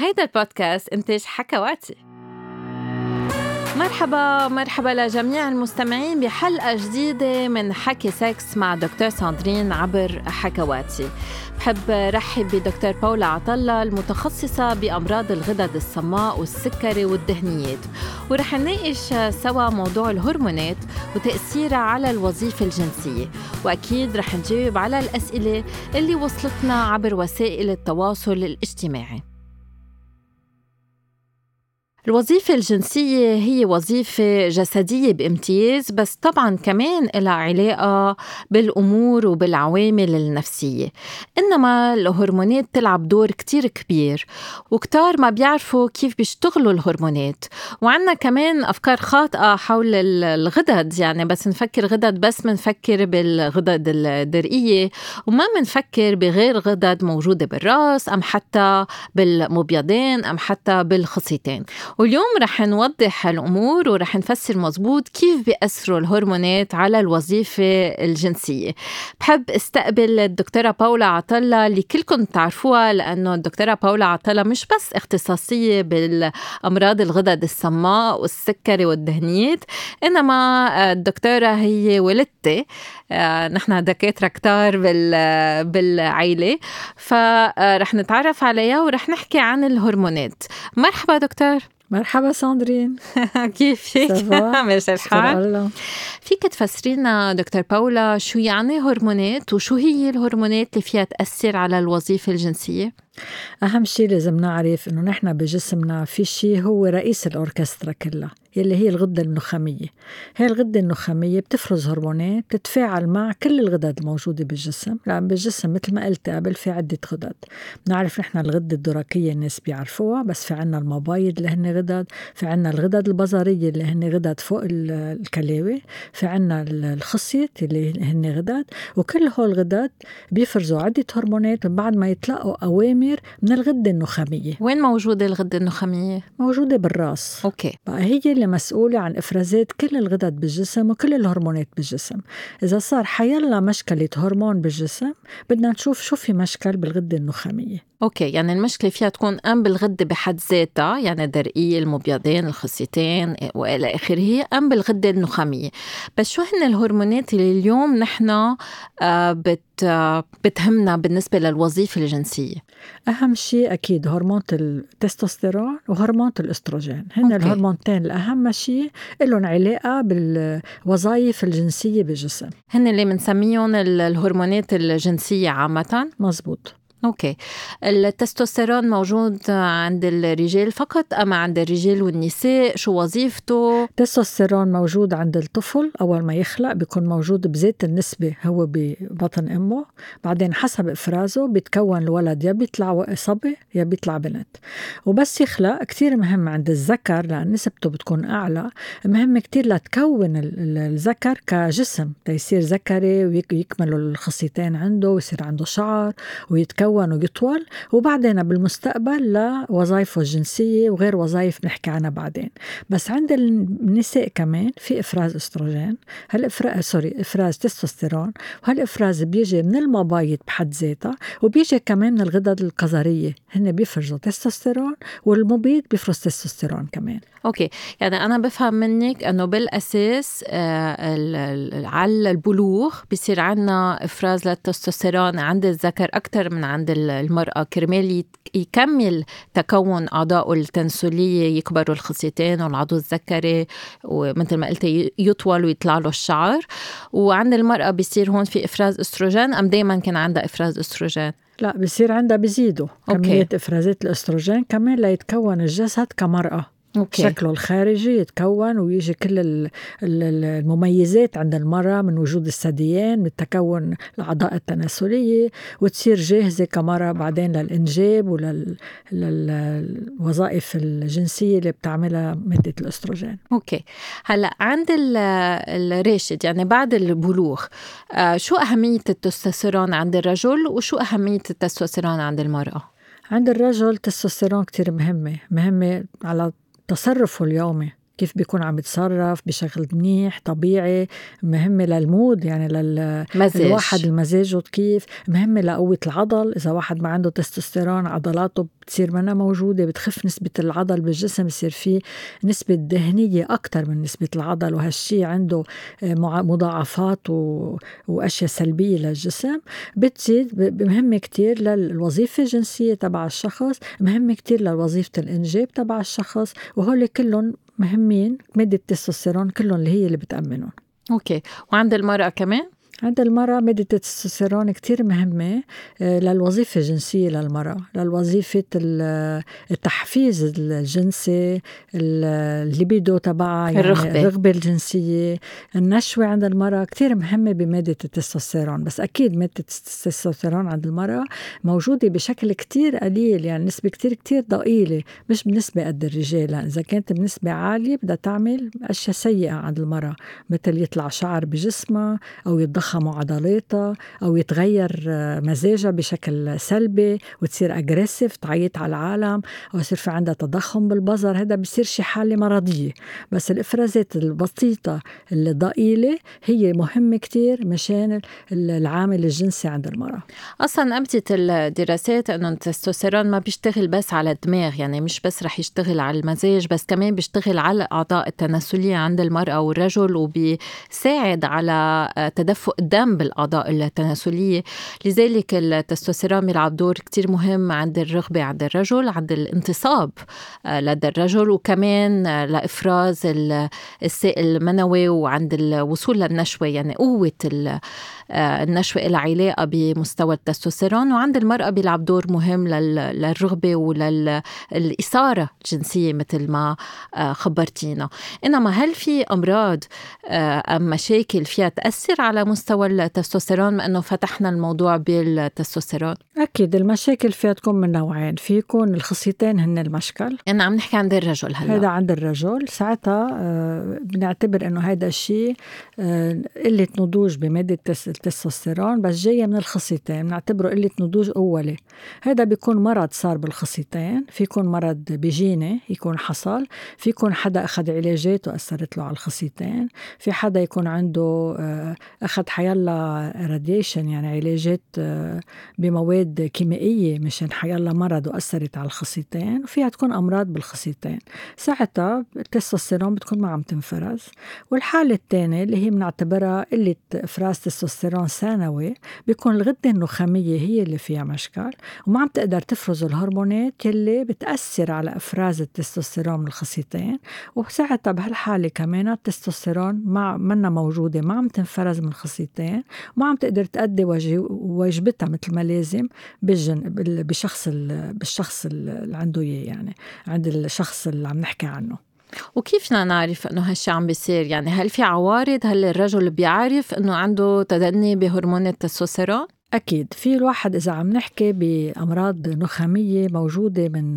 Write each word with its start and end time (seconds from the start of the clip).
هيدا 0.00 0.22
البودكاست 0.22 0.88
إنتاج 0.88 1.22
حكواتي. 1.24 1.96
مرحبا 3.76 4.48
مرحبا 4.48 4.88
لجميع 4.88 5.48
المستمعين 5.48 6.20
بحلقة 6.20 6.74
جديدة 6.76 7.48
من 7.48 7.72
حكي 7.72 8.10
سكس 8.10 8.56
مع 8.56 8.74
دكتور 8.74 9.08
ساندرين 9.08 9.72
عبر 9.72 10.22
حكواتي. 10.26 11.08
بحب 11.58 11.78
رحب 11.88 12.46
بدكتور 12.46 12.92
باولا 12.92 13.26
عطالله 13.26 13.82
المتخصصة 13.82 14.74
بأمراض 14.74 15.32
الغدد 15.32 15.76
الصماء 15.76 16.40
والسكري 16.40 17.04
والدهنيات. 17.04 17.78
ورح 18.30 18.54
نناقش 18.54 19.14
سوا 19.34 19.70
موضوع 19.70 20.10
الهرمونات 20.10 20.84
وتأثيرها 21.16 21.76
على 21.76 22.10
الوظيفة 22.10 22.64
الجنسية. 22.64 23.30
وأكيد 23.64 24.16
رح 24.16 24.34
نجاوب 24.34 24.78
على 24.78 24.98
الأسئلة 24.98 25.64
اللي 25.94 26.14
وصلتنا 26.14 26.84
عبر 26.84 27.14
وسائل 27.14 27.70
التواصل 27.70 28.32
الاجتماعي. 28.32 29.27
الوظيفة 32.08 32.54
الجنسية 32.54 33.34
هي 33.34 33.64
وظيفة 33.64 34.48
جسدية 34.48 35.12
بامتياز 35.12 35.90
بس 35.90 36.14
طبعا 36.14 36.56
كمان 36.56 37.08
لها 37.14 37.32
علاقة 37.32 38.16
بالأمور 38.50 39.26
وبالعوامل 39.26 40.14
النفسية. 40.14 40.88
إنما 41.38 41.94
الهرمونات 41.94 42.68
تلعب 42.72 43.08
دور 43.08 43.30
كتير 43.30 43.66
كبير 43.66 44.26
وكتار 44.70 45.20
ما 45.20 45.30
بيعرفوا 45.30 45.88
كيف 45.88 46.16
بيشتغلوا 46.16 46.72
الهرمونات. 46.72 47.44
وعنا 47.82 48.14
كمان 48.14 48.64
أفكار 48.64 48.96
خاطئة 48.96 49.56
حول 49.56 49.94
الغدد 50.24 50.98
يعني 50.98 51.24
بس 51.24 51.48
نفكر 51.48 51.86
غدد 51.86 52.20
بس 52.20 52.46
منفكر 52.46 53.04
بالغدد 53.04 53.84
الدرقية 53.88 54.90
وما 55.26 55.44
منفكر 55.58 56.14
بغير 56.14 56.58
غدد 56.58 57.04
موجودة 57.04 57.46
بالرأس 57.46 58.08
أم 58.08 58.22
حتى 58.22 58.84
بالمبيضين 59.14 60.24
أم 60.24 60.38
حتى 60.38 60.84
بالخصيتين. 60.84 61.64
واليوم 61.98 62.24
رح 62.42 62.60
نوضح 62.60 63.26
الأمور 63.26 63.88
ورح 63.88 64.16
نفسر 64.16 64.58
مزبوط 64.58 65.08
كيف 65.08 65.46
بيأثروا 65.46 65.98
الهرمونات 65.98 66.74
على 66.74 67.00
الوظيفة 67.00 67.88
الجنسية. 67.88 68.74
بحب 69.20 69.50
استقبل 69.50 70.18
الدكتورة 70.18 70.70
باولا 70.80 71.06
عطلة 71.06 71.66
اللي 71.66 71.82
كلكم 71.82 72.24
تعرفوها 72.24 72.92
لأنه 72.92 73.34
الدكتورة 73.34 73.78
باولا 73.82 74.04
عطلة 74.04 74.42
مش 74.42 74.66
بس 74.66 74.92
اختصاصية 74.92 75.82
بالأمراض 75.82 77.00
الغدد 77.00 77.42
الصماء 77.42 78.20
والسكري 78.20 78.84
والدهنيات 78.84 79.64
إنما 80.04 80.92
الدكتورة 80.92 81.54
هي 81.54 82.00
والدتي. 82.00 82.66
آه، 83.12 83.48
نحن 83.48 83.84
دكاترة 83.84 84.28
كتار 84.28 84.76
بالعيلة. 85.62 86.58
فرح 86.96 87.94
نتعرف 87.94 88.44
عليها 88.44 88.82
ورح 88.82 89.08
نحكي 89.08 89.38
عن 89.38 89.64
الهرمونات. 89.64 90.42
مرحبا 90.76 91.18
دكتور. 91.18 91.58
مرحبا 91.90 92.32
ساندرين 92.32 92.96
كيفك؟ 93.58 94.24
ماشي 94.66 94.94
الحال 94.94 95.68
فيك 96.20 96.42
تفسرينا 96.42 97.32
دكتور 97.32 97.62
باولا 97.70 98.18
شو 98.18 98.38
يعني 98.38 98.78
هرمونات 98.80 99.52
وشو 99.52 99.74
هي 99.74 100.10
الهرمونات 100.10 100.68
اللي 100.72 100.82
فيها 100.82 101.04
تأثر 101.04 101.56
على 101.56 101.78
الوظيفة 101.78 102.32
الجنسية؟ 102.32 102.92
أهم 103.62 103.84
شيء 103.84 104.10
لازم 104.10 104.36
نعرف 104.36 104.88
إنه 104.88 105.00
نحن 105.00 105.32
بجسمنا 105.32 106.04
في 106.04 106.24
شيء 106.24 106.62
هو 106.62 106.86
رئيس 106.86 107.26
الأوركسترا 107.26 107.92
كلها 107.92 108.30
يلي 108.56 108.76
هي 108.76 108.88
الغدة 108.88 109.22
النخامية. 109.22 109.86
هي 110.36 110.46
الغدة 110.46 110.80
النخامية 110.80 111.40
بتفرز 111.40 111.88
هرمونات 111.88 112.44
بتتفاعل 112.44 113.06
مع 113.06 113.32
كل 113.42 113.60
الغدد 113.60 113.98
الموجودة 113.98 114.44
بالجسم 114.44 114.96
لأن 115.06 115.28
بالجسم 115.28 115.72
مثل 115.72 115.94
ما 115.94 116.06
قلت 116.06 116.28
قبل 116.30 116.54
في 116.54 116.70
عدة 116.70 116.98
غدد. 117.12 117.34
بنعرف 117.86 118.20
نحن 118.20 118.38
الغدة 118.38 118.76
الدرقية 118.76 119.32
الناس 119.32 119.60
بيعرفوها 119.60 120.22
بس 120.22 120.44
في 120.44 120.54
عنا 120.54 120.78
المبايض 120.78 121.36
اللي 121.36 121.48
هن 121.48 121.76
غدد 121.76 122.06
في 122.34 122.46
عنا 122.46 122.70
الغدد 122.70 123.08
البصرية 123.08 123.68
اللي 123.68 123.84
هن 123.84 124.10
غدد 124.14 124.40
فوق 124.40 124.62
الكلاوي 124.64 125.82
في 126.12 126.26
عنا 126.26 126.64
الخصيت 126.68 127.62
اللي 127.62 127.92
هن 128.02 128.26
غدد 128.36 128.64
وكل 128.96 129.30
هول 129.38 129.52
الغدد 129.52 129.90
بيفرزوا 130.32 130.80
عدة 130.82 131.04
هرمونات 131.14 131.66
بعد 131.66 131.96
ما 131.96 132.08
يتلقوا 132.08 132.64
أوامر 132.64 133.07
من 133.42 133.52
الغدة 133.52 133.90
النخامية. 133.90 134.54
وين 134.60 134.80
موجودة 134.80 135.26
الغدة 135.26 135.58
النخامية؟ 135.58 136.20
موجودة 136.38 136.76
بالراس. 136.76 137.40
أوكي. 137.44 137.78
بقى 137.86 138.00
هي 138.02 138.20
اللي 138.26 138.46
مسؤولة 138.46 138.98
عن 138.98 139.16
إفرازات 139.16 139.72
كل 139.72 139.96
الغدد 139.96 140.40
بالجسم 140.40 140.90
وكل 140.90 141.14
الهرمونات 141.14 141.68
بالجسم. 141.76 142.18
إذا 142.62 142.78
صار 142.78 143.04
حيلا 143.04 143.60
مشكلة 143.60 144.08
هرمون 144.16 144.60
بالجسم 144.60 145.12
بدنا 145.50 145.70
نشوف 145.70 146.00
شو 146.00 146.16
في 146.16 146.32
مشكل 146.32 146.76
بالغدة 146.76 147.16
النخامية. 147.16 147.88
أوكي 148.02 148.30
يعني 148.30 148.52
المشكلة 148.52 148.90
فيها 148.90 149.08
تكون 149.08 149.40
أم 149.40 149.62
بالغدة 149.62 150.04
بحد 150.04 150.40
ذاتها 150.50 150.98
يعني 150.98 151.24
الدرقية 151.24 151.78
المبيضين 151.78 152.46
الخصيتين 152.46 153.36
وإلى 153.54 153.94
آخره 153.94 154.44
أم 154.52 154.68
بالغدة 154.68 155.10
النخامية. 155.10 155.70
بس 156.18 156.30
شو 156.30 156.42
هن 156.42 156.66
الهرمونات 156.66 157.32
اللي 157.32 157.52
اليوم 157.60 157.96
نحن 157.96 158.30
آه، 159.02 159.32
بت 159.32 159.60
بتهمنا 160.44 160.96
بالنسبة 160.96 161.38
للوظيفة 161.38 162.00
الجنسية؟ 162.00 162.56
أهم 163.08 163.34
شيء 163.34 163.72
أكيد 163.72 164.08
هرمون 164.08 164.42
التستوستيرون 164.52 165.78
وهرمون 165.88 166.32
الأستروجين 166.40 167.04
هن 167.12 167.32
أوكي. 167.32 167.36
الهرمونتين 167.36 168.06
الأهم 168.06 168.52
شيء 168.52 168.90
لهم 169.22 169.46
علاقة 169.46 170.00
بالوظائف 170.00 171.44
الجنسية 171.44 172.02
بالجسم 172.02 172.50
هن 172.70 172.86
اللي 172.86 173.04
بنسميهم 173.04 173.74
الهرمونات 173.74 174.74
الجنسية 174.74 175.50
عامة؟ 175.50 176.10
مزبوط 176.18 176.74
أوكي. 177.04 177.36
التستوستيرون 177.84 178.88
موجود 178.88 179.50
عند 179.50 180.04
الرجال 180.04 180.72
فقط 180.72 181.14
أم 181.14 181.32
عند 181.32 181.58
الرجال 181.58 182.02
والنساء؟ 182.02 182.76
شو 182.76 182.92
وظيفته؟ 182.92 183.84
التستوستيرون 183.84 184.72
موجود 184.72 185.14
عند 185.14 185.36
الطفل 185.36 185.92
أول 186.00 186.22
ما 186.22 186.34
يخلق 186.34 186.72
بيكون 186.72 187.04
موجود 187.04 187.52
بذات 187.52 187.84
النسبة 187.84 188.34
هو 188.44 188.66
ببطن 188.66 189.48
أمه. 189.48 189.84
بعدين 190.24 190.54
حسب 190.54 190.88
إفرازه 190.88 191.48
بيتكون 191.48 192.02
الولد 192.02 192.44
يا 192.44 192.52
بيطلع 192.52 193.06
صبي 193.14 193.56
يا 193.74 193.84
بيطلع 193.84 194.18
بنت. 194.18 194.48
وبس 195.06 195.40
يخلق 195.40 195.84
كتير 195.84 196.16
مهم 196.16 196.48
عند 196.48 196.70
الذكر 196.70 197.26
لأن 197.26 197.52
نسبته 197.52 197.90
بتكون 197.90 198.24
أعلى. 198.24 198.70
مهم 199.04 199.38
كتير 199.38 199.66
لتكون 199.66 200.32
الذكر 200.36 201.40
كجسم. 201.46 202.12
ليصير 202.28 202.60
ذكري 202.60 203.26
ويكملوا 203.26 203.98
الخصيتين 203.98 204.76
عنده 204.76 205.10
ويصير 205.10 205.42
عنده 205.42 205.64
شعر 205.64 206.12
ويتكون 206.50 206.87
يتكون 206.88 207.12
ويطول 207.12 207.66
وبعدين 207.92 208.42
بالمستقبل 208.42 209.32
لوظائفه 209.32 210.20
الجنسية 210.20 210.90
وغير 210.90 211.16
وظائف 211.16 211.64
نحكي 211.64 211.90
عنها 211.90 212.10
بعدين. 212.10 212.50
بس 212.90 213.10
عند 213.10 213.32
النساء 213.32 214.28
كمان 214.34 214.70
في 214.76 215.00
إفراز 215.00 215.36
أستروجين 215.36 215.96
هالإفراز 216.30 216.84
sorry 216.84 217.14
إفراز 217.20 217.58
تستوستيرون 217.58 218.32
وهالإفراز 218.62 219.22
بيجي 219.22 219.62
من 219.62 219.76
المبايض 219.76 220.38
بحد 220.46 220.74
ذاتها 220.74 221.16
وبيجي 221.42 221.78
كمان 221.78 222.12
من 222.12 222.20
الغدد 222.20 222.60
الكظرية 222.60 223.34
هن 223.52 223.72
بيفرزوا 223.72 224.18
تستوستيرون 224.18 224.94
والمبيض 225.24 225.82
بيفرز 225.90 226.18
تستوستيرون 226.18 226.88
كمان. 226.92 227.20
أوكي 227.44 227.70
يعني 228.00 228.24
أنا 228.24 228.38
بفهم 228.38 228.74
منك 228.74 229.24
إنه 229.24 229.44
بالأساس 229.44 230.44
آه 230.48 231.86
على 231.86 232.30
البلوغ 232.30 232.94
بصير 233.12 233.40
عندنا 233.40 234.04
إفراز 234.04 234.48
للتستوستيرون 234.48 235.38
عند 235.38 235.66
الذكر 235.66 236.08
أكثر 236.14 236.54
من 236.54 236.64
عند 236.64 236.77
المرأة. 236.90 237.62
كرمال 237.62 238.24
يكمل 238.54 239.24
تكون 239.54 240.06
اعضائه 240.12 240.52
التناسليه 240.52 241.58
يكبروا 241.58 241.96
الخصيتين 241.96 242.62
والعضو 242.62 242.96
الذكري 242.96 243.66
ومثل 244.04 244.56
ما 244.56 244.66
قلت 244.66 244.84
يطول 245.18 245.64
ويطلع 245.64 245.98
له 245.98 246.08
الشعر. 246.08 246.60
وعند 247.12 247.54
المرأة 247.54 247.90
بصير 247.90 248.30
هون 248.30 248.44
في 248.44 248.64
إفراز 248.64 249.00
أستروجين 249.00 249.54
أم 249.54 249.68
دائما 249.68 249.96
كان 249.96 250.16
عندها 250.16 250.44
إفراز 250.44 250.78
أستروجين؟ 250.78 251.32
لا 251.60 251.76
بصير 251.76 252.12
عندها 252.12 252.36
بزيدوا 252.36 252.88
كمية 253.06 253.48
إفرازات 253.54 254.04
الأستروجين 254.04 254.64
كمان 254.68 254.98
ليتكون 254.98 255.60
الجسد 255.60 256.06
كمرأة. 256.16 256.77
أوكي. 256.98 257.22
شكله 257.22 257.50
الخارجي 257.50 258.16
يتكون 258.18 258.78
ويجي 258.78 259.14
كل 259.14 259.68
المميزات 260.02 261.36
عند 261.36 261.54
المرأة 261.54 262.02
من 262.02 262.18
وجود 262.18 262.46
الثديين 262.46 263.18
من 263.18 263.30
تكون 263.36 263.94
الأعضاء 264.18 264.54
التناسلية 264.54 265.48
وتصير 265.80 266.16
جاهزة 266.16 266.64
كمرأة 266.64 267.12
بعدين 267.12 267.56
للإنجاب 267.56 268.28
وللوظائف 269.12 270.76
الجنسية 270.76 271.58
اللي 271.58 271.72
بتعملها 271.72 272.34
مادة 272.44 272.74
الأستروجين 272.80 273.38
أوكي 273.52 273.84
هلأ 274.24 274.54
عند 274.60 274.86
الراشد 274.90 276.44
يعني 276.44 276.64
بعد 276.64 276.94
البلوغ 276.94 277.64
آه، 278.12 278.36
شو 278.36 278.56
أهمية 278.56 279.00
التستوستيرون 279.08 279.94
عند 279.94 280.16
الرجل 280.16 280.66
وشو 280.66 280.96
أهمية 280.96 281.42
التستوستيرون 281.50 282.20
عند 282.20 282.40
المرأة؟ 282.40 282.82
عند 283.30 283.48
الرجل 283.48 283.90
التستوستيرون 283.90 284.64
كتير 284.64 284.90
مهمة 284.90 285.36
مهمة 285.50 286.04
على 286.24 286.52
تصرفه 286.88 287.44
اليومي. 287.44 287.97
كيف 288.18 288.32
بيكون 288.36 288.62
عم 288.62 288.78
يتصرف 288.78 289.42
بشكل 289.46 289.86
منيح 289.92 290.40
طبيعي 290.44 291.08
مهمة 291.42 291.84
لل 291.84 292.04
mood 292.04 292.44
يعني 292.44 292.68
للواحد 292.68 294.04
المزاج 294.04 294.56
كيف 294.72 295.06
مهمة 295.28 295.60
لقوة 295.60 295.98
العضل. 296.06 296.52
إذا 296.56 296.70
واحد 296.70 297.02
ما 297.02 297.08
عنده 297.08 297.30
تستوستيرون 297.30 298.06
عضلاته 298.06 298.66
بتصير 298.82 299.12
منها 299.12 299.34
موجودة 299.34 299.84
بتخف 299.84 300.26
نسبة 300.26 300.50
العضل 300.58 301.00
بالجسم 301.00 301.46
بصير 301.46 301.70
في 301.70 302.00
نسبة 302.44 302.74
دهنية 302.74 303.46
أكثر 303.50 303.88
من 303.88 304.02
نسبة 304.02 304.28
العضل 304.36 304.74
وهالشي 304.74 305.24
عنده 305.24 305.62
آه، 306.02 306.14
مضاعفات 306.42 307.30
وأشياء 308.08 308.50
سلبية 308.50 308.98
للجسم. 308.98 309.58
بتزيد 309.96 310.82
مهمة 310.82 311.18
كتير 311.18 311.62
للوظيفة 311.62 312.42
الجنسية 312.42 312.94
تبع 312.94 313.26
الشخص 313.26 313.78
مهمة 314.00 314.34
كتير 314.34 314.62
لوظيفة 314.62 315.10
الإنجاب 315.18 315.68
تبع 315.68 316.00
الشخص 316.00 316.52
وهول 316.76 317.06
كلهم 317.06 317.54
مهمين 317.78 318.38
مادة 318.54 318.76
التستوستيرون 318.76 319.50
كلهم 319.50 319.78
اللي 319.78 319.90
هي 319.90 320.06
اللي 320.06 320.16
بتأمنهم 320.16 320.70
أوكي 321.10 321.42
وعند 321.72 321.94
المرأة 321.94 322.28
كمان؟ 322.28 322.68
عند 323.02 323.20
المرأة 323.20 323.60
مادة 323.60 323.86
التستوستيرون 323.92 324.70
كتير 324.70 325.04
مهمة 325.04 325.62
آه، 326.02 326.18
للوظيفة 326.18 326.80
الجنسية 326.80 327.28
للمرأة 327.28 327.76
للوظيفة 327.94 328.64
التحفيز 329.70 330.52
الجنسي 330.58 331.60
الليبيدو 331.94 333.18
تبعها 333.18 333.70
يعني 333.70 333.80
الرغبة. 333.80 334.20
الرغبة 334.20 334.50
الجنسية 334.50 335.36
النشوة 335.76 336.26
عند 336.26 336.44
المرأة 336.44 336.84
كتير 336.84 337.14
مهمة 337.14 337.52
بمادة 337.52 337.96
التستوستيرون 338.04 338.84
بس 338.84 339.00
أكيد 339.00 339.36
مادة 339.36 339.52
التستوستيرون 339.58 340.66
عند 340.66 340.86
المرأة 340.86 341.24
موجودة 341.64 342.08
بشكل 342.08 342.52
كتير 342.52 342.96
قليل 342.96 343.44
يعني 343.44 343.64
نسبة 343.64 343.88
كتير 343.88 344.14
كتير 344.14 344.44
ضئيلة 344.50 345.02
مش 345.30 345.44
بنسبة 345.44 345.86
قد 345.86 346.04
الرجال 346.04 346.54
إذا 346.54 346.82
كانت 346.82 347.12
بنسبة 347.12 347.50
عالية 347.50 347.96
بدها 348.02 348.16
تعمل 348.16 348.70
أشياء 348.82 349.16
سيئة 349.16 349.52
عند 349.52 349.80
المرأة 349.80 350.16
مثل 350.50 350.82
يطلع 350.82 351.08
شعر 351.08 351.44
بجسمها 351.44 352.20
أو 352.46 352.58
يتضخم 352.58 352.87
تتضخم 352.88 353.08
عضلاتها 353.08 353.94
أو 354.22 354.36
يتغير 354.36 355.04
آه، 355.08 355.40
مزاجها 355.40 355.90
بشكل 355.90 356.60
سلبي 356.60 357.18
وتصير 357.42 357.78
أجريسيف 357.78 358.36
تعيط 358.36 358.78
على 358.78 358.88
العالم 358.90 359.42
أو 359.74 359.78
يصير 359.78 359.98
في 359.98 360.10
عندها 360.10 360.34
تضخم 360.34 360.88
بالبظر 360.88 361.36
هذا 361.36 361.56
بصير 361.56 361.84
شي 361.84 362.02
حالة 362.02 362.36
مرضية. 362.36 362.92
بس 363.32 363.50
الإفرازات 363.50 364.16
البسيطة 364.16 365.00
الضئيلة 365.32 366.18
هي 366.44 366.72
مهمة 366.72 367.16
كتير 367.16 367.66
مشان 367.66 368.20
العامل 368.52 369.24
الجنسي 369.24 369.68
عند 369.68 369.86
المرأة. 369.86 370.22
أصلا 370.60 370.96
أبدت 370.96 371.26
الدراسات 371.30 372.30
أنه 372.30 372.48
التستوستيرون 372.48 373.26
ما 373.26 373.38
بيشتغل 373.38 373.88
بس 373.88 374.14
على 374.14 374.30
الدماغ 374.30 374.80
يعني 374.80 375.00
مش 375.00 375.20
بس 375.20 375.42
رح 375.42 375.58
يشتغل 375.58 376.00
على 376.00 376.18
المزاج 376.20 376.66
بس 376.70 376.84
كمان 376.84 377.14
بيشتغل 377.14 377.58
على 377.58 377.76
الأعضاء 377.76 378.28
التناسلية 378.28 378.96
عند 378.96 379.20
المرأة 379.20 379.60
والرجل 379.60 380.16
وبيساعد 380.16 381.44
على 381.44 382.08
آه، 382.16 382.28
تدفق 382.28 382.77
الدم 382.78 383.16
بالأعضاء 383.16 383.70
التناسلية. 383.70 384.62
لذلك 385.04 385.54
التستوستيرون 385.54 386.46
بيلعب 386.46 386.76
دور 386.76 386.94
كتير 386.94 387.30
مهم 387.30 387.72
عند 387.72 387.98
الرغبة 387.98 388.42
عند 388.42 388.62
الرجل 388.62 389.08
عند 389.08 389.32
الانتصاب 389.32 390.10
آه، 390.66 390.80
لدى 390.80 391.08
الرجل 391.08 391.50
وكمان 391.50 392.26
آه، 392.26 392.44
لإفراز 392.44 393.26
السائل 394.02 394.56
المنوي 394.56 395.08
وعند 395.08 395.54
الوصول 395.54 396.20
للنشوة 396.20 396.68
يعني 396.68 396.94
قوة 396.94 397.32
النشوة 398.30 399.02
لها 399.02 399.20
علاقة 399.20 399.64
بمستوى 399.64 400.34
التستوستيرون 400.34 401.12
وعند 401.12 401.36
المرأة 401.36 401.70
بيلعب 401.70 402.04
دور 402.04 402.32
مهم 402.32 402.68
للرغبة 402.68 403.76
وللإثارة 403.76 405.50
الجنسية 405.64 406.12
مثل 406.12 406.50
ما 406.50 406.76
خبرتينا. 407.32 408.08
إنما 408.44 408.70
هل 408.70 408.94
في 408.94 409.22
أمراض 409.22 409.84
أم 410.30 410.90
مشاكل 410.90 411.44
فيها 411.44 411.68
تأثر 411.68 412.20
على 412.20 412.44
مستوى 412.44 412.86
التستوستيرون 412.86 413.72
ما 413.72 413.86
إنه 413.86 414.00
فتحنا 414.00 414.48
الموضوع 414.48 414.96
بالتستوستيرون؟ 414.96 416.14
أكيد 416.38 416.74
المشاكل 416.74 417.32
فيها 417.32 417.52
تكون 417.52 417.74
من 417.74 417.92
نوعين. 417.92 418.34
في 418.34 418.58
يكون 418.58 418.94
الخصيتين 418.94 419.60
هن 419.60 419.78
المشكل. 419.78 420.36
يعني 420.46 420.62
عم 420.62 420.74
نحكي 420.74 420.96
عند 420.96 421.14
الرجل 421.14 421.54
هلأ. 421.54 421.76
هذا 421.76 421.88
عند 421.88 422.10
الرجل. 422.10 422.68
ساعتها 422.68 423.28
آه 423.32 423.98
بنعتبر 424.02 424.66
إنه 424.66 424.80
هذا 424.80 425.06
الشيء 425.06 425.56
آه 425.98 426.42
قلة 426.64 426.88
نضوج 426.98 427.36
بمادة 427.36 427.78
التستوستيرون 428.18 429.02
بس 429.02 429.16
جاية 429.16 429.46
من 429.46 429.56
الخصيتين 429.56 430.22
بنعتبره 430.22 430.68
قلة 430.68 430.90
نضوج 431.00 431.30
اولي 431.36 431.76
هذا 432.22 432.44
بيكون 432.44 432.76
مرض 432.76 433.08
صار 433.12 433.38
بالخصيتين 433.38 434.24
في 434.30 434.44
يكون 434.44 434.66
مرض 434.66 435.04
بيجيني 435.10 435.80
يكون 435.88 436.18
حصل 436.18 436.66
في 436.96 437.10
يكون 437.10 437.34
حدا 437.34 437.64
أخذ 437.64 437.90
علاجات 437.90 438.48
وأثرت 438.48 438.98
له 438.98 439.04
على 439.04 439.12
الخصيتين 439.12 439.88
في 440.18 440.32
حدا 440.32 440.60
يكون 440.60 440.86
عنده 440.86 441.56
آه 441.58 441.96
أخذ 442.22 442.42
حيلا 442.48 443.32
radiation 443.50 444.08
يعني 444.08 444.28
علاجات 444.28 444.82
آه، 444.98 445.40
بمواد 445.78 446.50
كيميائية 446.54 447.18
مشان 447.18 447.52
حيلا 447.52 447.92
مرض 447.92 448.26
وأثرت 448.26 448.76
على 448.78 448.86
الخصيتين 448.86 449.62
وفيها 449.64 449.88
تكون 449.88 450.12
أمراض 450.12 450.46
بالخصيتين. 450.46 451.18
ساعتها 451.56 452.24
التستوستيرون 452.36 453.14
بتكون 453.14 453.40
ما 453.40 453.48
عم 453.48 453.62
تنفرز. 453.62 454.22
والحالة 454.70 455.14
الثانية 455.14 455.62
اللي 455.62 455.84
هي 455.84 455.90
بنعتبرها 455.90 456.66
قلة 456.72 456.96
إفراز 457.14 457.60
تستوستيرون 457.60 458.07
ثانوي 458.08 458.94
بيكون 459.26 459.54
الغدة 459.54 459.90
النخامية 459.90 460.60
هي 460.60 460.82
اللي 460.82 460.98
فيها 460.98 461.24
مشكل 461.24 461.70
وما 462.06 462.20
عم 462.20 462.28
تقدر 462.28 462.60
تفرز 462.60 463.04
الهرمونات 463.04 463.86
يلي 463.86 464.24
بتأثر 464.24 464.92
على 464.92 465.16
إفراز 465.16 465.60
التستوستيرون 465.60 466.40
من 466.40 466.46
الخصيتين 466.46 467.18
وساعتها 467.56 468.12
بهالحالة 468.12 468.68
كمان 468.68 469.08
التستوستيرون 469.08 470.02
ما 470.04 470.36
منا 470.36 470.70
موجودة 470.70 471.20
ما 471.20 471.34
عم 471.34 471.48
تنفرز 471.48 472.00
من 472.00 472.08
الخصيتين 472.08 472.84
وما 473.16 473.26
عم 473.26 473.36
تقدر 473.36 473.64
تأدي 473.64 474.04
واجبتها 474.04 475.28
مثل 475.28 475.54
ما 475.54 475.64
لازم 475.64 476.08
بالجن 476.42 476.82
بشخص 477.22 477.68
بالشخص 478.12 478.66
اللي 478.66 479.16
عنده 479.16 479.40
إياه 479.40 479.66
يعني 479.66 479.94
عند 480.26 480.46
الشخص 480.46 481.06
اللي 481.06 481.28
عم 481.28 481.38
نحكي 481.38 481.66
عنه. 481.66 482.07
وكيف 482.54 482.92
نعرف 482.92 483.46
إنه 483.46 483.60
هالشي 483.60 483.90
عم 483.90 484.06
بيصير؟ 484.06 484.46
يعني 484.46 484.70
هل 484.70 484.90
في 484.90 485.02
عوارض؟ 485.02 485.60
هل 485.64 485.84
الرجل 485.84 486.30
بيعرف 486.30 486.94
إنه 486.94 487.14
عنده 487.14 487.62
تدني 487.62 488.16
بهرمون 488.16 488.66
التستوستيرون؟ 488.66 489.46
أكيد. 489.74 490.14
في 490.14 490.34
الواحد 490.34 490.74
إذا 490.74 490.92
عم 490.92 491.10
نحكي 491.10 491.52
بأمراض 491.52 492.48
نخامية 492.48 493.28
موجودة 493.30 493.88
من 493.88 494.14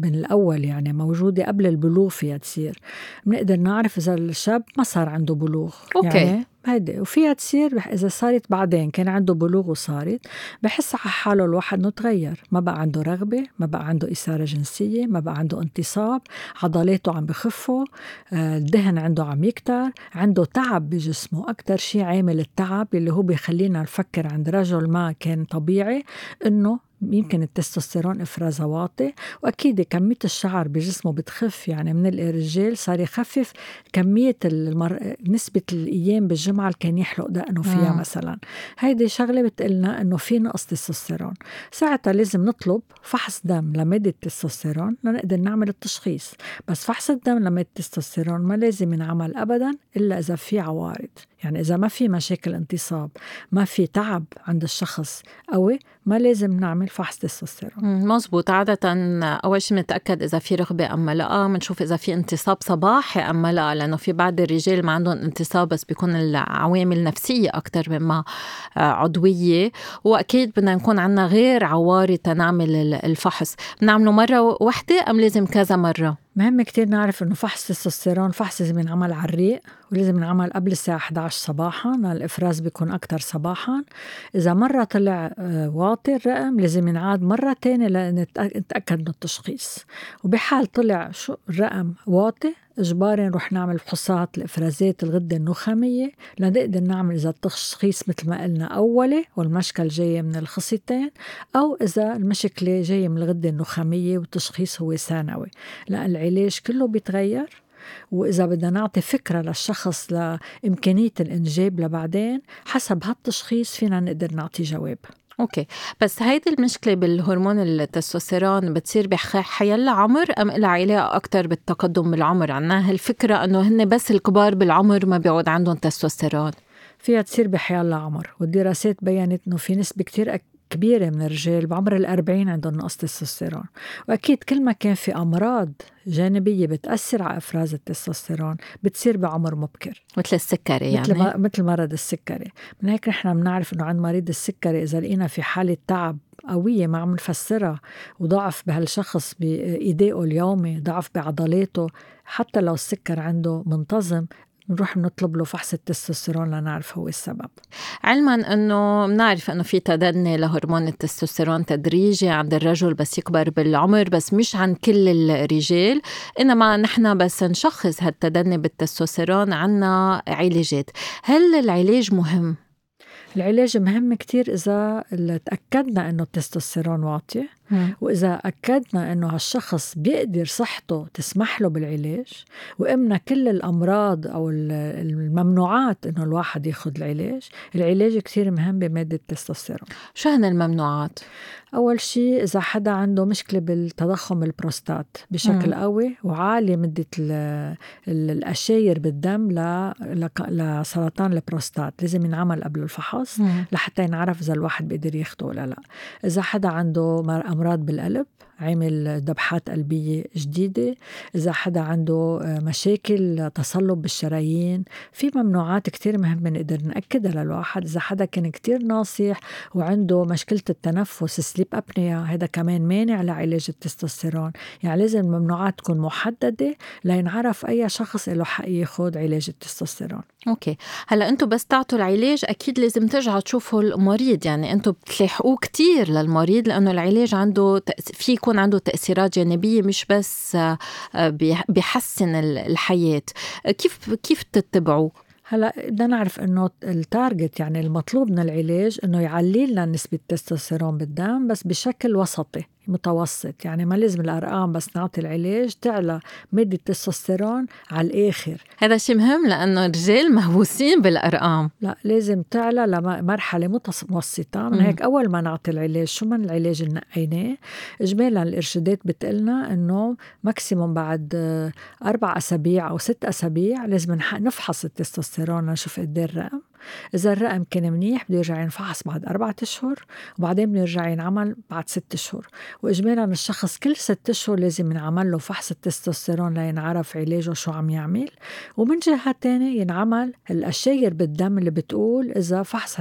من 0.00 0.14
الأول 0.14 0.64
يعني 0.64 0.92
موجودة 0.92 1.44
قبل 1.44 1.66
البلوغ 1.66 2.08
فيها 2.08 2.36
تصير. 2.36 2.78
بنقدر 3.26 3.56
نعرف 3.56 3.98
إذا 3.98 4.14
الشاب 4.14 4.62
ما 4.78 4.84
صار 4.84 5.08
عنده 5.08 5.34
بلوغ 5.34 5.74
أوكي. 5.96 6.18
يعني 6.18 6.46
هيدي 6.66 7.00
وفيها 7.00 7.32
تصير 7.32 7.78
إذا 7.92 8.08
صارت 8.08 8.50
بعدين 8.50 8.90
كان 8.90 9.08
عنده 9.08 9.34
بلوغ 9.34 9.70
وصارت 9.70 10.20
بحس 10.62 10.94
على 10.94 11.10
حاله 11.10 11.44
الواحد 11.44 11.78
إنه 11.78 11.90
تغير. 11.90 12.42
ما 12.50 12.60
بقى 12.60 12.80
عنده 12.80 13.02
رغبة 13.02 13.44
ما 13.58 13.66
بقى 13.66 13.86
عنده 13.88 14.12
إثارة 14.12 14.44
جنسية 14.44 15.06
ما 15.06 15.20
بقى 15.20 15.34
عنده 15.38 15.62
انتصاب 15.62 16.20
عضلاته 16.62 17.16
عم 17.16 17.26
بخفوا 17.26 17.84
آه، 18.32 18.56
الدهن 18.56 18.98
عنده 18.98 19.24
عم 19.24 19.44
يكتر 19.44 19.90
عنده 20.14 20.44
تعب 20.44 20.90
بجسمه. 20.90 21.50
أكثر 21.50 21.76
شيء 21.76 22.02
عامل 22.02 22.40
التعب 22.40 22.88
اللي 22.94 23.12
هو 23.12 23.22
بيخلينا 23.22 23.82
نفكر 23.82 24.26
عند 24.32 24.48
رجل 24.48 24.90
ما 24.90 25.12
كان 25.20 25.44
طبيعي 25.44 26.04
إنه 26.46 26.91
يمكن 27.02 27.42
التستوستيرون 27.42 28.20
افرازها 28.20 28.66
واطي 28.66 29.12
وأكيد 29.42 29.80
كمية 29.80 30.16
الشعر 30.24 30.68
بجسمه 30.68 31.12
بتخف 31.12 31.68
يعني 31.68 31.94
من 31.94 32.06
الرجال 32.06 32.78
صار 32.78 33.00
يخفف 33.00 33.52
كمية 33.92 34.36
المر... 34.44 35.16
نسبة 35.28 35.62
الأيام 35.72 36.28
بالجمعة 36.28 36.66
اللي 36.66 36.76
كان 36.80 36.98
يحلق 36.98 37.28
دقنه 37.28 37.62
فيها 37.62 37.92
مم. 37.92 38.00
مثلا. 38.00 38.38
هيدي 38.78 39.08
شغلة 39.08 39.42
بتقلنا 39.42 40.00
إنه 40.00 40.16
في 40.16 40.38
نقص 40.38 40.66
تستوستيرون. 40.66 41.34
ساعتها 41.70 42.12
لازم 42.12 42.44
نطلب 42.44 42.82
فحص 43.02 43.40
دم 43.44 43.72
لمادة 43.76 44.10
التستوستيرون 44.10 44.96
لنقدر 45.04 45.36
نعمل 45.36 45.68
التشخيص. 45.68 46.32
بس 46.68 46.84
فحص 46.84 47.10
الدم 47.10 47.38
لمادة 47.38 47.68
التستوستيرون 47.68 48.40
ما 48.40 48.54
لازم 48.54 48.94
ينعمل 48.94 49.36
ابدا 49.36 49.70
إلا 49.96 50.18
إذا 50.18 50.36
في 50.36 50.60
عوارض. 50.60 51.08
يعني 51.44 51.60
إذا 51.60 51.76
ما 51.76 51.88
في 51.88 52.08
مشاكل 52.08 52.54
انتصاب 52.54 53.10
ما 53.52 53.64
في 53.64 53.86
تعب 53.86 54.24
عند 54.46 54.62
الشخص 54.62 55.22
قوي 55.52 55.78
ما 56.06 56.18
لازم 56.18 56.60
نعمل 56.60 56.88
فحص 56.88 57.18
تستوستيرون. 57.18 58.06
مزبوط 58.06 58.50
عادة 58.50 58.78
أول 59.44 59.62
شيء 59.62 59.76
بنتأكد 59.76 60.22
إذا 60.22 60.38
في 60.38 60.54
رغبة 60.54 60.94
أم 60.94 61.10
لا 61.10 61.46
بنشوف 61.46 61.82
إذا 61.82 61.96
في 61.96 62.14
انتصاب 62.14 62.56
صباحي 62.60 63.20
أم 63.20 63.46
لا 63.46 63.74
لأنه 63.74 63.96
في 63.96 64.12
بعض 64.12 64.40
الرجال 64.40 64.86
ما 64.86 64.92
عندهم 64.92 65.18
انتصاب 65.18 65.68
بس 65.68 65.84
بيكون 65.84 66.16
العوامل 66.16 67.04
نفسية 67.04 67.48
أكثر 67.48 67.84
مما 67.88 68.24
آه، 68.76 68.80
عضوية. 68.80 69.72
وأكيد 70.04 70.50
بدنا 70.50 70.74
نكون 70.74 70.98
عندنا 70.98 71.26
غير 71.26 71.64
عوارض 71.64 72.16
تنعمل 72.16 72.94
الفحص. 72.94 73.56
بنعمله 73.80 74.12
مرة 74.12 74.62
واحدة 74.62 75.04
أم 75.10 75.20
لازم 75.20 75.46
كذا 75.46 75.76
مرة؟ 75.76 76.21
مهم 76.36 76.62
كتير 76.62 76.88
نعرف 76.88 77.22
إنه 77.22 77.34
فحص 77.34 77.70
التستوستيرون 77.70 78.30
فحص 78.30 78.60
لازم 78.60 78.78
ينعمل 78.78 79.12
على 79.12 79.28
الريق 79.28 79.60
ولازم 79.92 80.16
ينعمل 80.16 80.50
قبل 80.50 80.72
الساعة 80.72 80.96
11 80.96 81.38
صباحا 81.38 81.94
الإفراز 81.94 82.60
بيكون 82.60 82.90
أكتر 82.90 83.18
صباحا. 83.18 83.84
إذا 84.34 84.54
مرة 84.54 84.84
طلع 84.84 85.34
آه، 85.38 85.68
واطي 85.68 86.16
الرقم 86.16 86.60
لازم 86.60 86.88
ينعاد 86.88 87.22
مرة 87.22 87.56
تانية 87.60 87.88
لنتأكد 87.88 88.98
من 88.98 89.08
التشخيص. 89.08 89.78
وبحال 90.24 90.66
طلع 90.66 91.10
شو 91.10 91.34
الرقم 91.48 91.94
واطي 92.06 92.54
إجباري 92.78 93.22
نروح 93.22 93.52
نعمل 93.52 93.78
فحوصات 93.78 94.38
لإفرازات 94.38 95.02
الغدة 95.02 95.36
النخامية 95.36 96.12
لنقدر 96.38 96.80
نعمل 96.80 97.14
إذا 97.14 97.30
التشخيص 97.30 98.08
مثل 98.08 98.30
ما 98.30 98.42
قلنا 98.42 98.64
أولي 98.64 99.24
والمشكل 99.36 99.88
جاية 99.88 100.22
من 100.22 100.36
الخصيتين 100.36 101.10
أو 101.56 101.78
إذا 101.82 102.16
المشكلة 102.16 102.82
جاية 102.82 103.08
من 103.08 103.18
الغدة 103.18 103.48
النخامية 103.48 104.18
والتشخيص 104.18 104.80
هو 104.80 104.96
ثانوي. 104.96 105.50
لأن 105.88 106.10
العلاج 106.10 106.58
كله 106.66 106.86
بيتغير 106.86 107.62
وإذا 108.12 108.46
بدنا 108.46 108.70
نعطي 108.70 109.00
فكرة 109.00 109.40
للشخص 109.40 110.12
لإمكانية 110.12 111.12
الإنجاب 111.20 111.80
لبعدين 111.80 112.42
حسب 112.64 113.04
هالتشخيص 113.04 113.76
فينا 113.76 114.00
نقدر 114.00 114.34
نعطي 114.34 114.62
جواب. 114.62 114.98
أوكي. 115.40 115.66
بس 116.00 116.22
هيدي 116.22 116.50
المشكلة 116.50 116.94
بالهرمون 116.94 117.60
التستوستيرون 117.60 118.72
بتصير 118.72 119.06
بحيلا 119.08 119.90
عمر 119.90 120.26
أم 120.38 120.50
لها 120.50 120.68
علاقه 120.68 121.16
أكثر 121.16 121.46
بالتقدم 121.46 122.10
بالعمر؟ 122.10 122.52
عنا 122.52 122.90
هالفكرة 122.90 123.44
إنه 123.44 123.60
هن 123.60 123.88
بس 123.88 124.10
الكبار 124.10 124.54
بالعمر 124.54 125.06
ما 125.06 125.18
بيعود 125.18 125.48
عندهم 125.48 125.76
تستوستيرون. 125.76 126.50
فيها 126.98 127.22
تصير 127.22 127.48
بحيلا 127.48 127.96
عمر 127.96 128.34
والدراسات 128.40 128.96
بينت 129.02 129.42
إنه 129.46 129.56
في 129.56 129.76
نسبة 129.76 130.04
كتير 130.04 130.34
كبيرة 130.72 131.10
من 131.10 131.22
الرجال 131.22 131.66
بعمر 131.66 131.96
الأربعين 131.96 132.48
عندهم 132.48 132.74
نقص 132.74 132.96
تستوستيرون. 132.96 133.64
وأكيد 134.08 134.44
كل 134.44 134.64
ما 134.64 134.72
كان 134.72 134.94
في 134.94 135.16
أمراض 135.16 135.72
جانبية 136.06 136.66
بتأثر 136.66 137.22
على 137.22 137.36
إفراز 137.36 137.74
التستوستيرون 137.74 138.56
بتصير 138.82 139.16
بعمر 139.16 139.54
مبكر. 139.54 140.04
مثل 140.16 140.36
السكري 140.36 140.92
يعني. 140.92 141.14
مثل, 141.14 141.38
مثل 141.38 141.62
مرض 141.62 141.92
السكري. 141.92 142.52
من 142.82 142.88
هيك 142.88 143.08
نحن 143.08 143.34
بنعرف 143.34 143.72
إنه 143.72 143.84
عند 143.84 144.00
مريض 144.00 144.28
السكري 144.28 144.82
إذا 144.82 145.00
لقينا 145.00 145.26
في 145.26 145.42
حالة 145.42 145.76
تعب 145.86 146.18
قوية 146.48 146.86
ما 146.86 146.98
عم 146.98 147.12
نفسرها 147.12 147.80
وضعف 148.20 148.62
بهالشخص 148.66 149.34
بأدائه 149.40 150.22
اليومي 150.22 150.80
ضعف 150.80 151.10
بعضلاته 151.14 151.86
حتى 152.24 152.60
لو 152.60 152.74
السكر 152.74 153.20
عنده 153.20 153.62
منتظم 153.66 154.26
نروح 154.68 154.96
نطلب 154.96 155.36
له 155.36 155.44
فحص 155.44 155.72
التستوستيرون 155.72 156.50
لنعرف 156.50 156.98
هو 156.98 157.08
السبب. 157.08 157.50
علما 158.04 158.34
إنه 158.52 159.06
بنعرف 159.06 159.50
إنه 159.50 159.62
في 159.62 159.80
تدني 159.80 160.36
لهرمون 160.36 160.88
التستوستيرون 160.88 161.66
تدريجي 161.66 162.28
عند 162.28 162.54
الرجل 162.54 162.94
بس 162.94 163.18
يكبر 163.18 163.50
بالعمر 163.50 164.08
بس 164.08 164.34
مش 164.34 164.56
عند 164.56 164.74
كل 164.74 165.30
الرجال 165.30 166.02
إنما 166.40 166.76
نحن 166.76 167.16
بس 167.18 167.42
نشخص 167.42 168.02
هالتدني 168.02 168.58
بالتستوستيرون 168.58 169.52
عنا 169.52 170.22
علاجات. 170.28 170.90
هل 171.24 171.54
العلاج 171.54 172.14
مهم؟ 172.14 172.56
العلاج 173.36 173.76
مهم 173.76 174.14
كتير 174.14 174.54
إذا 174.54 175.04
تأكدنا 175.44 176.10
إنه 176.10 176.22
التستوستيرون 176.22 177.02
واطي. 177.02 177.48
وإذا 178.00 178.34
أكدنا 178.34 179.12
إنه 179.12 179.28
هالشخص 179.28 179.94
بيقدر 179.98 180.44
صحته 180.44 181.06
تسمح 181.14 181.60
له 181.60 181.68
بالعلاج 181.68 182.44
وإمنا 182.78 183.16
كل 183.16 183.48
الأمراض 183.48 184.26
أو 184.26 184.50
الممنوعات 184.50 186.06
إنه 186.06 186.22
الواحد 186.22 186.66
ياخذ 186.66 186.92
العلاج 186.96 187.48
العلاج 187.74 188.18
كتير 188.18 188.50
مهم 188.50 188.78
بمادة 188.78 189.16
التستوستيرون 189.16 189.88
شو 190.14 190.28
هن 190.28 190.44
الممنوعات؟ 190.44 191.18
أول 191.74 192.00
شيء 192.00 192.42
إذا 192.42 192.60
حدا 192.60 192.90
عنده 192.90 193.24
مشكلة 193.24 193.60
بالتضخم 193.60 194.42
البروستات 194.42 195.16
بشكل 195.30 195.68
مم. 195.68 195.74
قوي 195.74 196.16
وعالية 196.24 196.76
مدة 196.76 197.06
الأشاير 198.08 198.98
بالدم 198.98 199.48
لسرطان 200.48 201.32
البروستات 201.32 201.94
لازم 202.00 202.24
ينعمل 202.24 202.64
قبل 202.64 202.82
الفحص 202.82 203.40
مم. 203.40 203.64
لحتى 203.72 204.04
ينعرف 204.04 204.40
إذا 204.40 204.52
الواحد 204.52 204.88
بيقدر 204.88 205.14
ياخده 205.14 205.46
ولا 205.46 205.66
لا 205.66 205.76
إذا 206.24 206.42
حدا 206.42 206.68
عنده 206.68 207.22
أمراض 207.62 207.86
بالقلب. 207.86 208.26
عمل 208.62 209.20
ذبحات 209.20 209.70
قلبية 209.70 210.24
جديدة. 210.36 210.94
إذا 211.34 211.52
حدا 211.52 211.80
عنده 211.80 212.40
آه، 212.42 212.60
مشاكل 212.62 213.50
تصلب 213.54 214.02
بالشرايين 214.02 214.84
في 215.12 215.30
ممنوعات 215.34 215.90
كتير 215.90 216.18
مهمة 216.18 216.50
نقدر 216.50 216.78
نأكدها 216.82 217.44
للواحد. 217.44 217.84
إذا 217.84 218.00
حدا 218.00 218.24
كان 218.24 218.50
كتير 218.50 218.82
ناصح 218.82 219.40
وعنده 219.74 220.24
مشكلة 220.24 220.62
التنفس 220.70 221.40
سليب 221.40 221.66
أبنيا 221.72 222.18
هذا 222.18 222.46
كمان 222.46 222.88
مانع 222.88 223.22
لعلاج 223.22 223.66
التستوستيرون. 223.68 224.52
يعني 224.82 225.00
لازم 225.00 225.20
الممنوعات 225.20 225.78
تكون 225.78 225.98
محددة 225.98 226.76
لينعرف 227.04 227.66
أي 227.66 227.88
شخص 227.88 228.28
له 228.28 228.44
حق 228.44 228.68
ياخد 228.68 229.16
علاج 229.16 229.46
التستوستيرون. 229.48 230.22
أوكي. 230.48 230.76
هلا 231.08 231.28
أنتم 231.28 231.48
بس 231.48 231.66
تعطوا 231.66 231.98
العلاج 231.98 232.44
أكيد 232.44 232.78
لازم 232.78 233.06
ترجعوا 233.06 233.40
تشوفوا 233.40 233.82
المريض. 233.82 234.46
يعني 234.46 234.72
أنتم 234.72 234.90
بتلاحقوه 234.90 235.56
كتير 235.56 236.10
للمريض 236.10 236.68
لأنه 236.68 236.90
العلاج 236.90 237.34
عنده 237.34 237.82
في 237.98 238.32
يكون 238.32 238.51
عنده 238.58 238.78
تأثيرات 238.78 239.38
جانبية 239.38 239.82
مش 239.82 240.06
بس 240.10 240.56
آه، 240.56 240.78
بيحسن 241.68 242.34
الحياة. 242.34 243.22
كيف 243.66 244.14
كيف 244.14 244.42
تتبعوا 244.42 245.10
هلا 245.44 245.72
بدنا 245.88 246.06
نعرف 246.06 246.40
إنه 246.40 246.70
التارجت 246.84 247.60
يعني 247.60 247.80
المطلوب 247.80 248.30
من 248.30 248.38
العلاج 248.38 248.98
إنه 249.04 249.20
يعلي 249.20 249.66
لنا 249.66 249.86
نسبة 249.86 250.18
التستوستيرون 250.18 250.98
بالدم 250.98 251.48
بس 251.48 251.66
بشكل 251.66 252.16
وسطي. 252.16 252.64
متوسط 252.88 253.64
يعني 253.64 253.84
ما 253.84 253.94
لازم 253.94 254.20
الأرقام 254.20 254.72
بس 254.72 254.96
نعطي 254.96 255.20
العلاج 255.20 255.74
تعلى 255.80 256.20
مادة 256.52 256.76
التستوستيرون 256.76 257.66
على 257.90 258.06
الآخر. 258.06 258.64
هذا 258.78 258.96
شيء 258.96 259.16
مهم 259.16 259.46
لأنه 259.46 259.86
الرجال 259.86 260.34
مهووسين 260.34 261.02
بالأرقام. 261.02 261.70
لا 261.80 261.96
لازم 262.04 262.42
تعلى 262.42 262.86
لمرحلة 262.86 263.68
متوسطة. 263.68 264.68
من 264.68 264.80
هيك 264.80 265.02
أول 265.02 265.28
ما 265.28 265.40
نعطي 265.40 265.70
العلاج 265.70 266.06
شو 266.06 266.26
من 266.26 266.44
العلاج 266.44 266.82
اللي 266.82 266.94
نقيناه؟ 266.94 267.56
اجمالا 268.00 268.42
الإرشادات 268.42 268.98
بتقلنا 269.04 269.72
إنه 269.72 270.16
ماكسيموم 270.44 270.94
بعد 270.94 271.34
أربع 272.04 272.36
أسابيع 272.36 272.88
أو 272.88 272.98
ست 272.98 273.24
أسابيع 273.24 273.84
لازم 273.84 274.18
نفحص 274.32 274.84
التستوستيرون 274.84 275.66
نشوف 275.66 276.00
قد 276.00 276.18
إيه 276.18 276.24
الرقم. 276.24 276.60
إذا 277.14 277.32
الرقم 277.32 277.64
كان 277.70 277.92
منيح 277.92 278.24
بده 278.28 278.38
يرجع 278.38 278.62
ينفحص 278.62 279.02
بعد 279.02 279.24
أربعة 279.24 279.56
أشهر 279.62 280.04
وبعدين 280.38 280.72
بده 280.72 281.06
ينعمل 281.06 281.56
بعد 281.70 281.88
ست 281.88 282.14
أشهر. 282.14 282.46
وإجمالا 282.82 283.24
الشخص 283.24 283.78
كل 283.78 283.96
ست 283.96 284.30
أشهر 284.30 284.58
لازم 284.58 284.90
ينعمل 284.90 285.30
له 285.30 285.38
فحص 285.38 285.70
التستوستيرون 285.70 286.54
لينعرف 286.54 287.16
علاجه 287.16 287.52
شو 287.52 287.70
عم 287.72 287.90
يعمل. 287.90 288.28
ومن 288.76 288.98
جهة 288.98 289.34
تانية 289.40 289.80
ينعمل 289.80 290.32
الأشاير 290.50 291.14
بالدم 291.14 291.58
اللي 291.58 291.70
بتقول 291.70 292.30
إذا 292.30 292.62
فحص 292.62 292.96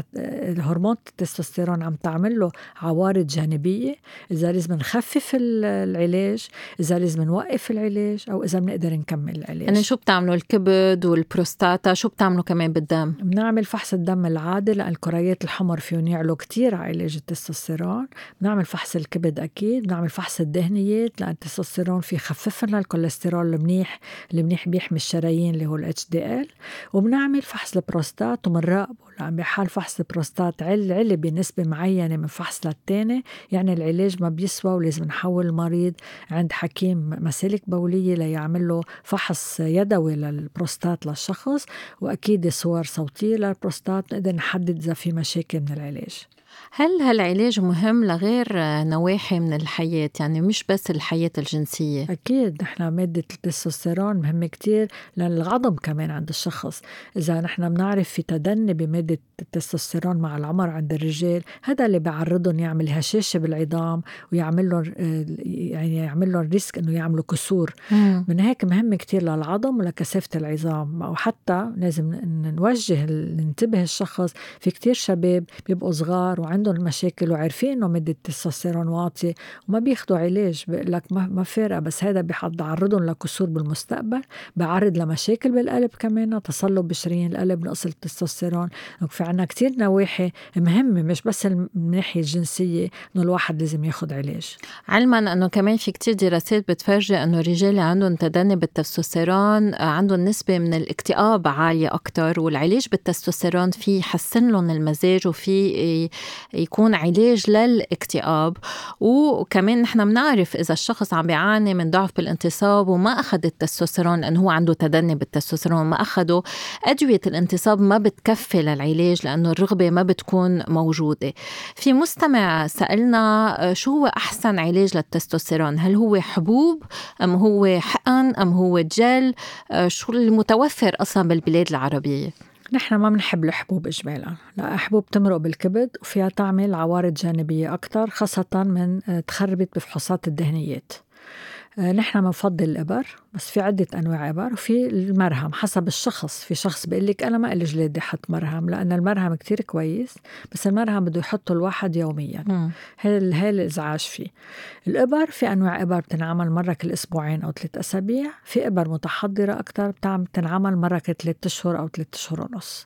هرمون 0.58 0.96
التستوستيرون 1.10 1.84
عم 1.84 1.96
تعمل 1.96 2.40
له 2.40 2.52
عوارض 2.78 3.28
جانبية 3.28 3.96
إذا 4.32 4.52
لازم 4.52 4.74
نخفف 4.74 5.32
العلاج 5.36 6.48
إذا 6.80 7.00
لازم 7.00 7.24
نوقف 7.24 7.72
العلاج 7.72 8.26
أو 8.32 8.44
إذا 8.44 8.60
بنقدر 8.60 8.94
نكمل 8.94 9.38
العلاج. 9.38 9.62
يعني 9.62 9.84
شو 9.84 9.96
بتعملوا؟ 9.96 10.36
الكبد 10.36 11.06
والبروستاتا 11.06 11.94
شو 11.94 12.10
بتعملوا 12.10 12.44
كمان 12.44 12.74
بالدم؟ 12.74 13.14
بنعمل 13.22 13.66
فحص 13.72 13.94
الدم 13.94 14.26
العادي 14.26 14.74
لأن 14.74 14.88
الكريات 14.88 15.44
الحمر 15.44 15.80
فيهم 15.80 16.08
يعلو 16.08 16.36
كتير 16.36 16.76
على 16.76 16.86
علاج 16.86 17.16
التستوستيرون. 17.16 18.08
بنعمل 18.42 18.66
فحص 18.66 18.96
الكبد 18.96 19.40
أكيد 19.40 19.84
بنعمل 19.84 20.10
فحص 20.10 20.40
الدهنيات 20.40 21.22
لأن 21.22 21.30
التستوستيرون 21.30 22.02
في 22.02 22.16
يخفف 22.16 22.66
لنا 22.66 22.80
الكوليسترول 22.80 23.54
المنيح 23.54 24.00
اللي 24.32 24.44
منيح 24.44 24.70
بيحمي 24.70 24.96
الشرايين 24.96 25.54
اللي 25.54 25.66
هو 25.66 26.26
ال 26.42 26.43
HDL 26.43 26.48
وبنعمل 26.94 27.42
فحص 27.42 27.76
البروستات 27.76 28.48
وبنراقبه 28.48 29.11
بحال 29.30 29.70
فحص 29.70 30.00
البروستات 30.00 30.64
عل 30.64 30.92
علي 30.92 31.16
بنسبة 31.16 31.64
معينة 31.64 32.18
من 32.18 32.28
فحص 32.28 32.66
للتاني. 32.66 33.24
يعني 33.52 33.74
العلاج 33.74 34.22
ما 34.22 34.30
بيسوى 34.30 34.74
ولازم 34.74 35.04
نحول 35.04 35.46
المريض 35.46 35.94
عند 36.32 36.52
حكيم 36.52 37.10
مسالك 37.10 37.70
بولية 37.70 38.16
ليعمل 38.16 38.68
له 38.68 38.82
فحص 39.04 39.60
يدوي 39.60 40.16
للبروستات 40.16 41.06
للشخص 41.06 41.66
وأكيد 42.02 42.48
صور 42.48 42.84
صوتية 42.84 43.36
للبروستات 43.36 44.14
نقدر 44.14 44.36
نحدد 44.36 44.78
إذا 44.78 44.94
في 44.94 45.12
مشاكل 45.12 45.60
من 45.60 45.72
العلاج. 45.74 46.28
هل 46.72 47.02
هالعلاج 47.02 47.60
مهم 47.60 48.06
لغير 48.06 48.48
نواحي 48.84 49.40
من 49.40 49.54
الحياة؟ 49.54 50.10
يعني 50.20 50.42
مش 50.42 50.64
بس 50.70 50.92
الحياة 50.92 51.32
الجنسية. 51.38 52.08
أكيد 52.10 52.64
نحن 52.64 52.88
مادة 52.88 53.24
التستوستيرون 53.34 54.16
مهمة 54.16 54.48
كتير 54.48 54.88
للعظم 55.18 55.76
كمان 55.76 56.12
عند 56.12 56.30
الشخص. 56.30 56.82
إذا 57.18 57.42
نحن 57.42 57.70
بنعرف 57.70 58.10
في 58.10 58.22
تدني 58.22 58.74
بمادة 58.74 59.20
التستوستيرون 59.42 60.18
مع 60.18 60.38
العمر 60.38 60.70
عند 60.70 60.94
الرجال 60.94 61.44
هذا 61.64 61.86
اللي 61.86 62.00
بيعرضهم 62.00 62.60
يعمل 62.60 62.90
هشاشة 62.90 63.38
بالعظام 63.38 64.02
ويعمل 64.32 64.70
لهم 64.70 64.94
يعني 65.40 65.96
يعمل 65.96 66.32
لهم 66.32 66.50
ريسك 66.50 66.78
إنه 66.78 66.92
يعملوا 66.92 67.24
كسور. 67.24 67.74
مم. 67.92 68.26
من 68.28 68.40
هيك 68.40 68.64
مهم 68.64 68.96
كتير 68.96 69.24
للعظم 69.24 69.80
ولكثافة 69.80 70.30
العظام. 70.36 71.02
وحتى 71.02 71.72
لازم 71.78 72.20
نوجه 72.56 73.06
ننتبه 73.06 73.82
الشخص 73.82 74.34
في 74.60 74.72
كتير 74.72 74.94
شباب 74.94 75.44
بيبقوا 75.68 75.92
صغار 75.92 76.41
وعندهم 76.42 76.76
مشاكل 76.76 77.32
وعارفين 77.32 77.72
إنه 77.72 77.88
مدة 77.88 78.12
التستوستيرون 78.12 78.88
واطية 78.88 79.34
وما 79.70 79.80
بياخدوا 79.80 80.18
علاج 80.18 80.64
بيقول 80.68 80.92
لك 80.92 81.04
ما, 81.12 81.44
فارقة 81.44 81.80
بس 81.80 82.04
هذا 82.04 82.22
بيعرضهم 82.22 83.04
لكسور 83.04 83.50
بالمستقبل 83.50 84.22
بيعرض 84.56 84.98
لمشاكل 84.98 85.52
بالقلب 85.52 85.90
كمان 86.00 86.42
تصلب 86.42 86.88
بشرايين 86.88 87.32
القلب 87.32 87.66
نقص 87.66 87.86
التستوستيرون. 87.86 88.70
في 89.10 89.24
عنا 89.24 89.46
كتير 89.46 89.72
نواحي 89.78 90.32
مهمة 90.56 91.02
مش 91.02 91.22
بس 91.22 91.46
من 91.46 91.68
الناحية 91.76 92.22
الجنسية 92.22 92.90
إنه 93.16 93.24
الواحد 93.24 93.62
لازم 93.62 93.84
ياخد 93.84 94.14
علاج. 94.14 94.58
علما 94.88 95.34
إنه 95.34 95.48
كمان 95.48 95.78
في 95.78 95.92
كتير 95.92 96.14
دراسات 96.14 96.72
بتفرجي 96.72 97.18
إنه 97.18 97.40
الرجال 97.40 97.70
اللي 97.70 97.82
عندهم 97.82 98.16
تدني 98.16 98.56
بالتستوستيرون 98.56 99.76
عندهم 99.76 100.26
نسبة 100.26 100.60
من 100.60 100.74
الاكتئاب 100.74 101.48
عالية 101.48 101.94
أكتر 101.94 102.40
والعلاج 102.40 102.88
بالتستوستيرون 102.92 103.72
في 103.72 103.98
يحسن 103.98 104.52
لهم 104.52 104.70
المزاج 104.70 105.28
وفي 105.28 106.10
يكون 106.54 106.96
علاج 106.96 107.50
للاكتئاب. 107.50 108.58
وكمان 109.00 109.82
نحن 109.82 110.06
بنعرف 110.06 110.56
إذا 110.56 110.74
الشخص 110.74 111.14
عم 111.14 111.28
بيعاني 111.28 111.74
من 111.74 111.90
ضعف 111.92 112.10
بالانتصاب 112.16 112.88
وما 112.88 113.10
أخذ 113.20 113.40
التستوستيرون 113.46 114.22
لأنه 114.22 114.40
هو 114.42 114.50
عنده 114.50 114.74
تدني 114.74 115.16
بالتستوستيرون 115.16 115.86
ما 115.86 116.02
أخده 116.02 116.44
أدوية 116.86 117.22
الانتصاب 117.28 117.82
ما 117.82 117.98
بتكفي 117.98 118.62
للعلاج 118.62 119.26
لأنه 119.26 119.52
الرغبة 119.52 119.90
ما 119.90 120.04
بتكون 120.04 120.64
موجودة. 120.68 121.34
في 121.76 121.94
مستمع 121.94 122.68
سألنا 122.68 123.74
شو 123.74 123.92
هو 123.92 124.08
أحسن 124.08 124.60
علاج 124.60 124.98
للتستوستيرون؟ 124.98 125.80
هل 125.80 125.96
هو 125.96 126.16
حبوب 126.16 126.84
أم 127.22 127.36
هو 127.36 127.80
حقن 127.80 128.36
أم 128.36 128.54
هو 128.54 128.80
جل؟ 128.80 129.34
شو 129.88 130.14
المتوفر 130.14 130.96
أصلا 131.00 131.28
بالبلاد 131.28 131.70
العربية؟ 131.70 132.51
نحن 132.74 132.96
ما 132.96 133.10
بنحب 133.10 133.44
الحبوب 133.44 133.88
إجمالا 133.88 134.36
لا 134.58 134.78
حبوب 134.78 135.06
تمرق 135.06 135.38
بالكبد 135.38 135.90
وفيها 136.02 136.30
تعمل 136.30 136.76
عوارض 136.76 137.14
جانبية 137.14 137.74
أكثر 137.74 138.10
خاصة 138.10 138.46
من 138.54 139.02
تخربت 139.28 139.70
بفحوصات 139.76 140.28
الدهنيات. 140.28 140.94
آه، 140.94 141.11
نحن 141.80 142.22
بنفضل 142.22 142.66
الإبر 142.66 143.08
بس 143.34 143.50
في 143.50 143.62
عدة 143.62 143.88
أنواع 143.96 144.30
إبر. 144.30 144.54
وفي 144.54 144.88
المرهم 144.88 145.54
حسب 145.54 145.88
الشخص. 145.88 146.44
في 146.44 146.56
شخص 146.56 146.86
بيقول 146.86 147.08
لك 147.08 147.24
أنا 147.24 147.38
ما 147.38 147.54
إلي 147.54 147.64
جلادي 147.64 148.00
أحط 148.00 148.30
مرهم 148.30 148.70
لأن 148.70 148.92
المرهم 148.92 149.36
كتير 149.36 149.62
كويس 149.62 150.16
بس 150.52 150.68
المرهم 150.68 151.06
بده 151.06 151.20
يحطه 151.20 151.52
الواحد 151.52 151.96
يوميا. 151.96 152.44
هي 153.00 153.34
هي 153.34 153.50
الإزعاج 153.50 154.00
فيه. 154.00 154.28
الإبر 154.88 155.26
في 155.26 155.52
أنواع 155.52 155.82
إبر 155.82 156.00
بتنعمل 156.00 156.50
مرة 156.50 156.74
كل 156.74 156.92
أسبوعين 156.92 157.42
أو 157.42 157.52
ثلاث 157.52 157.78
أسابيع. 157.78 158.32
في 158.44 158.68
إبر 158.68 158.90
متحضرة 158.90 159.54
أكثر 159.54 159.94
بتنعمل 160.06 160.76
مرة 160.76 161.00
كل 161.00 161.14
ثلاث 161.14 161.36
أشهر 161.46 161.80
أو 161.80 161.88
ثلاث 161.88 162.08
أشهر 162.14 162.42
ونص. 162.42 162.86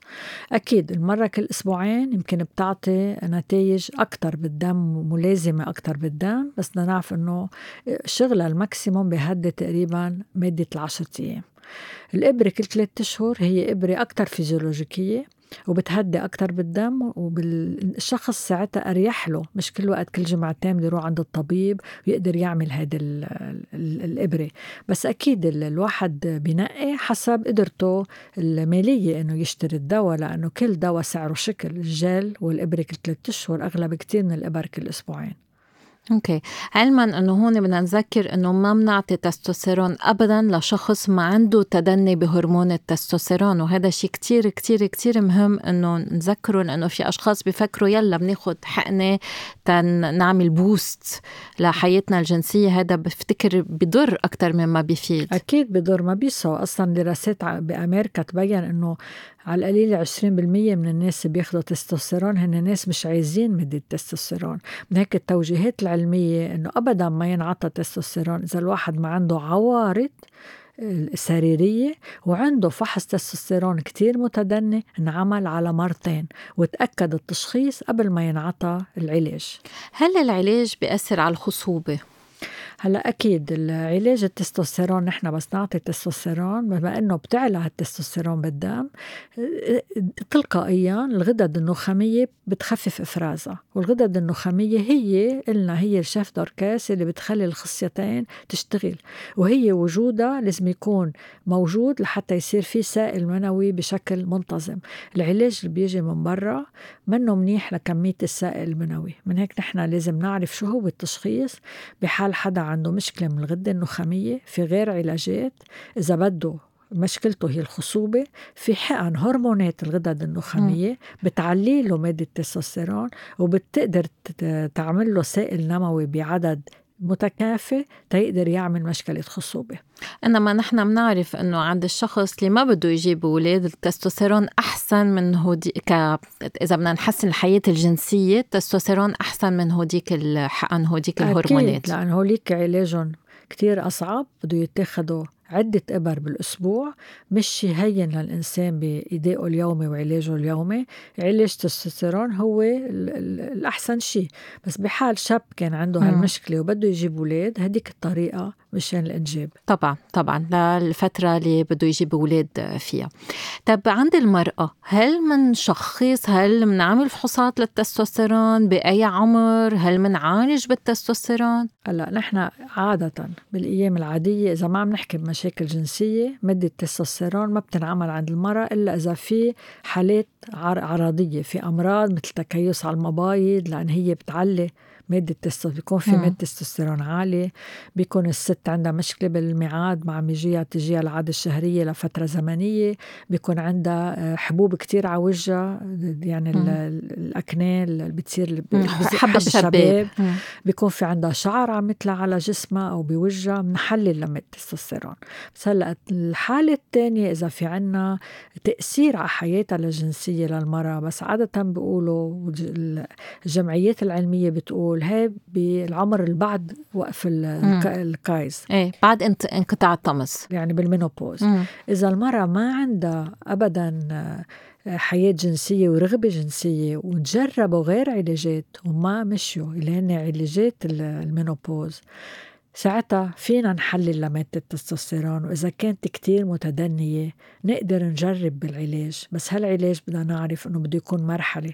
أكيد 0.51 0.91
المرة 0.91 1.27
كل 1.27 1.47
أسبوعين 1.51 2.13
يمكن 2.13 2.37
بتعطي 2.37 3.17
نتائج 3.23 3.89
أكثر 3.99 4.35
بالدم 4.35 5.09
ملازمة 5.11 5.69
أكثر 5.69 5.97
بالدم. 5.97 6.51
بس 6.57 6.69
بدنا 6.69 6.85
نعرف 6.85 7.13
إنه 7.13 7.49
شغلها 8.05 8.47
ال 8.75 8.80
maximum 8.80 9.09
بيهدي 9.09 9.51
تقريبا 9.51 10.19
مدة 10.35 10.67
العشرة 10.75 11.07
أيام. 11.19 11.41
الإبرة 12.13 12.49
كل 12.49 12.63
ثلاثة 12.63 12.91
أشهر 12.99 13.35
هي 13.39 13.71
إبرة 13.71 14.01
أكثر 14.01 14.25
فيزيولوجيكية 14.25 15.25
وبتهدي 15.67 16.17
أكتر 16.17 16.51
بالدم 16.51 17.11
وبالشخص 17.15 18.47
ساعتها 18.47 18.89
أريح 18.91 19.29
له. 19.29 19.43
مش 19.55 19.73
كل 19.73 19.89
وقت 19.89 20.09
كل 20.09 20.23
جمعتين 20.23 20.77
بده 20.77 20.85
يروح 20.85 21.05
عند 21.05 21.19
الطبيب 21.19 21.81
ويقدر 22.07 22.35
يعمل 22.35 22.71
هيدي 22.71 22.97
الإبرة. 23.73 24.47
بس 24.87 25.05
أكيد 25.05 25.45
الواحد 25.45 26.19
بنقي 26.43 26.97
حسب 26.97 27.43
قدرته 27.47 28.03
المالية 28.37 29.21
إنه 29.21 29.35
يشتري 29.35 29.77
الدواء 29.77 30.17
لأنه 30.17 30.51
كل 30.57 30.79
دواء 30.79 31.01
سعره 31.01 31.33
شكل 31.33 31.69
الجل 31.69 32.33
والإبرة 32.41 32.81
كل 32.81 32.95
ثلاثة 33.03 33.29
أشهر 33.29 33.65
أغلى 33.65 33.87
بكتير 33.87 34.23
من 34.23 34.31
الإبر 34.31 34.65
كل 34.65 34.87
أسبوعين. 34.87 35.44
أوكي. 36.11 36.41
علما 36.75 37.03
إنه 37.03 37.33
هون 37.33 37.61
بدنا 37.61 37.81
نذكر 37.81 38.33
إنه 38.33 38.51
ما 38.51 38.73
بنعطي 38.73 39.17
تستوستيرون 39.17 39.97
ابدا 40.01 40.41
لشخص 40.41 41.09
ما 41.09 41.23
عنده 41.23 41.63
تدني 41.63 42.15
بهرمون 42.15 42.71
التستوستيرون 42.71 43.61
وهذا 43.61 43.89
شيء 43.89 44.09
كتير 44.09 44.49
كتير 44.49 44.85
كتير 44.85 45.21
مهم 45.21 45.59
إنه 45.59 45.97
نذكره 45.97 46.63
لأنه 46.63 46.87
في 46.87 47.09
أشخاص 47.09 47.43
بفكروا 47.43 47.89
يلا 47.89 48.17
بناخد 48.17 48.57
حقنة 48.63 49.19
نعمل 50.17 50.49
بوست 50.49 51.21
لحياتنا 51.59 52.19
الجنسية 52.19 52.79
هذا 52.79 52.95
بفتكر 52.95 53.61
بضر 53.61 54.17
أكثر 54.23 54.53
مما 54.53 54.81
بيفيد. 54.81 55.33
أكيد 55.33 55.73
بضر 55.73 56.01
ما 56.01 56.13
بيسوى 56.13 56.63
أصلا 56.63 56.93
دراسات 56.93 57.45
بأمريكا 57.45 58.21
تبين 58.21 58.63
إنه 58.63 58.97
على 59.45 59.59
القليل 59.59 60.05
20% 60.05 60.23
من 60.23 60.87
الناس 60.87 61.25
اللي 61.25 61.33
بياخذوا 61.33 61.61
تستوستيرون. 61.61 62.37
هن 62.37 62.63
ناس 62.63 62.87
مش 62.87 63.05
عايزين 63.05 63.51
مدة 63.51 63.81
تستوستيرون 63.89 64.57
من 64.91 64.97
هيك 64.97 65.15
التوجيهات 65.15 65.81
العلمية 65.81 66.55
إنه 66.55 66.69
ابدا 66.75 67.09
ما 67.09 67.27
ينعطى 67.31 67.69
تستوستيرون 67.69 68.43
إذا 68.43 68.59
الواحد 68.59 68.99
ما 68.99 69.07
عنده 69.07 69.39
عوارض 69.39 70.09
السريرية 70.79 71.93
وعنده 72.25 72.69
فحص 72.69 73.05
تستوستيرون 73.05 73.79
كتير 73.79 74.17
متدني 74.17 74.85
انعمل 74.99 75.47
على 75.47 75.73
مرتين 75.73 76.27
وتأكد 76.57 77.13
التشخيص 77.13 77.83
قبل 77.83 78.09
ما 78.09 78.29
ينعطى 78.29 78.81
العلاج. 78.97 79.59
هل 79.91 80.17
العلاج 80.17 80.75
بيأثر 80.81 81.19
على 81.19 81.31
الخصوبة؟ 81.31 81.99
هلا 82.79 83.09
أكيد 83.09 83.51
العلاج 83.51 84.23
التستوستيرون 84.23 85.03
نحن 85.05 85.31
بس 85.31 85.47
نعطي 85.53 85.77
التستوستيرون 85.77 86.69
بما 86.69 86.97
إنه 86.97 87.15
بتعلى 87.15 87.65
التستوستيرون 87.65 88.41
بالدم 88.41 88.87
تلقائيا 90.29 91.05
الغدد 91.05 91.57
النخامية 91.57 92.29
بتخفف 92.47 93.01
إفرازها 93.01 93.59
والغدد 93.75 94.17
النخامية 94.17 94.79
هي 94.79 95.41
قلنا 95.47 95.79
هي 95.79 95.99
الشيف 95.99 96.31
دوركاس 96.35 96.91
اللي 96.91 97.05
بتخلي 97.05 97.45
الخصيتين 97.45 98.25
تشتغل 98.49 98.95
وهي 99.37 99.71
وجودها 99.71 100.41
لازم 100.41 100.67
يكون 100.67 101.11
موجود 101.47 102.01
لحتى 102.01 102.35
يصير 102.35 102.61
في 102.61 102.81
سائل 102.81 103.27
منوي 103.27 103.71
بشكل 103.71 104.25
منتظم. 104.25 104.77
العلاج 105.15 105.59
اللي 105.63 105.75
بيجي 105.75 106.01
من 106.01 106.23
برا 106.23 106.65
منه 107.07 107.35
منيح 107.35 107.73
لكمية 107.73 108.15
السائل 108.23 108.69
المنوي. 108.69 109.15
من 109.25 109.37
هيك 109.37 109.53
نحن 109.59 109.79
لازم 109.79 110.19
نعرف 110.19 110.55
شو 110.55 110.65
هو 110.65 110.87
التشخيص 110.87 111.55
بحال 112.01 112.33
حدا 112.35 112.61
عنده 112.65 112.91
مشكلة 112.91 113.27
من 113.27 113.39
الغدة 113.39 113.71
النخامية 113.71 114.41
في 114.45 114.63
غير 114.63 114.91
علاجات. 114.91 115.53
إذا 115.97 116.15
بده 116.15 116.55
مشكلته 116.91 117.49
هي 117.49 117.59
الخصوبة 117.59 118.23
في 118.55 118.75
حقن 118.75 119.15
هرمونات 119.17 119.83
الغدد 119.83 120.23
النخامية 120.23 120.97
بتعلي 121.23 121.81
له 121.81 121.97
مادة 121.97 122.23
التستوستيرون 122.25 123.09
وبتقدر 123.39 124.05
تعمل 124.75 125.13
له 125.13 125.21
سائل 125.21 125.67
نموي 125.67 126.05
بعدد 126.05 126.61
متكافئ 126.99 127.85
تيقدر 128.09 128.47
يعمل 128.47 128.83
مشكلة 128.83 129.21
خصوبة 129.21 129.79
إنما 130.25 130.53
نحن 130.53 130.83
بنعرف 130.89 131.35
إنه 131.35 131.57
عند 131.57 131.83
الشخص 131.83 132.37
اللي 132.37 132.49
ما 132.49 132.63
بده 132.63 132.89
يجيب 132.89 133.25
أولاد 133.25 133.65
التستوستيرون 133.65 134.47
أحسن 134.59 135.05
من 135.05 135.35
هودي 135.35 135.71
ك 135.71 135.91
إذا 136.61 136.75
بدنا 136.75 136.93
نحسن 136.93 137.27
الحياة 137.27 137.61
الجنسية 137.67 138.39
التستوستيرون 138.39 139.13
أحسن 139.21 139.53
من 139.53 139.71
هوديك 139.71 140.13
الحقن 140.13 140.85
هوديك 140.85 141.21
الهرمونات. 141.21 141.75
أكيد 141.75 141.89
لأن 141.89 142.09
هوليك 142.09 142.51
علاجهم 142.51 143.11
كتير 143.49 143.87
أصعب 143.87 144.25
بده 144.43 144.57
يتاخدوا 144.57 145.25
عدة 145.49 145.81
إبر 145.91 146.19
بالأسبوع 146.19 146.93
مش 147.31 147.65
هين 147.69 148.09
للإنسان 148.09 148.79
بإيدائه 148.79 149.45
اليومي 149.47 149.87
وعلاجه 149.87 150.35
اليومي. 150.35 150.85
علاج 151.19 151.55
تستوستيرون 151.55 152.31
هو 152.31 152.61
الأحسن 152.61 153.99
شيء. 153.99 154.27
بس 154.67 154.77
بحال 154.77 155.19
شاب 155.19 155.41
كان 155.57 155.73
عنده 155.73 155.99
هالمشكلة 155.99 156.59
وبده 156.59 156.87
يجيب 156.87 157.17
أولاد 157.17 157.53
هديك 157.59 157.89
الطريقة 157.89 158.53
مشان 158.75 159.05
الإنجاب. 159.05 159.49
طبعا 159.65 159.95
طبعا. 160.13 160.47
للفترة 160.79 161.37
اللي 161.37 161.63
بده 161.63 161.87
يجيب 161.87 162.15
أولاد 162.15 162.77
فيها. 162.79 163.09
طب 163.65 163.81
عند 163.85 164.15
المرأة 164.15 164.71
هل 164.81 165.21
منشخص 165.21 166.29
هل 166.29 166.65
منعمل 166.65 167.09
فحوصات 167.09 167.59
للتستوستيرون 167.59 168.69
بأي 168.69 169.03
عمر؟ 169.03 169.75
هل 169.75 169.99
منعالج 169.99 170.67
بالتستوستيرون؟ 170.67 171.67
هلا 171.87 172.11
نحن 172.11 172.49
عادة 172.75 173.29
بالأيام 173.53 173.97
العادية 173.97 174.51
إذا 174.51 174.67
ما 174.67 174.79
عم 174.79 174.89
نحكي 174.89 175.17
بمشاكل 175.17 175.65
جنسية 175.65 176.39
مادة 176.43 176.67
التستوستيرون 176.67 177.49
ما 177.49 177.59
بتنعمل 177.59 178.09
عند 178.09 178.29
المرأة 178.29 178.65
إلا 178.65 178.95
إذا 178.95 179.13
في 179.13 179.53
حالات 179.83 180.27
عرضية 180.53 181.41
في 181.41 181.63
أمراض 181.63 182.11
مثل 182.11 182.21
تكيس 182.21 182.85
على 182.85 182.93
المبايض 182.93 183.69
لأن 183.69 183.89
هي 183.89 184.13
بتعلي 184.13 184.69
مادة 185.09 185.35
بيكون 185.65 185.99
في 185.99 186.11
مادة 186.11 186.35
تستوستيرون 186.39 187.01
عالي. 187.01 187.51
بيكون 187.95 188.25
الست 188.25 188.69
عندها 188.69 188.91
مشكلة 188.91 189.29
بالميعاد 189.29 190.05
مع 190.05 190.21
ميجيها 190.21 190.63
تجيها 190.63 190.99
العادة 190.99 191.29
الشهرية 191.29 191.83
لفترة 191.83 192.25
زمنية. 192.25 192.93
بيكون 193.29 193.59
عندها 193.59 194.33
آه، 194.33 194.35
حبوب 194.35 194.75
كتير 194.75 195.07
على 195.07 195.21
وجهها 195.21 195.79
يعني 196.21 196.51
الأكنة 196.51 197.83
اللي 197.83 198.11
بتصير 198.11 198.63
حب 199.03 199.35
الشباب 199.35 200.07
بيكون 200.65 200.89
في 200.89 201.05
عندها 201.05 201.31
شعر 201.31 201.71
عم 201.71 201.89
يطلع 201.89 202.21
على 202.21 202.37
جسمها 202.37 202.89
أو 202.89 203.03
بوجهها 203.03 203.61
بنحلل 203.61 204.19
لما 204.19 204.39
التستوستيرون 204.39 205.15
بس 205.55 205.67
هلأ 205.67 205.95
الحالة 206.11 206.73
الثانية 206.73 207.31
إذا 207.31 207.47
في 207.47 207.65
عنا 207.65 208.19
تأثير 208.63 209.17
على 209.17 209.27
حياتها 209.27 209.75
الجنسية 209.75 210.47
للمرأة 210.47 210.99
بس 210.99 211.23
عادة 211.23 211.61
بيقولوا 211.61 212.51
الجمعيات 213.45 214.03
العلمية 214.03 214.49
بتقول 214.49 214.94
هي 215.03 215.31
بالعمر 215.47 216.23
اللي 216.23 216.35
بعد 216.35 216.77
وقف 216.93 217.27
الكايز. 217.85 218.65
إيه 218.71 218.91
بعد 219.03 219.23
انقطاع 219.53 219.93
الطمث. 219.93 220.47
يعني 220.51 220.73
بال 220.73 220.85
menopause. 220.85 221.43
مم. 221.43 221.63
إذا 221.89 222.09
المرأة 222.09 222.45
ما 222.45 222.75
عندها 222.75 223.35
أبدا 223.47 223.99
حياة 224.87 225.31
جنسية 225.31 225.89
ورغبة 225.89 226.29
جنسية 226.29 226.97
وجربوا 226.97 227.83
غير 227.83 228.09
علاجات 228.09 228.65
وما 228.85 229.23
مشيوا 229.23 229.73
اللي 229.73 229.99
هن 229.99 230.11
علاجات 230.11 230.75
ال 230.85 230.97
menopause 230.97 232.01
ساعتها 232.73 233.33
فينا 233.37 233.73
نحلل 233.73 234.21
لمادة 234.21 234.47
التستوستيرون. 234.55 235.45
وإذا 235.45 235.69
كانت 235.69 236.07
كتير 236.07 236.45
متدنية 236.45 237.31
نقدر 237.63 238.03
نجرب 238.03 238.59
بالعلاج. 238.59 239.25
بس 239.31 239.53
هالعلاج 239.53 239.99
بدنا 240.07 240.23
نعرف 240.23 240.67
إنه 240.67 240.79
بده 240.79 240.97
يكون 240.97 241.27
مرحلة. 241.27 241.71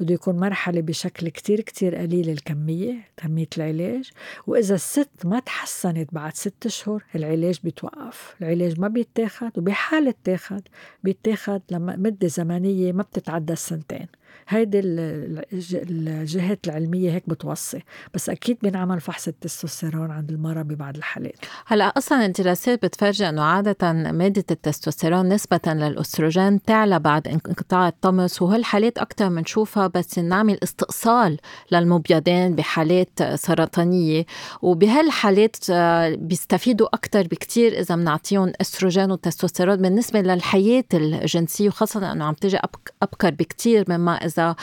بده 0.00 0.14
يكون 0.14 0.36
مرحلة 0.36 0.80
بشكل 0.80 1.28
كتير 1.28 1.60
كتير 1.60 1.96
قليل 1.96 2.30
الكمية 2.30 2.94
كمية 3.16 3.48
العلاج. 3.56 4.10
وإذا 4.46 4.74
الست 4.74 5.10
ما 5.24 5.40
تحسنت 5.40 6.14
بعد 6.14 6.34
ست 6.34 6.66
أشهر 6.66 7.04
العلاج 7.14 7.58
بيتوقف. 7.64 8.34
العلاج 8.40 8.80
ما 8.80 8.88
بيتاخد 8.88 9.58
وبحال 9.58 10.08
اتاخد 10.08 10.62
بيتاخد 11.04 11.62
لما 11.70 11.96
مدة 11.96 12.28
زمنية 12.28 12.92
ما 12.92 13.02
بتتعدى 13.02 13.52
السنتين. 13.52 14.06
هيدي 14.48 14.80
الجهات 14.84 16.60
العلمية 16.66 17.10
هيك 17.10 17.28
بتوصي 17.28 17.82
بس 18.14 18.30
أكيد 18.30 18.58
بينعمل 18.62 19.00
فحص 19.00 19.28
التستوستيرون 19.28 20.10
عند 20.10 20.30
المراه 20.30 20.62
ببعض 20.62 20.96
الحالات. 20.96 21.36
هلا 21.66 21.84
أصلا 21.84 22.26
الدراسات 22.26 22.84
بتفرجي 22.84 23.28
إنه 23.28 23.42
عادة 23.42 23.92
مادة 23.92 24.44
التستوستيرون 24.50 25.28
نسبة 25.28 25.60
للأستروجين 25.66 26.62
تعلى 26.62 26.98
بعد 26.98 27.28
انقطاع 27.28 27.88
الطمس 27.88 28.42
وهالحالات 28.42 28.98
أكثر 28.98 29.28
بنشوفها 29.28 29.86
بس 29.86 30.18
نعمل 30.18 30.58
استئصال 30.62 31.38
للمبيضين 31.72 32.54
بحالات 32.54 33.22
سرطانية 33.34 34.26
وبهالحالات 34.62 35.56
آه، 35.70 36.14
بيستفيدوا 36.14 36.86
أكثر 36.94 37.22
بكثير 37.22 37.78
إذا 37.78 37.96
بنعطيهم 37.96 38.52
أستروجين 38.60 39.10
وتستوستيرون 39.10 39.76
بالنسبة 39.76 40.20
للحياة 40.20 40.84
الجنسية 40.94 41.68
وخاصة 41.68 42.12
إنه 42.12 42.24
عم 42.24 42.34
تجي 42.34 42.58
أبكر 43.02 43.30
بكثير 43.30 43.84
مما 43.88 44.26
إذا 44.38 44.56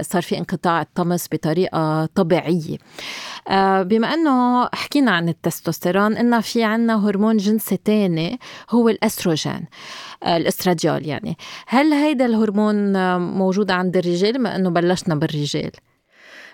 صار 0.00 0.22
في 0.22 0.38
انقطاع 0.38 0.80
الطمس 0.80 1.26
بطريقة 1.32 2.06
طبيعية. 2.06 2.78
آه، 3.48 3.82
بما 3.82 4.14
أنه 4.14 4.64
حكينا 4.72 5.10
عن 5.10 5.28
التستوستيرون 5.28 6.16
إن 6.16 6.40
في 6.40 6.64
عنا 6.64 7.08
هرمون 7.08 7.36
جنسي 7.36 7.76
تاني 7.76 8.38
هو 8.70 8.88
الأستروجين 8.88 9.66
آه، 10.22 10.36
الأستراديول 10.36 11.06
يعني. 11.06 11.36
هل 11.66 11.92
هيدا 11.92 12.26
الهرمون 12.26 12.92
موجود 13.16 13.70
عند 13.70 13.96
الرجال؟ 13.96 14.32
بما 14.38 14.56
أنه 14.56 14.70
بلشنا 14.70 15.14
بالرجال. 15.14 15.70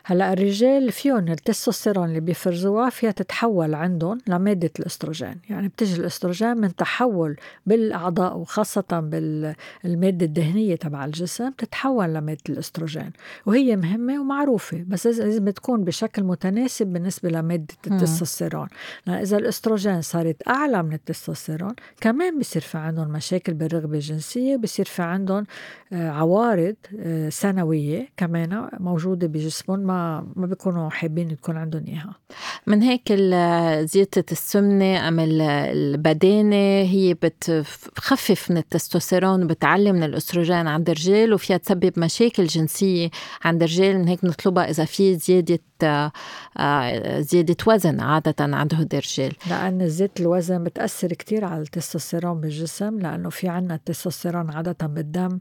هلا 0.08 0.32
الرجال 0.32 0.92
فيهم 0.92 1.28
التستوستيرون 1.28 2.08
اللي 2.08 2.20
بيفرزوها 2.20 2.90
فيها 2.90 3.10
تتحول 3.10 3.74
عندهم 3.74 4.18
لمادة 4.26 4.70
الأستروجين. 4.78 5.34
يعني 5.50 5.68
بتجي 5.68 6.00
الأستروجين 6.00 6.56
من 6.56 6.76
تحول 6.76 7.36
بالأعضاء 7.66 8.36
وخاصة 8.36 9.00
بالمادة 9.00 10.26
الدهنية 10.26 10.76
تبع 10.76 11.04
الجسم 11.04 11.50
تتحول 11.50 12.14
لمادة 12.14 12.40
الأستروجين 12.48 13.10
وهي 13.46 13.76
مهمة 13.76 14.20
ومعروفة. 14.20 14.84
بس 14.88 15.06
لازم 15.06 15.50
تكون 15.50 15.84
بشكل 15.84 16.22
متناسب 16.22 16.86
بالنسبة 16.86 17.28
لمادة 17.28 17.74
التستوستيرون. 17.86 18.68
لأن 19.06 19.16
إذا 19.16 19.36
الأستروجين 19.36 20.02
صارت 20.02 20.48
أعلى 20.48 20.82
من 20.82 20.92
التستوستيرون 20.92 21.74
كمان 22.00 22.38
بصير 22.38 22.62
في 22.62 22.78
عندهم 22.78 23.08
مشاكل 23.08 23.54
بالرغبة 23.54 23.94
الجنسية 23.94 24.56
بصير 24.56 24.84
في 24.84 25.02
عندهم 25.02 25.46
آه، 25.92 26.10
عوارض 26.10 26.76
آه، 26.98 27.28
سنوية 27.28 28.08
كمان 28.16 28.68
موجودة 28.80 29.26
بجسمهم 29.26 29.80
ما 29.80 29.95
ما 30.36 30.46
بيكونوا 30.46 30.90
حابين 30.90 31.30
يكون 31.30 31.56
عندهم 31.56 31.84
إياها. 31.88 32.14
من 32.66 32.82
هيك 32.82 33.12
زيادة 33.82 34.24
السمنة 34.32 35.08
أم 35.08 35.20
البدانة 35.20 36.82
هي 36.90 37.14
بتخفف 37.14 38.50
من 38.50 38.56
التستوستيرون 38.56 39.44
وبتعلي 39.44 39.92
من 39.92 40.02
الأستروجين 40.02 40.66
عند 40.66 40.90
الرجال 40.90 41.34
وفيها 41.34 41.56
تسبب 41.56 41.92
مشاكل 41.98 42.44
جنسية 42.44 43.10
عند 43.44 43.62
الرجال. 43.62 43.98
من 43.98 44.08
هيك 44.08 44.22
بنطلبها 44.22 44.70
إذا 44.70 44.84
في 44.84 45.14
زيادة 45.14 45.60
آه، 45.82 47.20
زيادة 47.20 47.56
وزن 47.66 48.00
عادة 48.00 48.34
عند 48.40 48.72
الرجال. 48.72 49.32
لأن 49.50 49.88
زيادة 49.88 50.12
الوزن 50.20 50.64
بتأثر 50.64 51.08
كتير 51.08 51.44
على 51.44 51.62
التستوستيرون 51.62 52.40
بالجسم 52.40 52.98
لأنه 52.98 53.30
في 53.30 53.48
عنا 53.48 53.74
التستوستيرون 53.74 54.50
عادة 54.50 54.86
بالدم. 54.86 55.38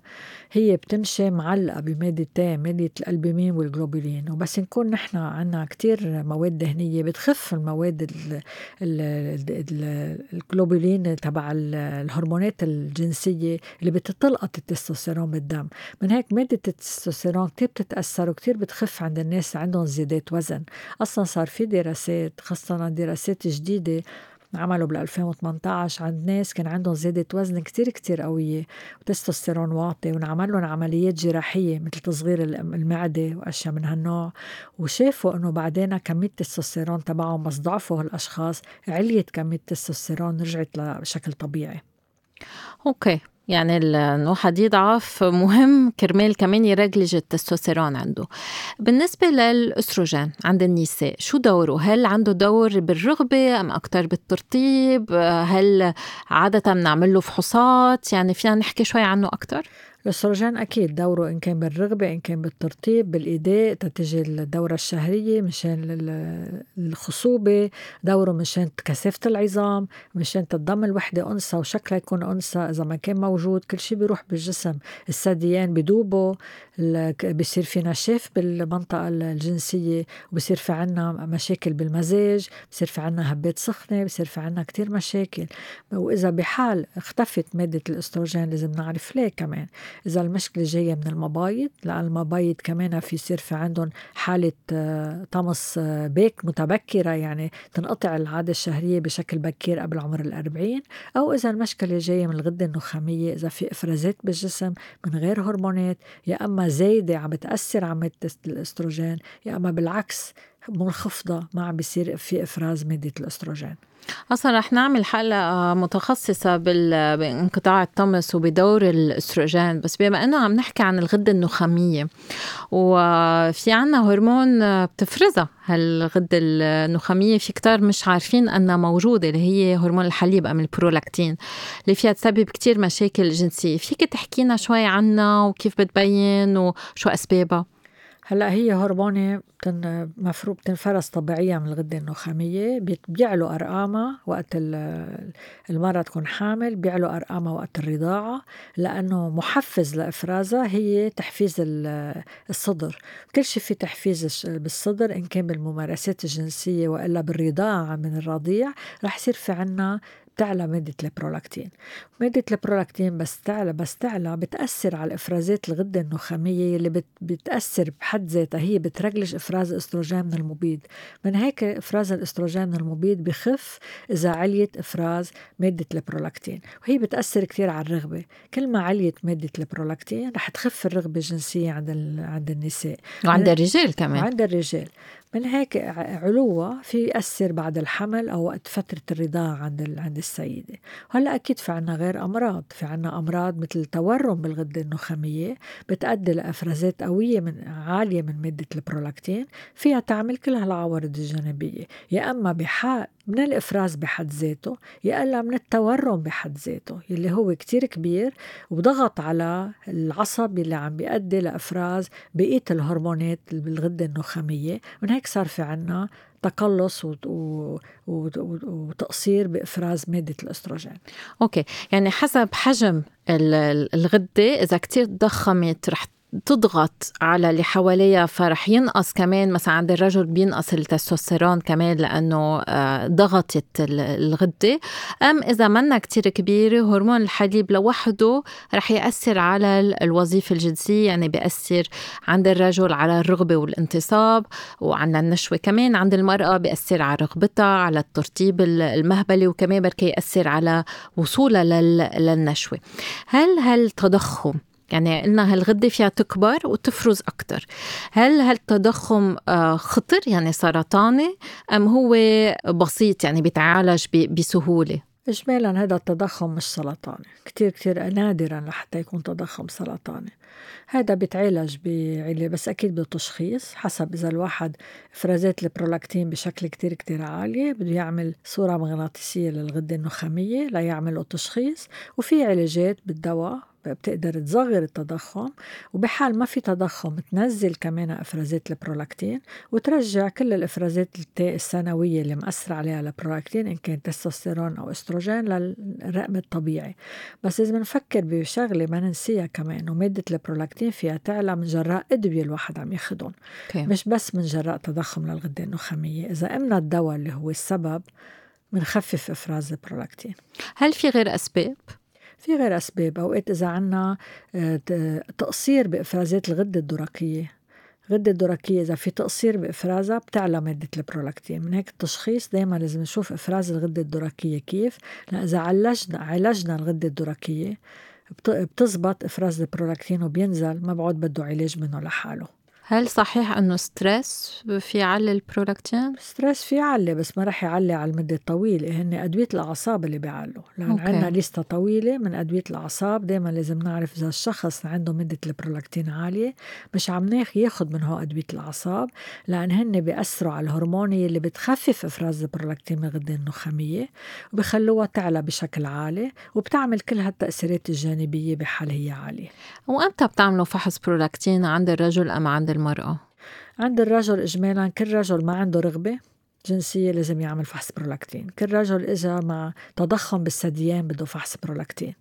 هي 0.52 0.76
بتمشي 0.78 1.30
معلقة 1.30 1.80
بمادتين 1.80 2.60
مادة 2.60 2.92
الألبومين 3.00 3.52
والجلوبولين. 3.52 4.26
وبس 4.36 4.60
نكون 4.60 4.90
نحن 4.90 5.18
عنا 5.18 5.66
كتير 5.66 6.24
مواد 6.24 6.58
دهنية 6.58 7.04
بتخف 7.04 7.54
المواد 7.54 8.12
الجلوبولين 10.34 11.16
تبع 11.16 11.52
الهرمونات 11.56 12.64
الجنسية 12.64 13.58
اللي 13.80 13.92
بتتلقط 13.92 14.58
التستوستيرون 14.58 15.32
بالدم. 15.32 15.68
من 16.02 16.12
هيك 16.12 16.34
مادة 16.34 16.60
التستوستيرون 16.68 17.48
كتير 17.48 17.68
بتتأثر 17.68 18.30
وكتير 18.30 18.58
بتخف 18.58 19.04
عند 19.04 19.20
الناس 19.20 19.56
عندهم 19.56 19.86
زيادات 19.86 20.34
وزن. 20.34 20.64
أصلا 21.02 21.24
صار 21.24 21.48
في 21.48 21.66
دراسات 21.66 22.34
خاصة 22.42 22.90
دراسات 22.90 23.48
جديدة 23.48 24.04
عملوا 24.56 24.88
بال 24.88 24.98
2018 24.98 26.06
عند 26.06 26.26
ناس 26.26 26.54
كان 26.54 26.68
عندهم 26.68 26.94
زيادة 26.94 27.26
وزن 27.34 27.60
كتير 27.60 27.90
كتير 27.90 28.22
قوية 28.22 28.68
وتستوستيرون 29.02 29.72
واطي 29.72 30.12
ونعمل 30.12 30.52
لهم 30.52 30.64
عمليات 30.64 31.14
جراحية 31.14 31.80
مثل 31.80 31.90
تصغير 31.90 32.44
المعدة 32.44 33.36
وأشياء 33.36 33.74
من 33.74 33.86
هالنوع. 33.86 34.34
وشافوا 34.80 35.36
إنه 35.36 35.52
بعدين 35.52 35.98
كمية 35.98 36.28
التستوستيرون 36.28 37.04
تبعهم 37.04 37.44
بس 37.44 37.60
ضعفوا 37.60 38.02
هالأشخاص 38.02 38.62
عليت 38.88 39.30
كمية 39.30 39.58
التستوستيرون 39.58 40.42
رجعت 40.42 40.70
لشكل 40.78 41.34
طبيعي. 41.34 41.82
أوكي. 42.88 43.20
يعني 43.48 43.78
الواحد 43.78 44.60
يضعف 44.60 45.24
مهم 45.24 45.92
كرمال 46.00 46.36
كمان 46.36 46.66
يرجلج 46.66 47.16
التستوستيرون 47.16 47.96
عنده 47.96 48.26
بالنسبة 48.80 49.28
للأستروجين 49.28 50.32
عند 50.46 50.64
النساء 50.64 51.16
شو 51.20 51.38
دوره؟ 51.38 51.82
هل 51.82 52.06
عنده 52.06 52.32
دور 52.32 52.80
بالرغبة 52.80 53.60
أم 53.60 53.72
أكتر 53.72 54.08
بالترطيب؟ 54.08 55.14
هل 55.48 55.94
عادة 56.30 56.74
بنعمل 56.74 57.14
له 57.14 57.20
فحوصات؟ 57.20 58.14
يعني 58.14 58.34
فينا 58.34 58.56
نحكي 58.56 58.84
شوي 58.84 59.02
عنه 59.02 59.28
أكتر؟ 59.28 59.70
الاستروجين 60.06 60.58
أكيد 60.58 60.96
دوره 60.96 61.30
إن 61.30 61.40
كان 61.40 61.60
بالرغبة 61.60 62.12
إن 62.12 62.20
كان 62.20 62.42
بالترطيب 62.42 63.12
بالإيداء 63.12 63.74
تتجي 63.74 64.22
الدوره 64.22 64.74
الشهرية 64.74 65.42
مشان 65.42 65.98
الخصوبة 66.78 67.70
دوره 68.04 68.32
مشان 68.32 68.70
كثافة 68.86 69.20
العظام 69.26 69.88
مشان 70.16 70.48
تضم 70.48 70.84
الوحدة 70.84 71.32
أنثى 71.32 71.58
وشكلها 71.58 71.98
يكون 71.98 72.24
أنثى 72.24 72.60
إذا 72.60 72.84
ما 72.84 72.96
كان 72.96 73.22
موجود. 73.22 73.66
كل 73.66 73.80
شيء 73.80 73.98
بيروح 73.98 74.24
بالجسم. 74.30 74.74
الثديان 75.10 75.74
بدوبوا 75.74 76.36
بصير 77.36 77.64
في 77.64 77.80
نشاف 77.80 78.30
بالمنطقة 78.36 79.08
الجنسية 79.08 80.06
وبصير 80.32 80.58
في 80.58 80.72
عنا 80.72 81.12
مشاكل 81.12 81.74
بالمزاج 81.74 82.48
بصير 82.72 82.88
في 82.88 83.02
عنا 83.02 83.34
هبات 83.34 83.60
سخنة 83.60 84.04
بصير 84.04 84.26
في 84.26 84.40
عنا 84.40 84.64
كتير 84.64 84.92
مشاكل. 84.92 85.46
وإذا 85.94 86.30
بحال 86.30 86.86
اختفت 86.98 87.56
مادة 87.56 87.82
الاستروجين 87.90 88.50
لازم 88.50 88.72
نعرف 88.72 89.16
ليه 89.16 89.32
كمان. 89.38 89.68
إذا 90.08 90.22
المشكلة 90.22 90.64
جاية 90.64 90.96
من 90.96 91.08
المبايض 91.08 91.70
لأن 91.84 92.06
المبايض 92.06 92.56
كمان 92.64 93.00
في 93.00 93.16
يصير 93.16 93.38
في 93.38 93.56
عندهم 93.56 93.90
حالة 94.14 94.52
آه، 94.74 95.28
طمس 95.32 95.78
آه، 95.78 96.08
بيك 96.08 96.46
متبكرة 96.46 97.10
يعني 97.10 97.52
تنقطع 97.74 98.16
العادة 98.16 98.52
الشهرية 98.52 99.00
بشكل 99.00 99.38
بكير 99.38 99.80
قبل 99.80 100.00
عمر 100.00 100.20
الأربعين. 100.20 100.82
أو 101.18 101.34
إذا 101.34 101.50
المشكلة 101.50 101.98
جاية 101.98 102.28
من 102.28 102.36
الغدة 102.36 102.66
النخامية 102.66 103.34
إذا 103.34 103.50
في 103.50 103.72
إفرازات 103.72 104.18
بالجسم 104.24 104.74
من 105.08 105.16
غير 105.16 105.42
هرمونات 105.42 105.98
يا 106.28 106.46
أما 106.46 106.68
زايدة 106.68 107.18
عم 107.18 107.30
بتأثر 107.30 107.86
عملية 107.86 108.12
الأستروجين 108.46 109.18
يا 109.46 109.56
أما 109.56 109.72
بالعكس 109.72 110.34
منخفضة 110.70 111.48
ما 111.54 111.66
عم 111.66 111.76
بيصير 111.76 112.18
في 112.18 112.44
إفراز 112.44 112.86
مادة 112.86 113.12
الأستروجين. 113.20 113.76
أصلا 114.32 114.58
رح 114.58 114.74
نعمل 114.74 115.06
حلقة 115.06 115.74
متخصصة 115.74 116.58
بانقطاع 117.16 117.84
الطمس 117.84 118.36
وبدور 118.36 118.82
الأستروجين 118.82 119.82
بس 119.82 119.96
بما 119.96 120.24
إنه 120.24 120.38
عم 120.38 120.54
نحكي 120.54 120.84
عن 120.84 121.00
الغدة 121.00 121.32
النخامية 121.32 122.08
وفي 122.72 123.72
عنا 123.72 124.10
هرمون 124.12 124.86
بتفرزها 124.86 125.50
هالغدة 125.66 126.28
النخامية 126.34 127.38
في 127.38 127.54
كتار 127.54 127.82
مش 127.82 128.08
عارفين 128.08 128.50
أنها 128.50 128.78
موجودة 128.78 129.30
اللي 129.30 129.40
هي 129.40 129.76
هرمون 129.76 130.06
الحليب 130.06 130.46
أم 130.48 130.60
البرولاكتين 130.60 131.38
اللي 131.86 131.96
فيها 131.96 132.12
تسبب 132.12 132.44
كتير 132.44 132.80
مشاكل 132.80 133.30
جنسية. 133.30 133.78
فيك 133.78 134.00
تحكينا 134.00 134.58
شوي 134.58 134.86
عنها 134.86 135.44
وكيف 135.44 135.82
بتبين 135.82 136.58
وشو 136.58 137.10
أسبابها؟ 137.10 137.66
هلا 138.28 138.52
هي 138.52 138.74
هرمونة 138.74 139.42
بتن 139.60 140.10
مفروض 140.18 140.56
بتنفرز 140.56 141.08
طبيعيا 141.08 141.60
من 141.60 141.68
الغدة 141.68 141.98
النخامية 141.98 142.80
بيعلوا 143.08 143.56
أرقامها 143.56 144.20
وقت 144.28 144.46
المرأة 145.70 146.02
تكون 146.02 146.28
حامل 146.28 146.76
بيعلوا 146.76 147.16
أرقامها 147.16 147.54
وقت 147.54 147.80
الرضاعة 147.80 148.42
لأنه 148.78 149.30
محفز 149.30 149.96
لإفرازها 149.96 150.68
هي 150.68 151.10
تحفيز 151.10 151.56
الصدر. 152.50 152.98
كل 153.36 153.44
شيء 153.46 153.64
في 153.64 153.74
تحفيز 153.74 154.46
بالصدر 154.48 155.16
إن 155.16 155.26
كان 155.26 155.48
بالممارسات 155.48 156.24
الجنسية 156.24 156.88
وإلا 156.88 157.22
بالرضاعة 157.22 157.96
من 157.96 158.18
الرضيع 158.18 158.74
رح 159.04 159.18
يصير 159.18 159.34
في 159.34 159.52
عنا 159.52 160.00
بتعلى 160.36 160.68
مادة 160.68 160.94
البرولاكتين. 161.04 161.70
مادة 162.22 162.44
البرولاكتين 162.52 163.18
بس 163.18 163.42
تعلى 163.42 163.74
بس 163.74 163.98
تعلى 163.98 164.38
بتأثر 164.38 164.96
على 164.96 165.08
الإفرازات 165.08 165.70
الغدة 165.70 166.02
النخامية 166.02 166.76
اللي 166.78 166.90
بت 166.90 167.06
بتأثر 167.22 167.90
بحد 168.00 168.28
ذاتها. 168.30 168.60
هي 168.60 168.80
بترجلج 168.80 169.36
إفراز 169.36 169.74
أستروجين 169.74 170.26
من 170.26 170.34
المبيض 170.34 170.80
من 171.26 171.36
هيك 171.36 171.64
إفراز 171.64 172.12
الأستروجين 172.12 172.68
من 172.68 172.76
المبيض 172.76 173.18
بخف 173.18 173.80
إذا 174.12 174.30
عليت 174.30 174.78
إفراز 174.78 175.32
مادة 175.60 175.86
البرولاكتين 175.94 176.62
وهي 176.88 176.98
بتأثر 176.98 177.44
كتير 177.44 177.70
على 177.70 177.86
الرغبة. 177.88 178.24
كل 178.54 178.68
ما 178.68 178.80
عليت 178.80 179.16
مادة 179.24 179.50
البرولاكتين 179.60 180.32
رح 180.36 180.50
تخف 180.50 180.86
الرغبة 180.86 181.16
الجنسية 181.20 181.72
عند 181.72 181.90
عند 182.20 182.52
النساء. 182.52 182.98
وعند 183.26 183.50
الرجال 183.50 183.96
كمان. 183.96 184.24
وعند 184.24 184.42
الرجال. 184.42 184.90
من 185.36 185.46
هيك 185.46 185.78
علوها 185.98 186.82
في 186.84 187.04
يأثر 187.04 187.52
بعد 187.52 187.78
الحمل 187.78 188.30
أو 188.30 188.44
وقت 188.44 188.68
فترة 188.68 189.02
الرضاعة 189.12 189.56
عند 189.56 189.96
عند 190.00 190.18
السيدة. 190.18 190.76
هلأ 191.10 191.36
أكيد 191.36 191.60
في 191.60 191.72
عنا 191.72 191.96
غير 191.96 192.26
أمراض. 192.26 192.64
في 192.70 192.86
عنا 192.86 193.20
أمراض 193.20 193.58
مثل 193.58 193.86
تورم 193.86 194.36
بالغدة 194.42 194.82
النخامية 194.82 195.56
بتأدي 195.90 196.34
لإفرازات 196.34 197.04
قوية 197.04 197.40
من 197.40 197.68
عالية 197.68 198.22
من 198.22 198.42
مادة 198.42 198.66
البرولاكتين. 198.76 199.46
فيها 199.74 200.00
تعمل 200.00 200.38
كل 200.38 200.54
هالعوارض 200.54 201.18
الجانبية. 201.18 201.86
يا 202.12 202.32
أما 202.32 202.52
بحق 202.52 203.10
من 203.28 203.40
الإفراز 203.40 203.96
بحد 203.96 204.32
ذاته 204.32 204.78
يا 205.04 205.24
إلا 205.24 205.42
من 205.42 205.54
التورم 205.54 206.22
بحد 206.22 206.58
ذاته 206.58 207.00
يلي 207.10 207.32
هو 207.32 207.56
كتير 207.56 207.86
كبير 207.86 208.34
وضغط 208.70 209.20
على 209.20 209.72
العصب 209.88 210.60
اللي 210.60 210.76
عم 210.76 210.98
بيؤدي 210.98 211.40
لإفراز 211.40 212.10
بقية 212.34 212.64
الهرمونات 212.72 213.40
بالغدة 213.52 214.06
النخامية 214.06 214.82
من 215.02 215.10
هيك 215.10 215.28
صار 215.28 215.46
في 215.46 215.62
عنا 215.62 216.10
تقلص 216.42 217.06
وتقصير 218.08 219.48
بإفراز 219.48 220.06
مادة 220.08 220.36
الأستروجين. 220.44 220.98
أوكي، 221.42 221.64
يعني 221.92 222.12
حسب 222.12 222.50
حجم 222.54 223.02
الغدة 223.30 224.64
إذا 224.64 224.78
كتير 224.78 225.06
ضخمت 225.06 225.90
رح 225.90 226.06
تضغط 226.46 227.14
على 227.22 227.50
اللي 227.50 227.64
حواليها 227.64 228.26
فرح. 228.26 228.70
ينقص 228.70 229.14
كمان 229.14 229.52
مثلا 229.52 229.74
عند 229.74 229.92
الرجل 229.92 230.26
بينقص 230.26 230.74
التستوستيرون 230.74 231.62
كمان 231.62 231.98
لأنه 231.98 232.62
آه، 232.62 233.08
ضغطت 233.08 233.66
الغدة. 233.80 234.80
أم 235.24 235.44
إذا 235.44 235.68
منا 235.68 235.98
كتير 235.98 236.24
كبيره 236.30 236.96
هرمون 236.96 237.22
الحليب 237.22 237.72
لوحده 237.72 238.44
رح 238.74 238.92
يأثر 238.92 239.40
على 239.40 239.96
الوظيفة 240.02 240.54
الجنسية 240.54 241.08
يعني 241.08 241.30
بيأثر 241.30 241.84
عند 242.28 242.48
الرجل 242.48 242.94
على 242.94 243.20
الرغبة 243.20 243.56
والانتصاب 243.56 244.46
وعلى 244.82 245.20
النشوة 245.20 245.58
كمان. 245.64 245.96
عند 245.96 246.14
المرأة 246.14 246.58
بيأثر 246.58 247.02
على 247.02 247.18
رغبتها 247.22 247.66
على 247.66 248.00
الترطيب 248.00 248.62
المهبلي 248.62 249.48
وكمان 249.48 249.82
بركي 249.82 250.06
يأثر 250.06 250.48
على 250.48 250.84
وصولها 251.18 251.64
للنشوة. 251.64 252.80
هل 253.28 253.60
هالتضخم 253.60 254.54
يعني 254.92 255.22
قلنا 255.22 255.54
هالغدة 255.54 255.90
فيها 255.90 256.10
تكبر 256.10 256.58
وتفرز 256.66 257.22
أكتر. 257.28 257.66
هل 258.12 258.42
هالتضخم 258.42 259.36
آه، 259.48 259.76
خطر؟ 259.76 260.20
يعني 260.28 260.52
سرطاني 260.52 261.36
أم 261.74 261.88
هو 261.88 262.16
بسيط 262.74 263.24
يعني 263.24 263.42
بيتعالج 263.42 264.06
بسهولة؟ 264.30 265.02
إجمالا 265.30 265.84
هذا 265.84 265.96
التضخم 265.96 266.50
مش 266.50 266.64
سرطاني 266.64 267.26
كتير 267.46 267.70
كتير 267.70 268.14
نادرا 268.14 268.60
لحتى 268.60 269.00
يكون 269.00 269.24
تضخم 269.24 269.68
سرطاني 269.68 270.32
هذا 270.88 271.14
بيتعالج 271.14 271.78
بعلاج 271.86 272.46
بس 272.46 272.70
أكيد 272.70 272.96
بتشخيص 272.96 273.74
حسب 273.74 274.14
إذا 274.14 274.30
الواحد 274.30 274.76
إفرازات 275.14 275.64
البرولاكتين 275.64 276.30
بشكل 276.30 276.68
كتير 276.68 276.94
كتير 276.94 277.22
عالية 277.22 277.74
بده 277.74 277.92
يعمل 277.92 278.36
صورة 278.44 278.78
مغناطيسية 278.78 279.50
للغدة 279.50 279.96
النخامية 279.96 280.68
ليعملوا 280.68 281.24
تشخيص 281.30 281.88
وفي 282.18 282.44
علاجات 282.44 282.98
بالدواء 283.06 283.60
بتقدر 283.94 284.40
تصغر 284.40 284.84
التضخم 284.84 285.50
وبحال 285.94 286.40
ما 286.40 286.46
في 286.46 286.62
تضخم 286.62 287.16
تنزل 287.16 287.76
كمان 287.76 288.12
أفرازات 288.12 288.72
البرولاكتين 288.72 289.42
وترجع 289.72 290.30
كل 290.30 290.54
الأفرازات 290.54 291.08
السنوية 291.40 292.22
اللي 292.22 292.36
مأثرة 292.36 292.76
عليها 292.76 293.00
البرولاكتين 293.00 293.68
إن 293.68 293.76
كان 293.76 294.02
تستوستيرون 294.02 294.78
أو 294.78 294.92
إستروجين 294.92 295.46
للرقم 295.46 296.36
الطبيعي. 296.36 296.96
بس 297.44 297.60
إذا 297.62 297.72
بنفكر 297.72 298.22
بشغلة 298.24 298.86
ما 298.90 299.00
ننسيها 299.00 299.46
كمان 299.46 299.90
ومادة 299.90 300.24
البرولاكتين 300.32 300.92
فيها 300.92 301.18
تعلى 301.18 301.56
من 301.56 301.64
جراء 301.64 302.06
أدوية 302.12 302.42
الواحد 302.42 302.80
عم 302.80 302.94
ياخذهم 302.94 303.32
مش 303.90 304.10
بس 304.10 304.36
من 304.36 304.42
جراء 304.42 304.78
تضخم 304.78 305.26
للغده 305.26 305.64
النخامية 305.64 306.32
إذا 306.32 306.56
قمنا 306.56 306.78
الدواء 306.78 307.16
اللي 307.16 307.34
هو 307.34 307.50
السبب 307.50 308.02
بنخفف 308.74 309.32
إفراز 309.32 309.72
البرولاكتين. 309.72 310.34
هل 310.76 310.94
في 310.94 311.10
غير 311.10 311.36
أسباب؟ 311.36 311.76
في 312.46 312.56
غير 312.56 312.78
أسباب 312.78 313.20
أوقات 313.20 313.50
إذا 313.50 313.68
عنا 313.68 314.18
آه، 314.56 314.82
تقصير 315.38 315.88
بإفرازات 315.88 316.50
الغدة 316.50 316.80
الدرقية. 316.80 317.52
الغدة 318.10 318.32
الدرقية 318.32 318.82
إذا 318.82 318.96
في 318.96 319.12
تقصير 319.12 319.58
بإفرازها 319.58 320.18
بتعلى 320.18 320.62
مادة 320.62 320.88
البرولاكتين 320.98 321.62
من 321.62 321.74
هيك 321.74 321.90
التشخيص 321.90 322.50
دايما 322.50 322.76
لازم 322.76 323.02
نشوف 323.02 323.34
إفراز 323.34 323.72
الغدة 323.72 324.02
الدرقية 324.02 324.60
كيف. 324.60 324.98
لأن 325.32 325.42
إذا 325.42 325.58
عالجنا 325.58 326.18
عالجنا 326.20 326.76
الغدة 326.76 327.08
الدرقية 327.08 327.80
بتزبط 328.48 329.24
إفراز 329.24 329.62
البرولاكتين 329.62 330.24
وبينزل 330.24 330.82
ما 330.82 330.94
بعد 330.94 331.16
بده 331.16 331.44
علاج 331.44 331.80
منه 331.80 332.00
لحاله. 332.00 332.48
هل 332.88 333.08
صحيح 333.10 333.58
أنه 333.58 333.76
stress 333.76 334.64
في 334.80 334.98
يعلي 334.98 335.32
البرولاكتين؟ 335.32 336.14
stress 336.20 336.64
في 336.64 336.76
يعلي 336.76 337.16
بس 337.16 337.38
ما 337.38 337.44
رح 337.44 337.64
يعلي 337.64 337.94
على 337.94 338.12
المدة 338.12 338.36
الطويلة. 338.36 339.02
هن 339.02 339.14
أدوية 339.14 339.48
الأعصاب 339.54 340.06
اللي 340.06 340.18
بيعلوا. 340.18 340.64
لأن 340.78 341.00
عندنا 341.00 341.30
لستة 341.30 341.62
طويلة 341.62 342.18
من 342.18 342.36
أدوية 342.36 342.64
الأعصاب. 342.70 343.28
دايما 343.28 343.50
لازم 343.50 343.80
نعرف 343.80 344.18
إذا 344.18 344.28
الشخص 344.28 344.86
عنده 344.86 345.14
مادة 345.14 345.38
البرولاكتين 345.46 346.10
عالية. 346.10 346.56
مش 346.94 347.10
عم 347.10 347.44
ياخد 347.56 347.94
من 347.94 348.04
هو 348.04 348.20
أدوية 348.20 348.44
الأعصاب 348.54 349.10
لأن 349.48 349.72
هن 349.72 350.02
بيأثروا 350.02 350.54
على 350.54 350.64
الهرمونية 350.64 351.26
اللي 351.26 351.40
بتخفف 351.40 352.06
إفراز 352.06 352.42
البرولاكتين 352.42 353.00
من 353.00 353.06
الغدة 353.06 353.36
النخامية 353.36 354.10
وبخلوها 354.54 355.06
تعلى 355.06 355.42
بشكل 355.42 355.86
عالي 355.86 356.32
وبتعمل 356.56 357.00
كل 357.00 357.20
هالتأثيرات 357.20 357.90
الجانبية 357.90 358.56
بحال 358.56 358.90
هي 358.92 359.12
عالية. 359.12 359.50
وأمتى 359.88 360.28
بتعملوا 360.28 360.66
فحص 360.66 361.00
برولاكتين 361.00 361.66
عند 361.66 361.90
الرجل 361.90 362.30
أم 362.30 362.48
عند 362.48 362.75
المرأة؟ 362.76 363.20
عند 363.80 364.02
الرجل 364.02 364.40
إجمالا 364.40 364.88
كل 364.88 365.14
رجل 365.14 365.46
ما 365.46 365.56
عنده 365.56 365.80
رغبة 365.80 366.20
جنسية 366.66 367.12
لازم 367.12 367.42
يعمل 367.42 367.66
فحص 367.66 367.92
برولاكتين. 367.92 368.48
كل 368.60 368.74
رجل 368.74 369.04
إذا 369.04 369.40
مع 369.40 369.74
تضخم 369.96 370.44
بالثديين 370.44 371.08
بده 371.08 371.26
فحص 371.26 371.58
برولاكتين. 371.64 372.14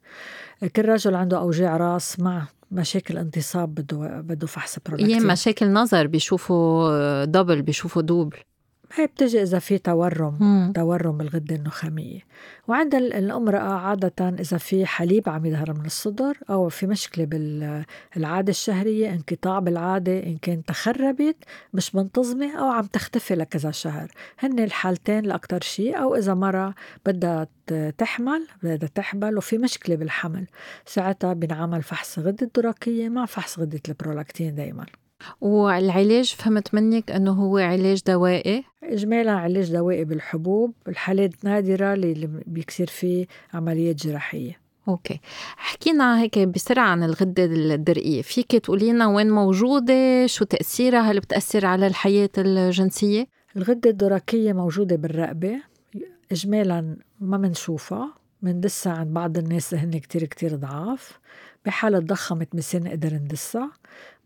كل 0.77 0.89
رجل 0.89 1.15
عنده 1.15 1.39
أوجاع 1.39 1.77
راس 1.77 2.21
مع 2.21 2.47
مشاكل 2.71 3.19
انتصاب 3.19 3.75
بده 3.75 4.21
بده 4.21 4.47
فحص 4.47 4.79
برولاكتين. 4.87 5.21
هي 5.21 5.27
مشاكل 5.27 5.73
نظر 5.73 6.07
بيشوفوا 6.07 7.25
دبل 7.25 7.63
بيشوفوا 7.63 8.03
دوبل 8.03 8.37
هي 8.97 9.07
بتجي 9.07 9.43
إذا 9.43 9.59
في 9.59 9.79
تورم 9.79 10.37
مم. 10.41 10.73
تورم 10.75 11.17
بالغدة 11.19 11.57
النخامية. 11.57 12.21
وعند 12.69 12.95
الأمرأة 12.95 13.73
عادة 13.73 14.29
إذا 14.29 14.59
في 14.59 14.87
حليب 14.87 15.29
عم 15.29 15.47
يظهر 15.47 15.73
من 15.73 15.87
الصدر 15.87 16.39
أو 16.51 16.69
في 16.69 16.87
مشكلة 16.87 17.25
بالعادة 17.25 18.51
الشهرية 18.51 19.11
انقطاع 19.11 19.59
بالعادة 19.59 20.23
إن 20.23 20.37
كان 20.37 20.65
تخربت 20.65 21.37
مش 21.75 21.95
منتظمة 21.95 22.59
أو 22.59 22.65
عم 22.65 22.87
تختفي 22.87 23.35
لكذا 23.35 23.71
شهر. 23.71 24.11
هن 24.39 24.59
الحالتين 24.59 25.25
لأكتر 25.25 25.61
شيء 25.61 26.03
أو 26.03 26.15
إذا 26.15 26.35
مرة 26.35 26.75
بدها 27.07 27.47
تحمل 27.99 28.47
بدها 28.63 28.89
تحبل 28.95 29.39
وفي 29.39 29.59
مشكلة 29.59 29.97
بالحمل. 29.97 30.47
ساعتها 30.87 31.33
بنعمل 31.33 31.83
فحص 31.83 32.19
غدة 32.19 32.47
الدرقية 32.47 33.09
مع 33.09 33.27
فحص 33.27 33.59
غدة 33.59 33.81
البرولاكتين 33.89 34.55
دايما. 34.55 34.87
والعلاج 35.41 36.35
فهمت 36.35 36.75
منك 36.75 37.11
إنه 37.11 37.33
هو 37.33 37.59
علاج 37.59 38.03
دوائي؟ 38.07 38.65
اجمالا 38.83 39.33
علاج 39.33 39.73
دوائي 39.73 40.05
بالحبوب 40.05 40.75
الحالات 40.89 41.45
نادره 41.45 41.95
اللي 41.95 42.31
بيصير 42.47 42.87
فيه 42.87 43.27
عمليات 43.55 43.97
جراحية. 43.97 44.61
أوكي. 44.89 45.21
حكينا 45.57 46.21
هيك 46.21 46.39
بسرعة 46.39 46.85
عن 46.85 47.03
الغدة 47.03 47.45
الدرقية. 47.45 48.23
فيك 48.23 48.57
تقولي 48.57 48.93
لنا 48.93 49.07
وين 49.07 49.31
موجودة؟ 49.31 50.27
شو 50.27 50.45
تأثيرها؟ 50.45 51.01
هل 51.01 51.21
بتأثر 51.21 51.67
على 51.67 51.87
الحياة 51.87 52.31
الجنسية؟ 52.39 53.27
الغدة 53.57 53.91
الدرقية 53.91 54.53
موجودة 54.53 54.97
بالرقبة. 54.97 55.61
اجمالا 56.33 56.97
ما 57.21 57.39
منشوفها 57.39 58.15
مندسها 58.43 58.93
عند 58.93 59.15
بعض 59.15 59.39
الناس 59.39 59.75
هن 59.75 59.91
كتير 59.91 60.25
كتير 60.25 60.57
ضعاف. 60.57 61.19
بحالة 61.67 61.99
ضخمت 61.99 62.57
بصير 62.57 62.83
نقدر 62.83 63.15
ندسها 63.15 63.71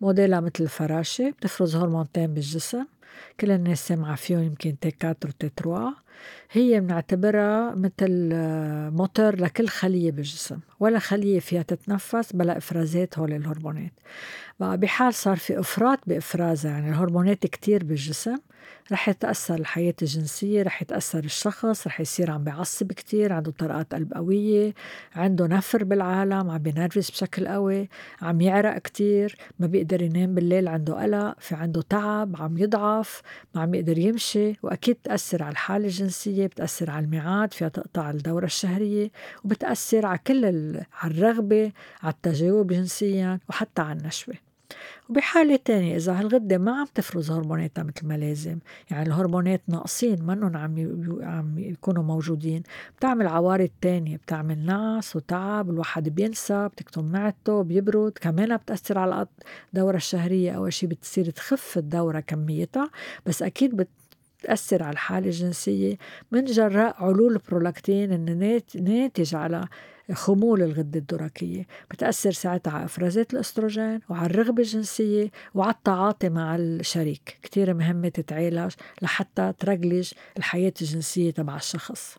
موديلها 0.01 0.41
مثل 0.41 0.53
الفراشة 0.61 1.31
بتفرز 1.31 1.77
هرمونتين 1.77 2.35
بالجسم 2.35 2.85
كل 3.41 3.51
الناس 3.51 3.89
سامعة 3.89 4.17
فيهم 4.17 4.43
يمكن 4.43 4.79
T4 4.81 5.17
و 5.25 5.31
T3 5.39 5.95
هي 6.51 6.81
بنعتبرها 6.81 7.75
مثل 7.75 8.31
آه، 8.33 8.91
موتور 8.91 9.37
لكل 9.37 9.69
خلية 9.69 10.11
بالجسم 10.13 10.59
ولا 10.81 10.99
خلية 10.99 11.41
فيها 11.41 11.63
تتنفس 11.63 12.33
بلا 12.33 12.57
إفرازات 12.59 13.19
هول 13.19 13.33
الهرمونات. 13.33 13.93
بقى 14.61 14.79
بحال 14.79 15.15
صار 15.15 15.37
في 15.37 15.61
إفراط 15.61 15.99
بإفرازها 16.07 16.71
يعني 16.71 16.89
الهرمونات 16.89 17.47
كتير 17.47 17.85
بالجسم 17.85 18.37
رح 18.93 19.09
يتأثر 19.09 19.55
الحياة 19.55 19.95
الجنسية 20.03 20.63
رح 20.63 20.83
يتأثر 20.83 21.25
الشخص 21.25 21.87
رح 21.87 22.01
يصير 22.01 22.31
عم 22.31 22.45
بيعصب 22.45 22.93
كتير 22.93 23.33
عنده 23.33 23.51
طرقات 23.51 23.95
قلب 23.95 24.15
قوية 24.15 24.75
عنده 25.15 25.47
نفر 25.47 25.85
بالعالم 25.85 26.51
عم 26.51 26.59
بينرفز 26.59 27.11
بشكل 27.11 27.49
قوي 27.49 27.89
عم 28.23 28.41
يعرق 28.41 28.79
كتير 28.79 29.37
ما 29.59 29.67
بيقدر 29.67 30.03
ينام 30.03 30.35
بالليل 30.35 30.69
عنده 30.69 31.03
قلق 31.03 31.35
في 31.41 31.55
عنده 31.55 31.83
تعب 31.83 32.37
عم 32.37 32.59
يضعف 32.59 33.23
ما 33.55 33.63
عم 33.63 33.75
يقدر 33.75 33.99
يمشي 33.99 34.53
وأكيد 34.63 34.97
تأثر 35.05 35.43
على 35.43 35.53
الحالة 35.53 35.87
الجنسية 35.87 36.47
بتأثر 36.47 36.91
على 36.91 37.05
الميعاد 37.05 37.53
فيها 37.53 37.69
تقطع 37.69 38.11
الدورة 38.11 38.45
الشهرية 38.45 39.11
وبتأثر 39.45 40.07
على 40.07 40.19
كل 40.27 40.45
على 40.45 40.85
الرغبة 41.05 41.73
على 42.03 42.15
التجاوب 42.15 42.73
جنسيا 42.73 43.39
وحتى 43.49 43.83
على 43.83 43.99
النشوة. 43.99 44.48
وبحالة 45.09 45.57
تانية 45.57 45.97
إذا 45.97 46.21
هالغدة 46.21 46.59
ما 46.59 46.81
عم 46.81 46.87
تفرز 46.95 47.31
هرموناتها 47.31 47.83
مثل 47.83 48.07
ما 48.07 48.15
لازم 48.15 48.59
يعني 48.91 49.07
الهرمونات 49.07 49.63
ناقصين 49.69 50.23
منهم 50.23 50.57
عم 51.23 51.59
يكونوا 51.59 52.03
موجودين. 52.03 52.63
بتعمل 52.97 53.27
عوارض 53.27 53.71
تانية 53.81 54.17
بتعمل 54.17 54.59
نعس 54.67 55.17
وتعب 55.17 55.71
الواحد 55.71 56.09
بينسى 56.09 56.69
بتكتم 56.69 57.05
معدته 57.05 57.63
بيبرد 57.63 58.13
كمان 58.21 58.57
بتأثر 58.57 58.99
على 58.99 59.27
الدورة 59.69 59.97
الشهرية 59.97 60.53
أول 60.53 60.73
شي 60.73 60.87
بتصير 60.87 61.31
تخف 61.31 61.79
الدورة 61.79 62.21
كميتها. 62.21 62.91
بس 63.27 63.43
أكيد 63.43 63.77
بت 63.77 63.89
تأثر 64.43 64.83
على 64.83 64.93
الحالة 64.93 65.27
الجنسية. 65.27 65.99
من 66.33 66.45
جراء 66.45 67.05
علول 67.05 67.33
البرولاكتين 67.33 68.13
الناتج 68.13 69.35
على 69.35 69.69
خمول 70.13 70.63
الغدة 70.63 70.99
الدرقية 70.99 71.67
بتأثر 71.91 72.31
ساعتها 72.31 72.71
على 72.73 72.85
إفرازات 72.85 73.35
الأستروجين 73.35 74.01
وعلى 74.09 74.27
الرغبة 74.27 74.63
الجنسية 74.63 75.31
وعلى 75.55 75.75
التعاطي 75.75 76.29
مع 76.29 76.57
الشريك. 76.57 77.39
كتير 77.43 77.75
مهمة 77.75 78.09
تتعالج 78.09 78.75
لحتى 79.03 79.53
ترجلج 79.59 80.13
الحياة 80.37 80.73
الجنسية 80.83 81.31
تبع 81.31 81.57
الشخص. 81.57 82.19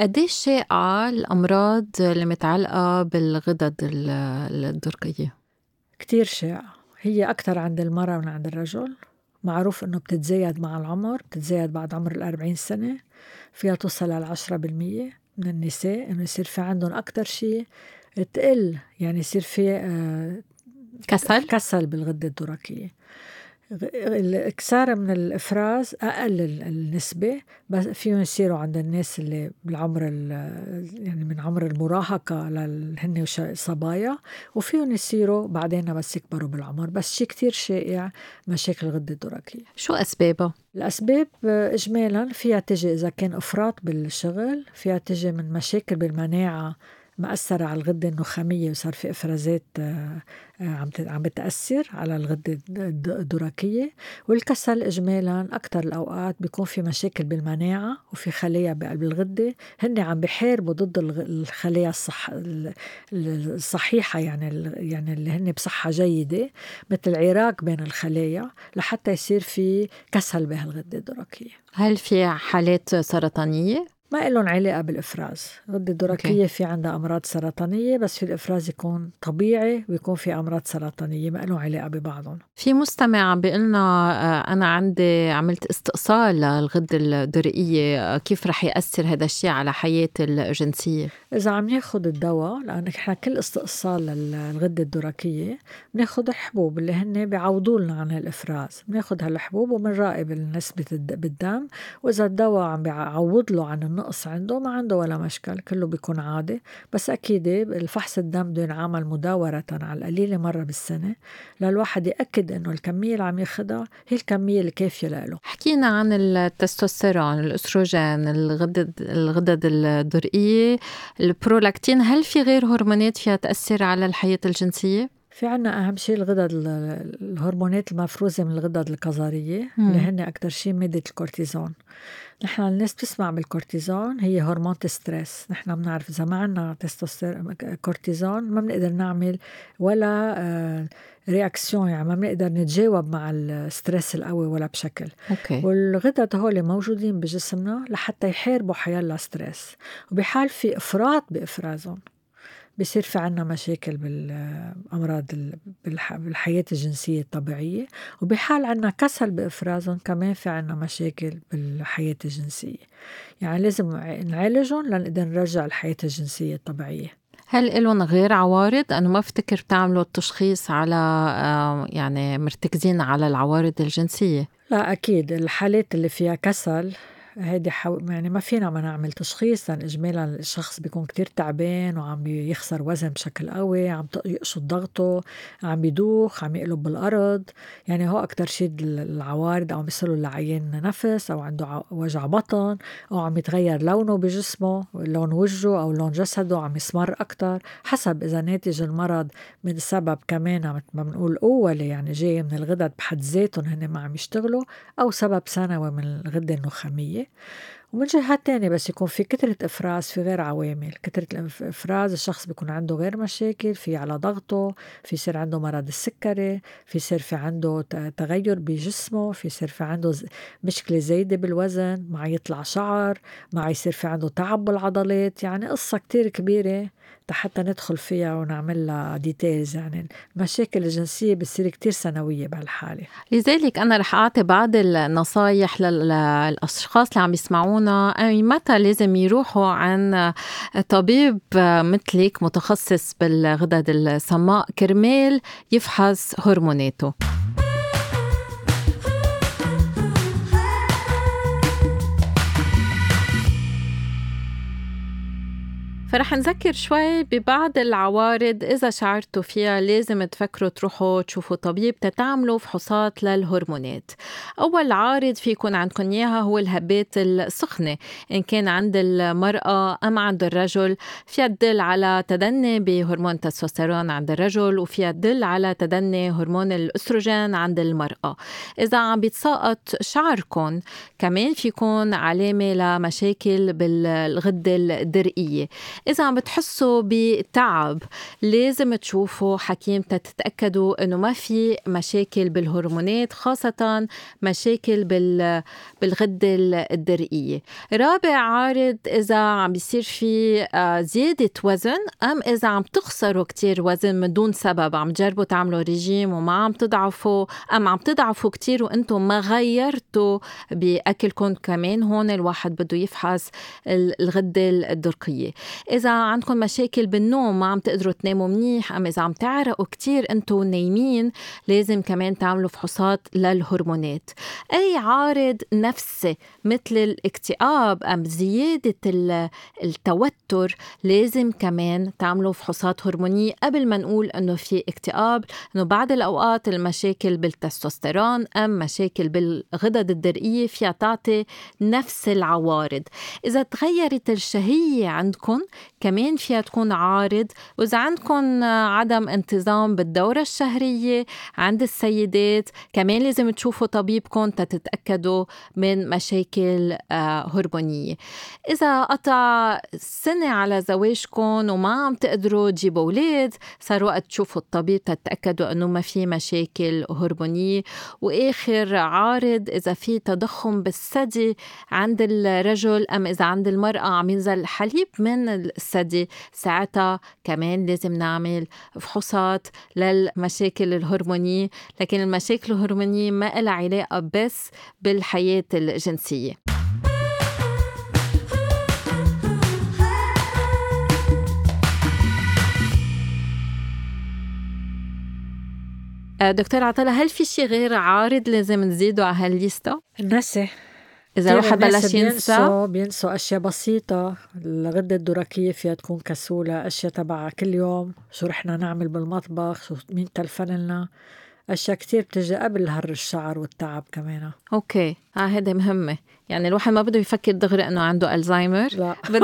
قديش 0.00 0.32
شائعة 0.32 1.08
الأمراض 1.08 1.86
المتعلقة 2.00 3.02
بالغدد 3.02 3.74
الدرقية؟ 3.82 5.34
كتير 5.98 6.24
شائعة. 6.24 6.74
هي 7.00 7.30
أكثر 7.30 7.58
عند 7.58 7.80
المرأة 7.80 8.18
من 8.18 8.28
عند 8.28 8.46
الرجل. 8.46 8.96
معروف 9.44 9.84
إنه 9.84 9.98
بتتزايد 9.98 10.60
مع 10.60 10.78
العمر 10.78 11.16
بتتزايد 11.16 11.72
بعد 11.72 11.94
عمر 11.94 12.12
الأربعين 12.12 12.54
سنة. 12.54 12.98
فيها 13.52 13.74
توصل 13.74 14.06
للعشرة 14.06 14.56
بالمية. 14.56 15.17
من 15.38 15.50
النساء 15.50 16.10
إنه 16.10 16.22
يصير 16.22 16.44
في 16.44 16.60
عندهم 16.60 16.92
أكثر 16.92 17.24
شيء 17.24 17.66
تقل 18.32 18.78
يعني 19.00 19.18
يصير 19.18 19.42
في 19.42 19.70
آه، 19.70 20.42
كسل؟ 21.08 21.46
كسل 21.46 21.86
بالغدة 21.86 22.28
الدرقيه 22.28 22.94
الاكثار 23.72 24.94
من 24.94 25.10
الإفراز 25.10 25.94
أقل 26.02 26.40
النسبة 26.40 27.40
بس 27.68 27.86
فيهم 27.88 28.20
يصيروا 28.20 28.58
عند 28.58 28.76
الناس 28.76 29.18
اللي 29.18 29.50
بالعمر 29.64 30.02
يعني 30.02 31.24
من 31.24 31.40
عمر 31.40 31.66
المراهقة 31.66 32.48
هن 32.98 33.24
صبايا 33.54 34.18
وفيهم 34.54 34.92
يصيروا 34.92 35.48
بعدين 35.48 35.94
بس 35.94 36.16
يكبروا 36.16 36.48
بالعمر. 36.48 36.90
بس 36.90 37.12
شيء 37.12 37.26
كتير 37.26 37.52
شائع 37.52 38.12
مشاكل 38.46 38.86
الغده 38.86 39.14
الدرقيه 39.14 39.64
شو 39.76 39.94
أسبابها؟ 39.94 40.54
الأسباب 40.76 41.28
اجمالا 41.44 42.28
فيها 42.28 42.60
تجي 42.60 42.92
إذا 42.92 43.08
كان 43.08 43.34
إفراط 43.34 43.74
بالشغل 43.82 44.64
فيها 44.74 44.98
تجي 44.98 45.32
من 45.32 45.52
مشاكل 45.52 45.96
بالمناعة 45.96 46.76
مأثرة 47.18 47.64
على 47.64 47.80
الغدة 47.80 48.08
النخامية 48.08 48.70
وصار 48.70 48.92
في 48.92 49.10
إفرازات 49.10 49.64
آه، 49.78 50.22
آه، 50.60 50.64
عم 50.64 50.90
عم 50.98 51.22
بتأثر 51.22 51.88
على 51.92 52.16
الغدة 52.16 52.58
الدرقية 53.08 53.92
والكسل 54.28 54.82
إجمالا 54.82 55.48
أكثر 55.52 55.84
الأوقات 55.84 56.36
بيكون 56.40 56.64
في 56.64 56.82
مشاكل 56.82 57.24
بالمناعة 57.24 57.98
وفي 58.12 58.30
خلايا 58.30 58.72
بقلب 58.72 59.02
الغدة. 59.02 59.54
هن 59.80 59.98
عم 59.98 60.20
بيحاربوا 60.20 60.72
ضد 60.74 60.98
الخلايا 60.98 61.88
الصح 61.88 62.30
الصحيحة 63.12 64.18
يعني 64.18 64.72
يعني 64.76 65.12
اللي 65.12 65.30
هن 65.30 65.52
بصحة 65.52 65.90
جيدة 65.90 66.50
مثل 66.90 67.16
عراك 67.16 67.64
بين 67.64 67.80
الخلايا 67.80 68.50
لحتى 68.76 69.10
يصير 69.10 69.40
في 69.40 69.88
كسل 70.12 70.46
بهالغدة 70.46 70.98
الدرقية 70.98 71.52
هل 71.72 71.96
في 71.96 72.26
حالات 72.28 72.94
سرطانية؟ 72.96 73.97
ما 74.12 74.28
لهم 74.28 74.48
علاقة 74.48 74.80
بالإفراز. 74.80 75.50
الغدة 75.68 75.92
الدرقية 75.92 76.46
في 76.46 76.64
عندها 76.64 76.96
أمراض 76.96 77.20
سرطانية 77.24 77.98
بس 77.98 78.18
في 78.18 78.22
الإفراز 78.22 78.68
يكون 78.68 79.10
طبيعي 79.20 79.84
ويكون 79.88 80.14
في 80.14 80.34
أمراض 80.34 80.62
سرطانية. 80.64 81.30
ما 81.30 81.38
لهم 81.38 81.58
علاقة 81.58 81.88
ببعضهم. 81.88 82.38
في 82.56 82.74
مستمع 82.74 83.34
بيقلنا 83.34 83.78
آه، 83.78 84.52
أنا 84.52 84.66
عندي 84.66 85.30
عملت 85.30 85.66
استئصال 85.66 86.36
للغدة 86.36 86.98
الدرقية. 86.98 88.18
كيف 88.18 88.46
رح 88.46 88.64
يأثر 88.64 89.06
هذا 89.06 89.24
الشيء 89.24 89.50
على 89.50 89.72
حياتي 89.72 90.24
الجنسية؟ 90.24 91.08
إذا 91.32 91.50
عم 91.50 91.68
ياخد 91.68 92.06
الدواء 92.06 92.60
لأن 92.64 92.86
إحنا 92.86 93.14
كل 93.14 93.38
استئصال 93.38 94.06
للغدة 94.06 94.82
الدرقية 94.82 95.58
بناخد 95.94 96.28
الحبوب 96.28 96.78
اللي 96.78 96.92
هن 96.92 97.26
بيعوضوا 97.26 97.80
لنا 97.80 98.00
عن 98.00 98.10
الإفراز 98.10 98.82
بناخد 98.88 99.22
هالحبوب 99.22 99.70
وبنراقب 99.70 100.32
نسبة 100.32 100.84
بالدم. 100.92 101.66
وإذا 102.02 102.26
الدواء 102.26 102.64
عم 102.64 102.82
بيعوض 102.82 103.52
له 103.52 103.66
عن 103.66 103.97
نقص 103.98 104.26
عنده 104.26 104.58
ما 104.58 104.70
عنده 104.70 104.96
ولا 104.96 105.18
مشكل 105.18 105.58
كله 105.58 105.86
بيكون 105.86 106.20
عادي. 106.20 106.62
بس 106.92 107.10
أكيد 107.10 107.48
الفحص 107.48 108.18
الدم 108.18 108.42
بده 108.42 108.62
ينعمل 108.62 109.04
مداورة 109.04 109.64
على 109.72 109.98
القليلة 109.98 110.36
مرة 110.36 110.62
بالسنة 110.62 111.14
للواحد 111.60 112.06
يأكد 112.06 112.52
إنه 112.52 112.70
الكمية 112.70 113.12
اللي 113.12 113.24
عم 113.24 113.38
ياخدها 113.38 113.84
هي 114.08 114.16
الكمية 114.16 114.60
الكافية 114.60 115.08
له 115.08 115.38
حكينا 115.42 115.86
عن 115.86 116.12
التستوستيرون 116.12 117.38
الأستروجين 117.40 118.28
الغدد 118.28 118.92
الغدد 119.00 119.60
الدرقية 119.64 120.78
البرولاكتين. 121.20 122.00
هل 122.00 122.24
في 122.24 122.42
غير 122.42 122.66
هرمونات 122.66 123.16
فيها 123.16 123.36
تأثر 123.36 123.82
على 123.82 124.06
الحياة 124.06 124.38
الجنسية؟ 124.44 125.17
في 125.38 125.46
عنا 125.46 125.88
أهم 125.88 125.96
شيء 125.96 126.16
الغدد 126.16 126.52
الهرمونات 127.22 127.92
المفروزة 127.92 128.44
من 128.44 128.52
الغدد 128.52 128.90
الكظرية 128.90 129.70
اللي 129.78 129.98
هن 129.98 130.20
أكثر 130.20 130.48
شيء 130.48 130.72
مادة 130.72 131.02
الكورتيزون. 131.08 131.72
نحن 132.44 132.62
الناس 132.62 132.94
بتسمع 132.94 133.30
بالكورتيزون 133.30 134.20
هي 134.20 134.40
هرمون 134.40 134.74
stress. 134.86 135.46
نحن 135.50 135.74
بنعرف 135.74 136.08
إذا 136.08 136.24
ما 136.24 136.36
عندنا 136.36 136.76
كورتيزون 137.82 138.42
ما 138.42 138.60
بنقدر 138.60 138.88
نعمل 138.88 139.38
ولا 139.78 140.88
réaction 141.28 141.88
آه، 141.88 141.90
يعني 141.90 142.08
ما 142.08 142.14
بنقدر 142.14 142.48
نتجاوب 142.48 143.12
مع 143.12 143.30
ال 143.30 143.42
stress 143.42 144.14
القوي 144.14 144.46
ولا 144.46 144.66
بشكل. 144.66 145.08
okay. 145.30 145.66
والغدد 145.66 146.36
هول 146.36 146.62
موجودين 146.62 147.20
بجسمنا 147.20 147.84
لحتى 147.90 148.28
يحاربوا 148.28 148.74
حيلا 148.74 149.16
stress 149.16 149.76
وبحال 150.12 150.48
في 150.48 150.76
إفراط 150.76 151.24
بإفرازهم. 151.30 151.98
بصير 152.78 153.02
في 153.02 153.18
عنا 153.18 153.44
مشاكل 153.44 153.96
بالأمراض 153.96 155.24
بالحياة 155.84 156.64
الجنسية 156.72 157.20
الطبيعية 157.20 157.86
وبحال 158.22 158.64
عنا 158.64 158.90
كسل 158.90 159.30
بإفرازهم 159.30 159.98
كمان 160.04 160.34
في 160.34 160.48
عنا 160.48 160.74
مشاكل 160.74 161.38
بالحياة 161.52 162.16
الجنسية. 162.24 162.78
يعني 163.40 163.62
لازم 163.62 163.90
نعالجهم 164.26 164.86
لنقدر 164.86 165.24
نرجع 165.24 165.64
الحياة 165.64 165.96
الجنسية 166.04 166.54
الطبيعية. 166.54 167.08
هل 167.46 167.84
لهم 167.84 168.02
غير 168.02 168.32
عوارض؟ 168.32 168.84
أنا 168.92 169.08
ما 169.08 169.18
افتكر 169.18 169.56
بتعملوا 169.56 170.02
التشخيص 170.02 170.70
على 170.70 170.94
آه، 170.94 171.86
يعني 171.90 172.38
مرتكزين 172.38 173.00
على 173.00 173.26
العوارض 173.26 173.72
الجنسية. 173.80 174.48
لا 174.70 174.92
أكيد. 174.92 175.32
الحالات 175.32 175.94
اللي 175.94 176.08
فيها 176.08 176.34
كسل 176.34 176.92
هيدي 177.38 177.70
حو... 177.70 177.98
يعني 178.08 178.30
ما 178.30 178.40
فينا 178.40 178.70
ما 178.70 178.80
نعمل 178.80 179.12
تشخيص 179.12 179.70
لأن 179.70 179.82
إجمالا 179.82 180.24
الشخص 180.24 180.80
بيكون 180.80 181.06
كتير 181.06 181.26
تعبان 181.26 181.98
وعم 181.98 182.26
يخسر 182.26 182.82
وزن 182.82 183.08
بشكل 183.08 183.50
قوي 183.50 183.88
عم 183.88 184.06
يقشط 184.24 184.62
ضغطه 184.62 185.22
عم 185.62 185.84
يدوخ 185.84 186.44
عم 186.44 186.56
يقلب 186.56 186.82
بالأرض. 186.82 187.42
يعني 187.88 188.08
هو 188.08 188.18
أكتر 188.18 188.46
شيء 188.46 188.72
العوارض 188.80 189.72
أو 189.72 189.82
مثله 189.82 190.16
لعيان 190.16 190.80
نفس 190.82 191.30
أو 191.30 191.40
عنده 191.40 191.82
وجع 191.90 192.26
بطن 192.26 192.76
أو 193.12 193.18
عم 193.20 193.36
يتغير 193.36 193.82
لونه 193.82 194.16
بجسمه 194.18 194.84
لون 194.94 195.32
وجهه 195.32 195.80
أو 195.82 195.92
لون 195.92 196.10
جسده 196.10 196.58
عم 196.58 196.76
يسمر 196.76 197.14
أكتر. 197.20 197.62
حسب 197.84 198.22
إذا 198.22 198.40
ناتج 198.40 198.82
المرض 198.82 199.28
من 199.64 199.78
سبب 199.78 200.18
كمان 200.28 200.72
مثل 200.72 200.84
ما 200.94 201.02
بنقول 201.02 201.36
أولي 201.36 201.88
يعني 201.88 202.12
جاي 202.12 202.42
من 202.42 202.54
الغدد 202.54 202.92
بحد 202.98 203.20
ذاتهم 203.20 203.64
هن 203.64 203.88
ما 203.88 204.00
عم 204.00 204.14
يشتغلوا 204.14 204.62
أو 205.00 205.10
سبب 205.10 205.42
ثانوي 205.48 205.90
من 205.90 206.04
الغدة 206.04 206.54
النخامية. 206.54 207.27
ومن 207.92 208.06
جهة 208.06 208.38
تانية 208.44 208.68
بس 208.68 208.90
يكون 208.90 209.08
في 209.08 209.24
كترة 209.24 209.56
إفراز 209.62 210.04
في 210.04 210.22
غير 210.22 210.40
عوامل. 210.40 210.92
كترة 211.02 211.26
الإفراز 211.32 212.12
الشخص 212.12 212.46
بيكون 212.46 212.70
عنده 212.70 212.94
غير 212.94 213.16
مشاكل 213.16 213.74
في 213.74 213.96
على 213.96 214.14
ضغطه 214.16 214.74
في 215.04 215.14
يصير 215.14 215.36
عنده 215.36 215.58
مرض 215.58 215.88
السكري 215.88 216.60
في 216.86 216.98
يصير 216.98 217.18
في 217.18 217.36
عنده 217.36 217.82
تغير 218.16 218.58
بجسمه 218.58 219.32
في 219.32 219.46
يصير 219.46 219.68
في 219.68 219.84
عنده 219.84 220.12
مشكلة 220.64 220.98
زايدة 220.98 221.36
بالوزن 221.36 222.06
مع 222.10 222.26
يطلع 222.26 222.62
شعر 222.62 223.18
مع 223.52 223.70
يصير 223.70 223.92
في 223.92 224.06
عنده 224.06 224.28
تعب 224.28 224.64
بالعضلات. 224.64 225.42
يعني 225.42 225.68
قصة 225.68 225.98
كتير 225.98 226.28
كبيرة 226.28 226.90
حتى 227.32 227.62
ندخل 227.62 227.96
فيها 227.96 228.34
ونعمل 228.34 228.86
لها 228.86 229.16
details 229.16 229.76
يعني. 229.76 230.08
المشاكل 230.36 230.84
الجنسية 230.84 231.34
بتصير 231.34 231.68
كتير 231.68 231.92
ثانوية 231.92 232.48
بهالحالة. 232.48 233.02
لذلك 233.32 233.78
أنا 233.78 233.96
رح 233.96 234.14
أعطي 234.14 234.42
بعض 234.42 234.70
النصايح 234.74 235.80
للأشخاص 235.80 237.08
اللي 237.08 237.22
عم 237.22 237.34
يسمعونا. 237.34 238.10
أي 238.10 238.42
متى 238.42 238.78
لازم 238.78 239.16
يروحوا 239.16 239.66
عن 239.66 240.32
طبيب 240.88 241.38
مثلك 241.54 242.42
متخصص 242.42 243.14
بالغدد 243.20 243.90
الصماء 243.90 244.66
كرمال 244.78 245.40
يفحص 245.72 246.34
هرموناته. 246.40 247.12
فرح 256.12 256.32
نذكر 256.32 256.72
شوي 256.72 257.22
ببعض 257.22 257.78
العوارض 257.78 258.64
إذا 258.64 258.90
شعرتوا 258.90 259.42
فيها 259.42 259.80
لازم 259.80 260.24
تفكروا 260.24 260.70
تروحوا 260.70 261.22
تشوفوا 261.22 261.56
طبيب 261.56 262.00
تتعملوا 262.00 262.58
فحوصات 262.58 263.22
للهرمونات. 263.22 264.10
أول 264.60 264.92
عارض 264.92 265.34
في 265.34 265.50
يكون 265.50 265.74
عندكم 265.74 266.10
إياها 266.10 266.40
هو 266.40 266.58
الهبات 266.58 267.08
السخنة. 267.16 267.96
إن 268.32 268.42
كان 268.42 268.68
عند 268.68 268.92
المرأة 268.96 269.98
أم 270.04 270.18
عند 270.18 270.44
الرجل 270.44 270.96
فيها 271.26 271.46
تدل 271.46 271.80
على 271.80 272.24
تدني 272.28 272.80
بهرمون 272.80 273.34
التستوستيرون 273.34 274.10
عند 274.10 274.30
الرجل 274.30 274.78
وفيها 274.78 275.12
تدل 275.12 275.44
على 275.44 275.74
تدني 275.74 276.30
هرمون 276.30 276.72
الأستروجين 276.72 277.54
عند 277.54 277.80
المرأة. 277.80 278.36
إذا 278.78 278.98
عم 278.98 279.20
بيتساقط 279.20 279.78
شعركم 280.00 280.80
كمان 281.18 281.54
في 281.54 281.68
يكون 281.68 282.14
علامة 282.14 282.74
لمشاكل 282.74 283.72
بالغدة 283.72 284.76
الدرقية 284.76 285.68
إذا 286.08 286.24
عم 286.24 286.34
بتحسوا 286.34 287.02
بتعب 287.04 288.02
لازم 288.42 288.94
تشوفوا 288.94 289.56
حكيم 289.56 290.02
تتأكدوا 290.02 291.04
إنه 291.04 291.16
ما 291.16 291.32
في 291.32 291.76
مشاكل 291.86 292.48
بالهرمونات 292.48 293.32
خاصة 293.32 294.06
مشاكل 294.42 295.04
بال 295.04 295.62
بالغدة 296.00 296.48
الدرقية. 296.92 297.62
رابع 297.92 298.36
عارض 298.36 298.96
إذا 299.06 299.36
عم 299.36 299.72
بيصير 299.72 300.02
في 300.02 300.62
آه، 300.74 301.00
زيادة 301.00 301.50
وزن 301.64 301.98
أم 302.22 302.40
إذا 302.46 302.68
عم 302.68 302.82
تخسروا 302.82 303.44
كتير 303.44 303.82
وزن 303.82 304.14
من 304.14 304.32
دون 304.32 304.52
سبب 304.52 304.96
عم 304.96 305.10
تجربوا 305.10 305.44
تعملوا 305.44 305.82
ريجيم 305.82 306.32
وما 306.32 306.52
عم 306.52 306.72
تضعفوا 306.72 307.46
أم 307.72 307.88
عم 307.88 307.98
تضعفوا 307.98 308.50
كتير 308.50 308.84
وأنتم 308.84 309.28
ما 309.28 309.40
غيرتوا 309.40 310.38
بأكلكم 310.70 311.54
كمان 311.54 312.02
هون 312.02 312.30
الواحد 312.30 312.76
بده 312.76 312.96
يفحص 312.96 313.50
الغدة 313.86 314.68
الدرقية. 314.68 315.50
إذا 315.90 316.10
عندكم 316.10 316.56
مشاكل 316.56 317.06
بالنوم 317.06 317.60
ما 317.60 317.66
عم 317.66 317.78
تقدروا 317.78 318.12
تناموا 318.12 318.48
منيح 318.48 318.92
أم 318.92 319.06
إذا 319.06 319.22
عم 319.22 319.32
تعرقوا 319.32 319.86
كتير 319.90 320.26
أنتوا 320.30 320.64
نايمين 320.64 321.32
لازم 321.68 322.02
كمان 322.02 322.38
تعملوا 322.38 322.68
فحوصات 322.68 323.28
للهرمونات. 323.34 324.30
أي 324.72 324.96
عارض 324.96 325.56
نفسي 325.72 326.36
مثل 326.64 326.96
الاكتئاب 326.96 328.04
أم 328.04 328.24
زيادة 328.24 328.94
التوتر 329.84 330.76
لازم 331.04 331.52
كمان 331.52 332.12
تعملوا 332.18 332.52
فحوصات 332.52 333.06
هرمونية 333.06 333.52
قبل 333.62 333.86
ما 333.86 333.96
نقول 333.96 334.26
أنه 334.26 334.54
في 334.54 334.84
اكتئاب 334.88 335.44
أنه 335.76 335.82
بعض 335.82 336.12
الأوقات 336.12 336.68
المشاكل 336.68 337.36
بالتستوستيرون 337.36 338.44
أم 338.56 338.70
مشاكل 338.78 339.28
بالغدد 339.28 340.10
الدرقية 340.10 340.66
فيها 340.66 340.92
تعطي 340.92 341.44
نفس 341.80 342.28
العوارض. 342.28 343.02
إذا 343.44 343.62
تغيرت 343.62 344.30
الشهية 344.30 345.08
عندكم 345.08 345.60
كمان 346.00 346.36
فيها 346.36 346.60
تكون 346.60 346.92
عارض. 346.92 347.46
وإذا 347.78 347.98
عندكم 347.98 348.64
عدم 348.64 349.28
انتظام 349.28 349.96
بالدورة 349.96 350.40
الشهرية 350.40 351.26
عند 351.56 351.82
السيدات 351.82 352.68
كمان 352.92 353.22
لازم 353.22 353.50
تشوفوا 353.50 353.86
طبيبكم 353.86 354.50
تتأكدوا 354.50 355.44
من 355.76 356.10
مشاكل 356.10 356.96
آه، 357.10 357.50
هرمونية. 357.54 358.14
إذا 358.70 359.02
قطع 359.02 359.78
سنة 359.96 360.48
على 360.48 360.80
زواجكم 360.80 361.70
وما 361.70 362.06
عم 362.06 362.14
تقدروا 362.14 362.70
تجيبوا 362.70 363.02
أولاد 363.02 363.54
صار 363.80 364.04
وقت 364.04 364.26
تشوفوا 364.26 364.62
الطبيب 364.62 365.04
تتأكدوا 365.04 365.72
أنه 365.72 365.86
ما 365.86 366.00
في 366.00 366.26
مشاكل 366.26 367.04
هرمونية. 367.10 367.82
وآخر 368.20 368.96
عارض 368.96 369.68
إذا 369.70 369.94
في 369.94 370.18
تضخم 370.18 370.82
بالثدي 370.82 371.56
عند 371.90 372.22
الرجل 372.22 373.06
أم 373.06 373.26
إذا 373.26 373.44
عند 373.44 373.68
المرأة 373.68 374.08
عم 374.08 374.30
ينزل 374.30 374.66
حليب 374.66 375.08
من 375.18 375.67
الثدي 375.76 376.28
ساعتها 376.52 377.20
كمان 377.44 377.86
لازم 377.86 378.12
نعمل 378.12 378.66
فحوصات 379.00 379.66
للمشاكل 379.96 380.94
الهرمونية 380.94 381.68
لكن 382.00 382.20
المشاكل 382.20 382.72
الهرمونية 382.72 383.30
ما 383.30 383.60
لها 383.60 383.72
علاقة 383.72 384.30
بس 384.34 384.70
بالحياة 385.02 385.64
الجنسية 385.74 386.54
دكتور 396.40 396.84
عطلة 396.84 397.22
هل 397.22 397.28
في 397.28 397.44
شيء 397.44 397.66
غير 397.66 397.94
عارض 397.94 398.48
لازم 398.48 398.84
نزيده 398.84 399.26
على 399.26 399.36
هالليستا؟ 399.36 400.00
النسي 400.20 400.68
إذا 401.38 401.52
الواحد 401.52 401.78
بلش 401.78 402.14
ينسى. 402.14 402.56
بينسوا 402.56 402.86
بينسوا 402.86 403.34
أشياء 403.34 403.60
بسيطة. 403.60 404.36
الغدة 404.64 405.16
الدرقية 405.16 405.72
فيها 405.72 405.94
تكون 405.94 406.20
كسولة 406.20 406.86
أشياء 406.86 407.12
تبع 407.12 407.50
كل 407.50 407.74
يوم. 407.74 408.12
شو 408.30 408.46
رحنا 408.46 408.76
نعمل 408.76 409.08
بالمطبخ؟ 409.08 409.82
شو 409.82 409.94
مين 410.10 410.32
تلفن 410.32 410.64
لنا 410.64 411.08
أشياء 411.70 411.96
كتير 411.96 412.20
بتجي 412.22 412.54
قبل 412.54 412.88
هر 412.88 413.08
الشعر 413.10 413.58
والتعب 413.58 414.04
كمان. 414.12 414.50
أوكي. 414.72 415.16
آه 415.36 415.46
هيدي 415.46 415.74
مهمة. 415.74 416.18
يعني 416.48 416.68
الواحد 416.68 416.92
ما 416.92 417.02
بده 417.02 417.18
يفكر 417.18 417.52
دغري 417.52 417.88
إنه 417.88 418.00
عنده 418.00 418.34
الزهايمر 418.34 418.88
لا. 418.94 419.16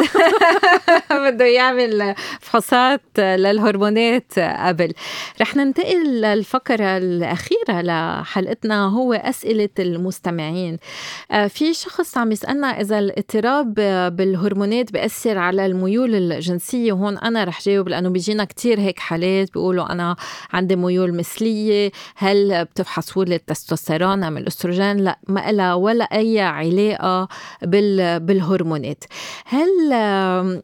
بده 1.30 1.44
يعمل 1.44 2.14
فحوصات 2.40 3.00
للهرمونات 3.18 4.38
قبل. 4.38 4.92
رح 5.40 5.56
ننتقل 5.56 6.20
للفقرة 6.20 6.96
الأخيرة 6.96 7.80
لحلقتنا 7.82 8.88
هو 8.88 9.12
أسئلة 9.12 9.68
المستمعين. 9.78 10.78
آه، 11.30 11.46
في 11.46 11.74
شخص 11.74 12.18
عم 12.18 12.32
يسألنا 12.32 12.66
إذا 12.66 12.98
الاضطراب 12.98 13.74
بالهرمونات 14.16 14.92
بيأثر 14.92 15.38
على 15.38 15.66
الميول 15.66 16.14
الجنسية. 16.14 16.92
وهون 16.92 17.18
أنا 17.18 17.44
رح 17.44 17.62
جاوب 17.62 17.88
لأنه 17.88 18.08
بيجينا 18.08 18.44
كتير 18.44 18.80
هيك 18.80 18.98
حالات 18.98 19.52
بيقولوا 19.52 19.92
أنا 19.92 20.16
عندي 20.52 20.76
ميول 20.76 21.14
مثلية. 21.14 21.90
هل 22.16 22.64
بتفحصوا 22.64 23.24
لي 23.24 23.34
التستوستيرون 23.34 24.24
أم 24.24 24.36
الأستروجين؟ 24.36 24.96
لا 24.96 25.18
ما 25.28 25.52
لها 25.52 25.74
ولا 25.74 26.04
أي 26.04 26.40
علاقة 26.94 27.28
بالهرمونات. 28.18 29.04
هل 29.46 29.92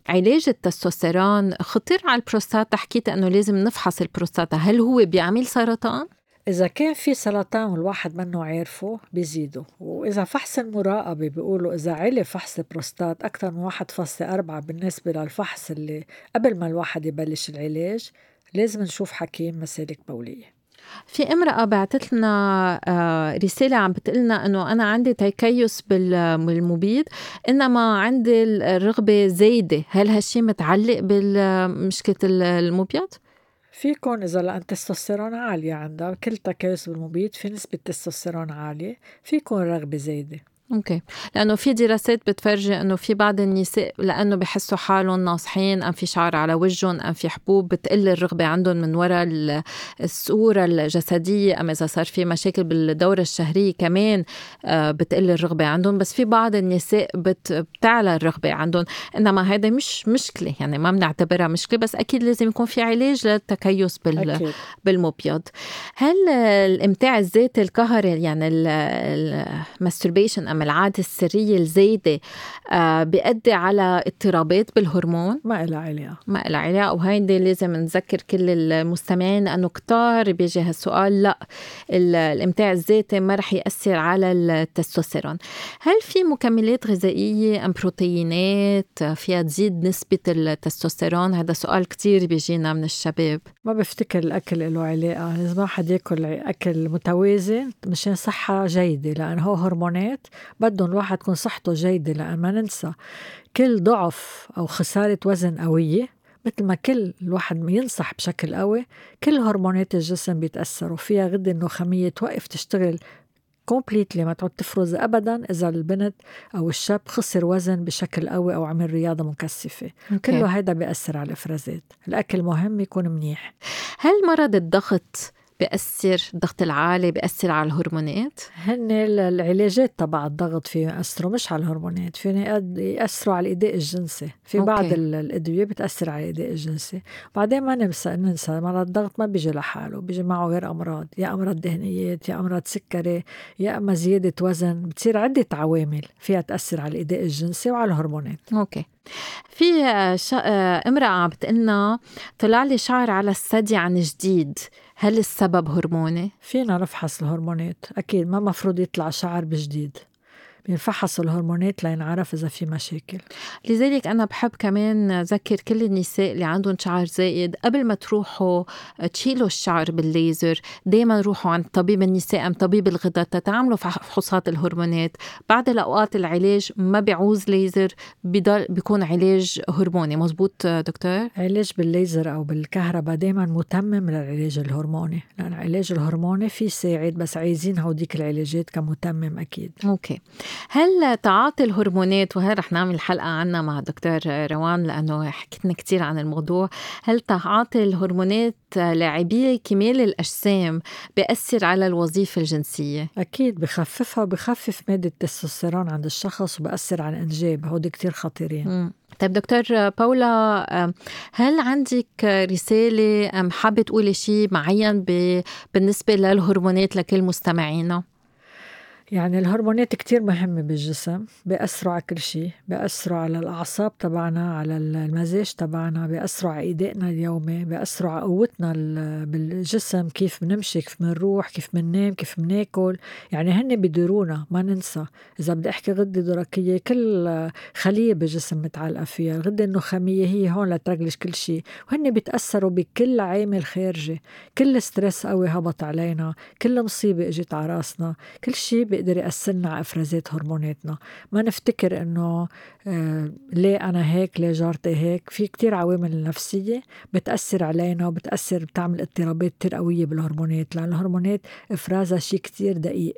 علاج 0.09 0.45
التستوستيرون 0.49 1.55
خطير 1.55 2.01
على 2.05 2.21
البروستاتا؟ 2.21 2.77
حكيت 2.77 3.09
أنه 3.09 3.29
لازم 3.29 3.57
نفحص 3.57 4.01
البروستاتا. 4.01 4.57
هل 4.57 4.81
هو 4.81 5.05
بيعمل 5.05 5.47
سرطان؟ 5.47 6.07
إذا 6.49 6.67
كان 6.67 6.95
في 6.95 7.15
سرطان 7.15 7.71
والواحد 7.71 8.17
منه 8.17 8.45
عارفه 8.45 9.01
بيزيدوا 9.13 9.65
وإذا 9.81 10.25
فحص 10.25 10.59
المراقبة 10.59 11.29
بيقولوا 11.29 11.75
إذا 11.75 11.93
علي 11.93 12.25
فحص 12.25 12.59
البروستات 12.59 13.25
أكثر 13.25 13.51
من 13.51 13.59
واحد 13.59 13.91
فاصلة 13.91 14.35
أربعة 14.35 14.61
بالنسبة 14.61 15.13
للفحص 15.13 15.71
اللي 15.71 16.05
قبل 16.35 16.59
ما 16.59 16.67
الواحد 16.67 17.07
يبلش 17.07 17.51
العلاج 17.51 18.11
لازم 18.55 18.83
نشوف 18.83 19.13
حكيم 19.13 19.61
مسالك 19.61 19.99
بولية 20.09 20.60
في 21.07 21.23
امرأة 21.33 21.65
بعتت 21.65 22.13
لنا 22.13 22.81
آه، 22.89 23.37
رسالة 23.37 23.77
عم 23.77 23.93
بتقلنا 23.93 24.47
إنه 24.47 24.73
أنا 24.73 24.85
عندي 24.85 25.15
تكيس 25.15 25.83
بالمبيض 25.83 27.05
إنما 27.49 27.99
عندي 27.99 28.43
الرغبة 28.43 29.27
زايدة 29.27 29.83
هل 29.89 30.09
هالشي 30.09 30.43
متعلق 30.43 31.01
بمشكلة 31.01 32.17
المبيض؟ 32.23 33.09
فيكون 33.73 34.23
إذا 34.23 34.43
لأن 34.43 34.67
تستوستيرون 34.67 35.35
عالية 35.35 35.75
عندها 35.75 36.15
كل 36.15 36.37
تكيس 36.37 36.89
بالمبيض 36.89 37.35
في 37.35 37.49
نسبة 37.49 37.79
تستوستيرون 37.85 38.51
عالية 38.51 38.97
فيكون 39.23 39.63
رغبة 39.63 39.97
زايدة 39.97 40.41
okay. 40.73 41.03
لأنه 41.35 41.55
في 41.55 41.73
دراسات 41.73 42.31
بتفرجي 42.31 42.81
إنه 42.81 42.97
في 42.97 43.15
بعض 43.15 43.41
النساء 43.41 43.95
لأنه 43.99 44.37
بحسوا 44.37 44.79
حالهم 44.79 45.25
ناصحين 45.25 45.83
أم 45.83 45.93
في 45.93 46.07
شعر 46.07 46.37
على 46.37 46.55
وجههم 46.55 47.01
أم 47.01 47.13
في 47.13 47.29
حبوب 47.29 47.69
بتقل 47.69 48.09
الرغبة 48.09 48.45
عندهم 48.45 48.77
من 48.77 48.95
وراء 48.95 49.63
الصورة 50.01 50.65
الجسدية. 50.65 51.61
ام 51.61 51.71
إذا 51.71 51.87
صار 51.87 52.05
في 52.05 52.25
مشاكل 52.25 52.65
بالدورة 52.65 53.21
الشهرية 53.21 53.73
كمان 53.79 54.25
آه، 54.65 54.91
بتقل 54.91 55.31
الرغبة 55.31 55.65
عندهم. 55.65 55.99
بس 55.99 56.15
في 56.15 56.25
بعض 56.25 56.55
النساء 56.55 57.11
بتعلى 57.15 58.17
الرغبة 58.17 58.53
عندهم. 58.53 58.85
إنما 59.17 59.43
هذا 59.43 59.71
مش 59.71 60.09
مشكلة 60.09 60.55
يعني 60.61 60.79
ما 60.79 60.91
بنعتبرها 60.91 61.49
مشكلة. 61.49 61.79
بس 61.79 61.95
أكيد 61.95 62.23
لازم 62.23 62.49
يكون 62.49 62.67
في 62.67 62.83
علاج 62.83 63.27
للتكيس 63.27 63.99
بال 63.99 64.31
أكيد. 64.31 64.53
بالمبيض 64.85 65.43
هل 65.97 66.29
الإمتاع 66.31 67.19
الذاتي 67.19 67.63
القهري 67.63 68.23
يعني 68.23 68.49
ال 69.81 69.86
masturbation 69.86 70.49
ام 70.49 70.60
العادة 70.65 70.99
السرية 70.99 71.59
الزايدة 71.59 72.21
آه 72.73 73.03
بيأدي 73.03 73.53
على 73.53 74.03
اضطرابات 74.07 74.71
بالهرمون؟ 74.77 75.41
ما 75.45 75.65
إلها 75.65 75.79
علاقة. 75.79 76.17
ما 76.27 76.47
إلها 76.47 76.61
علاقة 76.61 76.93
وهيدي 76.93 77.39
لازم 77.39 77.77
نذكر 77.77 78.19
كل 78.31 78.51
المستمعين 78.51 79.45
لأنه 79.45 79.69
كتار 79.69 80.33
بيجي 80.33 80.61
هالسؤال 80.61 81.23
لا 81.23 81.39
الإمتاع 81.91 82.73
الذاتي 82.73 83.21
ما 83.21 83.35
رح 83.35 83.53
يأثر 83.53 83.95
على 83.95 84.33
التستوستيرون. 84.33 85.39
هل 85.81 86.01
في 86.01 86.25
مكملات 86.25 86.87
غذائية 86.87 87.65
أم 87.65 87.73
بروتينات 87.73 89.03
فيها 89.15 89.43
تزيد 89.43 89.87
نسبة 89.87 90.19
التستوستيرون؟ 90.29 91.35
هذا 91.35 91.53
سؤال 91.53 91.89
كتير 91.89 92.27
بيجينا 92.27 92.73
من 92.73 92.85
الشباب. 92.85 93.41
ما 93.65 93.73
بفتكر 93.73 94.19
الأكل 94.19 94.75
له 94.75 94.83
علاقة. 94.83 95.37
لازم 95.37 95.63
واحد 95.63 95.91
ياكل 95.91 96.25
أكل 96.25 96.89
متوازن 96.89 97.71
مشان 97.87 98.15
صحة 98.15 98.67
جيدة 98.67 99.13
لأنه 99.13 99.43
هو 99.43 99.55
هرمونات 99.55 100.27
بدهم 100.61 100.91
الواحد 100.91 101.19
تكون 101.19 101.35
صحته 101.35 101.75
جيدة 101.75 102.13
لأن 102.13 102.39
ما 102.39 102.51
ننسى 102.51 102.93
كل 103.57 103.83
ضعف 103.83 104.49
أو 104.59 104.67
خسارة 104.67 105.19
وزن 105.27 105.59
قوية 105.59 106.09
مثل 106.47 106.65
ما 106.65 106.75
كل 106.75 107.15
الواحد 107.23 107.69
ينصح 107.69 108.15
بشكل 108.15 108.55
قوي 108.55 108.87
كل 109.25 109.35
هرمونات 109.39 109.95
الجسم 109.95 110.41
بيتأثروا. 110.41 110.97
فيها 110.97 111.29
غدة 111.29 111.51
النخامية 111.51 112.09
توقف 112.09 112.47
تشتغل 112.47 112.99
completely 113.71 114.25
ما 114.25 114.33
تعود 114.33 114.51
تفرز 114.51 114.95
ابدا 114.95 115.43
إذا 115.51 115.69
البنت 115.69 116.15
أو 116.55 116.69
الشاب 116.69 117.01
خسر 117.07 117.45
وزن 117.45 117.85
بشكل 117.85 118.29
قوي 118.29 118.55
أو 118.55 118.65
عمل 118.65 118.91
رياضة 118.91 119.25
مكثفة. 119.25 119.91
okay. 120.11 120.17
كله 120.17 120.47
هيدا 120.47 120.73
بيأثر 120.73 121.17
على 121.17 121.27
الافرازات 121.27 121.83
الأكل 122.09 122.43
مهم 122.43 122.81
يكون 122.81 123.09
منيح. 123.09 123.55
هل 123.99 124.13
مرض 124.27 124.55
الضغط 124.55 125.33
بيأثر 125.61 126.31
الضغط 126.35 126.63
العالي 126.63 127.11
بيأثر 127.11 127.51
على 127.51 127.67
الهرمونات؟ 127.67 128.41
هن 128.55 128.91
العلاجات 128.91 129.95
تبع 129.99 130.27
الضغط 130.27 130.67
في 130.67 130.81
يأثروا 130.81 131.33
مش 131.33 131.53
على 131.53 131.63
الهرمونات 131.63 132.17
فينا 132.17 132.63
يأثروا 132.79 133.35
على 133.35 133.45
الأداء 133.45 133.75
الجنسي. 133.75 134.29
في 134.45 134.59
okay. 134.59 134.67
بعض 134.67 134.85
الأدوية 134.85 135.65
بتأثر 135.65 136.11
على 136.11 136.21
الأداء 136.23 136.51
الجنسي. 136.51 137.03
بعدين 137.35 137.63
ما 137.63 137.75
ننسى 137.75 138.11
ننسى 138.11 138.61
مرض 138.61 138.87
الضغط 138.87 139.19
ما 139.19 139.27
بيجي 139.27 139.51
لحاله 139.51 140.01
بيجي 140.01 140.23
معه 140.23 140.47
غير 140.47 140.71
أمراض 140.71 141.07
يا 141.19 141.35
أمراض 141.35 141.61
دهنيات 141.61 142.29
يا 142.29 142.41
أمراض 142.41 142.63
سكري 142.65 143.25
يا 143.59 143.77
أما 143.77 143.95
زيادة 143.95 144.35
وزن. 144.41 144.83
بتصير 144.83 145.19
عدة 145.19 145.47
عوامل 145.53 146.03
فيها 146.19 146.41
تأثر 146.41 146.81
على 146.81 146.91
الإيداء 146.91 147.23
الجنسي 147.23 147.71
وعلى 147.71 147.93
الهرمونات. 147.93 148.41
أوكي. 148.53 148.85
في 149.49 149.65
امرأة 150.87 151.07
عم 151.07 151.29
بتقلنا 151.29 151.99
طلع 152.39 152.65
لي 152.65 152.79
شعر 152.79 153.11
على 153.11 153.31
الثدي 153.31 153.77
عن 153.77 153.95
جديد. 153.95 154.59
هل 155.03 155.19
السبب 155.19 155.69
هرموني؟ 155.69 156.31
فينا 156.41 156.79
نفحص 156.79 157.23
الهرمونات 157.23 157.85
أكيد 157.97 158.27
ما 158.27 158.41
مفروض 158.41 158.79
يطلع 158.79 159.11
شعر 159.11 159.45
بجديد 159.45 159.99
بينفحصوا 160.67 161.25
الهرمونات 161.25 161.85
لينعرف 161.85 162.35
إذا 162.35 162.49
في 162.49 162.67
مشاكل. 162.67 163.19
لذلك 163.69 164.07
أنا 164.07 164.25
بحب 164.25 164.51
كمان 164.59 165.11
أذكر 165.11 165.57
كل 165.57 165.83
النساء 165.83 166.33
اللي 166.33 166.45
عندهم 166.45 166.77
شعر 166.79 167.05
زائد 167.05 167.57
قبل 167.65 167.85
ما 167.85 167.95
تروحوا 167.95 168.65
تشيلوا 169.13 169.47
الشعر 169.47 169.91
بالليزر 169.91 170.61
دايما 170.87 171.21
روحوا 171.21 171.53
عند 171.53 171.65
طبيب 171.73 172.03
النساء 172.03 172.47
أم 172.47 172.53
طبيب 172.53 172.89
الغدد 172.89 173.27
تتعملوا 173.27 173.77
فحوصات 173.77 174.49
الهرمونات. 174.49 175.17
بعد 175.49 175.69
الأوقات 175.69 176.17
العلاج 176.17 176.73
ما 176.77 177.01
بيعوز 177.01 177.49
ليزر 177.49 177.95
بضل 178.25 178.67
بيكون 178.69 179.03
علاج 179.03 179.61
هرموني. 179.69 180.17
مزبوط 180.17 180.67
دكتور؟ 180.67 181.29
علاج 181.37 181.71
بالليزر 181.79 182.35
أو 182.35 182.43
بالكهرباء 182.43 183.15
دايما 183.15 183.47
متمم 183.47 184.11
للعلاج 184.11 184.59
الهرموني. 184.59 185.23
لأن 185.39 185.53
العلاج 185.53 185.93
الهرموني 185.93 186.49
في 186.49 186.69
ساعد 186.69 187.13
بس 187.13 187.37
عايزين 187.37 187.79
هوديك 187.79 188.17
العلاجات 188.17 188.71
كمتمم 188.71 189.39
أكيد. 189.39 189.73
okay. 189.85 190.21
هل 190.69 191.17
تعاطي 191.23 191.65
الهرمونات 191.65 192.37
وهي 192.37 192.53
رح 192.53 192.73
نعمل 192.73 193.01
حلقة 193.01 193.27
عنها 193.27 193.63
مع 193.63 193.81
دكتور 193.81 194.19
روان 194.27 194.83
لأنه 194.83 195.31
حكيتنا 195.31 195.73
كتير 195.73 196.03
عن 196.03 196.19
الموضوع 196.19 196.69
هل 197.05 197.21
تعاطي 197.21 197.85
الهرمونات 197.85 198.55
لاعبي 198.77 199.59
كمال 199.65 200.01
الأجسام 200.01 200.81
بيأثر 201.17 201.65
على 201.65 201.87
الوظيفة 201.87 202.41
الجنسية؟ 202.41 203.11
أكيد 203.19 203.61
بخففها 203.61 204.25
وبخفف 204.25 204.83
مادة 204.89 205.09
التستوستيرون 205.09 205.91
عند 205.91 206.05
الشخص 206.05 206.61
وبأثر 206.61 207.03
على 207.03 207.17
الإنجاب 207.17 207.67
هودي 207.67 207.91
كتير 207.91 208.11
خطيرين 208.11 208.69
م. 208.69 208.93
طيب 209.19 209.33
دكتور 209.33 209.89
باولا 209.89 210.93
هل 211.33 211.61
عندك 211.61 212.25
رسالة 212.25 213.41
أم 213.41 213.51
حابة 213.51 213.83
تقولي 213.83 214.15
شيء 214.15 214.49
معين 214.51 215.05
بالنسبة 215.75 216.15
للهرمونات 216.15 216.97
لكل 216.97 217.23
مستمعينا؟ 217.23 218.03
يعني 219.13 219.39
الهرمونات 219.39 219.95
كتير 219.95 220.23
مهمة 220.23 220.63
بالجسم 220.63 221.25
بيأثروا 221.47 221.93
على 221.93 222.03
كل 222.11 222.19
شيء 222.19 222.51
بيأثروا 222.69 223.19
على 223.19 223.39
الأعصاب 223.39 223.99
تبعنا 223.99 224.59
على 224.59 224.77
المزاج 224.77 225.53
تبعنا 225.53 226.07
بيأثروا 226.07 226.53
على 226.53 226.61
إيدائنا 226.61 227.09
اليومي 227.09 227.65
بيأثروا 227.65 228.11
على 228.11 228.23
قوتنا 228.23 228.73
بالجسم 229.25 230.09
كيف 230.09 230.45
بنمشي 230.45 230.81
كيف 230.81 230.97
بنروح 231.01 231.51
كيف 231.51 231.69
بننام 231.75 232.15
كيف 232.15 232.41
بناكل. 232.41 232.97
يعني 233.33 233.51
هن 233.51 233.77
بيديرونا 233.77 234.47
ما 234.51 234.63
ننسى. 234.63 235.05
إذا 235.41 235.55
بدي 235.55 235.69
أحكي 235.69 235.93
غدة 235.93 236.21
درقية 236.21 236.79
كل 236.87 237.29
خلية 237.75 238.15
بالجسم 238.15 238.63
متعلقة 238.63 239.05
فيها. 239.05 239.37
الغدة 239.37 239.65
النخامية 239.65 240.27
هي 240.27 240.51
هون 240.51 240.69
لترجلش 240.71 241.17
كل 241.17 241.35
شيء 241.35 241.63
وهن 241.89 242.11
بيتأثروا 242.11 242.71
بكل 242.71 243.21
عامل 243.21 243.65
خارجي. 243.65 244.23
كل 244.59 244.83
ستريس 244.83 245.27
قوي 245.27 245.49
هبط 245.49 245.83
علينا. 245.85 246.35
كل 246.63 246.85
مصيبة 246.85 247.29
إجت 247.29 247.55
على 247.55 247.67
راسنا. 247.67 248.15
كل 248.45 248.55
شيء 248.55 249.00
بيقدر 249.01 249.17
يأثرنا 249.17 249.71
على 249.71 249.81
إفرازات 249.81 250.35
هرموناتنا. 250.35 250.99
ما 251.33 251.43
نفتكر 251.43 252.03
إنه 252.03 252.49
آه 252.87 253.31
ليه 253.53 253.77
أنا 253.77 254.13
هيك 254.15 254.41
ليه 254.41 254.53
جارتي 254.53 254.97
هيك. 254.97 255.31
في 255.31 255.47
كتير 255.47 255.75
عوامل 255.75 256.23
نفسية 256.23 256.83
بتأثر 257.13 257.65
علينا 257.65 258.07
وبتأثر 258.07 258.65
بتعمل 258.65 259.01
اضطرابات 259.01 259.53
كتير 259.61 259.75
قوية 259.75 260.07
بالهرمونات 260.07 260.77
لأن 260.77 260.85
الهرمونات 260.85 261.41
إفرازها 261.73 262.19
شيء 262.19 262.41
كتير 262.41 262.77
دقيق. 262.77 263.17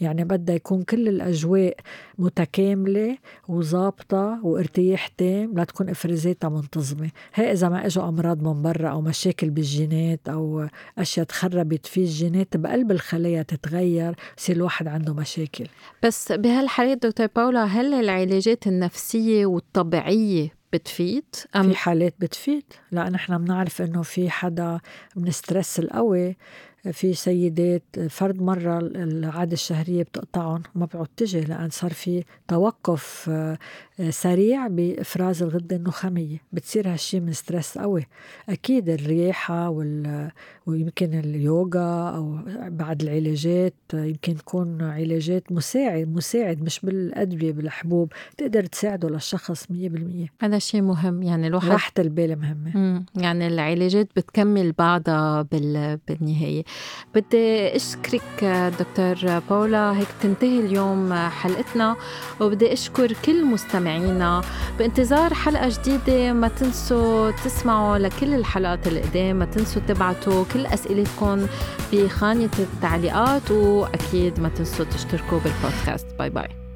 يعني 0.00 0.24
بدها 0.24 0.54
يكون 0.56 0.82
كل 0.82 1.08
الأجواء 1.08 1.76
متكاملة 2.18 3.18
وظابطة 3.48 4.40
وارتياح 4.46 5.08
تام 5.08 5.58
لتكون 5.58 5.88
إفرازاتها 5.88 6.48
منتظمة. 6.50 7.10
هي 7.34 7.52
إذا 7.52 7.68
ما 7.68 7.86
إجوا 7.86 8.08
أمراض 8.08 8.42
من 8.42 8.62
برا 8.62 8.88
أو 8.88 9.00
مشاكل 9.00 9.50
بالجينات 9.50 10.28
أو 10.28 10.66
أشياء 10.98 11.26
تخربت 11.26 11.86
في 11.86 12.00
الجينات 12.00 12.56
بقلب 12.56 12.90
الخلايا 12.90 13.42
تتغير 13.42 14.14
يصير 14.38 14.56
الواحد 14.56 14.88
عنده 14.88 15.14
مشاكل. 15.14 15.66
بس 16.02 16.32
بهالحالات 16.32 17.06
دكتور 17.06 17.26
باولا 17.36 17.64
هل 17.64 17.94
العلاجات 17.94 18.66
النفسية 18.66 19.46
والطبيعية 19.46 20.58
بتفيد؟ 20.72 21.24
أم 21.56 21.68
في 21.68 21.76
حالات 21.76 22.14
بتفيد. 22.18 22.64
لأن 22.92 23.14
إحنا 23.14 23.38
بنعرف 23.38 23.82
إنه 23.82 24.02
في 24.02 24.30
حدا 24.30 24.80
من 25.16 25.30
stress 25.30 25.78
القوي 25.78 26.36
في 26.92 27.14
سيدات 27.14 27.82
فرد 28.08 28.42
مرة 28.42 28.78
العادة 28.78 29.52
الشهرية 29.52 30.02
بتقطعهم 30.02 30.62
وما 30.74 30.86
بتعود 30.86 31.08
تجي 31.16 31.40
لأن 31.40 31.70
صار 31.70 31.92
في 31.92 32.24
توقف 32.48 33.26
آه، 33.30 33.58
سريع 34.10 34.66
بإفراز 34.66 35.42
الغدة 35.42 35.76
النخامية 35.76 36.36
بتصير 36.52 36.92
هالشي 36.92 37.20
من 37.20 37.32
stress 37.32 37.78
قوي. 37.78 38.06
أكيد 38.48 38.88
الراحة 38.88 39.68
وال... 39.68 40.30
ويمكن 40.66 41.18
اليوغا 41.18 42.10
أو 42.10 42.38
بعد 42.68 43.02
العلاجات 43.02 43.74
يمكن 43.94 44.36
تكون 44.36 44.82
علاجات 44.82 45.52
مساعد 45.52 46.08
مساعد 46.08 46.62
مش 46.62 46.80
بالأدوية 46.80 47.52
بالحبوب 47.52 48.12
تقدر 48.36 48.66
تساعده 48.66 49.08
للشخص 49.08 49.64
100% 49.64 49.68
هذا 50.42 50.58
شيء 50.58 50.82
مهم 50.82 51.22
يعني 51.22 51.46
الواحد 51.46 51.68
راحة 51.68 51.92
البال 51.98 52.38
مهمة. 52.38 53.04
يعني 53.16 53.46
العلاجات 53.46 54.08
بتكمل 54.16 54.72
بعضها 54.72 55.42
بال... 55.42 55.98
بالنهاية. 56.08 56.64
بدي 57.14 57.76
أشكرك 57.76 58.44
دكتور 58.80 59.38
بولا 59.50 59.98
هيك 59.98 60.08
تنتهي 60.22 60.60
اليوم 60.60 61.12
حلقتنا 61.14 61.96
وبدي 62.40 62.72
أشكر 62.72 63.12
كل 63.24 63.44
مستمعينا 63.88 64.42
بانتظار 64.78 65.34
حلقة 65.34 65.68
جديدة 65.68 66.32
ما 66.32 66.48
تنسوا 66.48 67.30
تسمعوا 67.30 67.98
لكل 67.98 68.34
الحلقات 68.34 68.86
القدام 68.86 69.36
ما 69.36 69.44
تنسوا 69.44 69.82
تبعتوا 69.88 70.44
كل 70.52 70.66
أسئلتكم 70.66 71.46
بخانة 71.92 72.50
التعليقات 72.58 73.50
وأكيد 73.50 74.40
ما 74.40 74.48
تنسوا 74.48 74.84
تشتركوا 74.84 75.38
بالبودكاست. 75.38 76.06
bye 76.18 76.30
bye. 76.30 76.67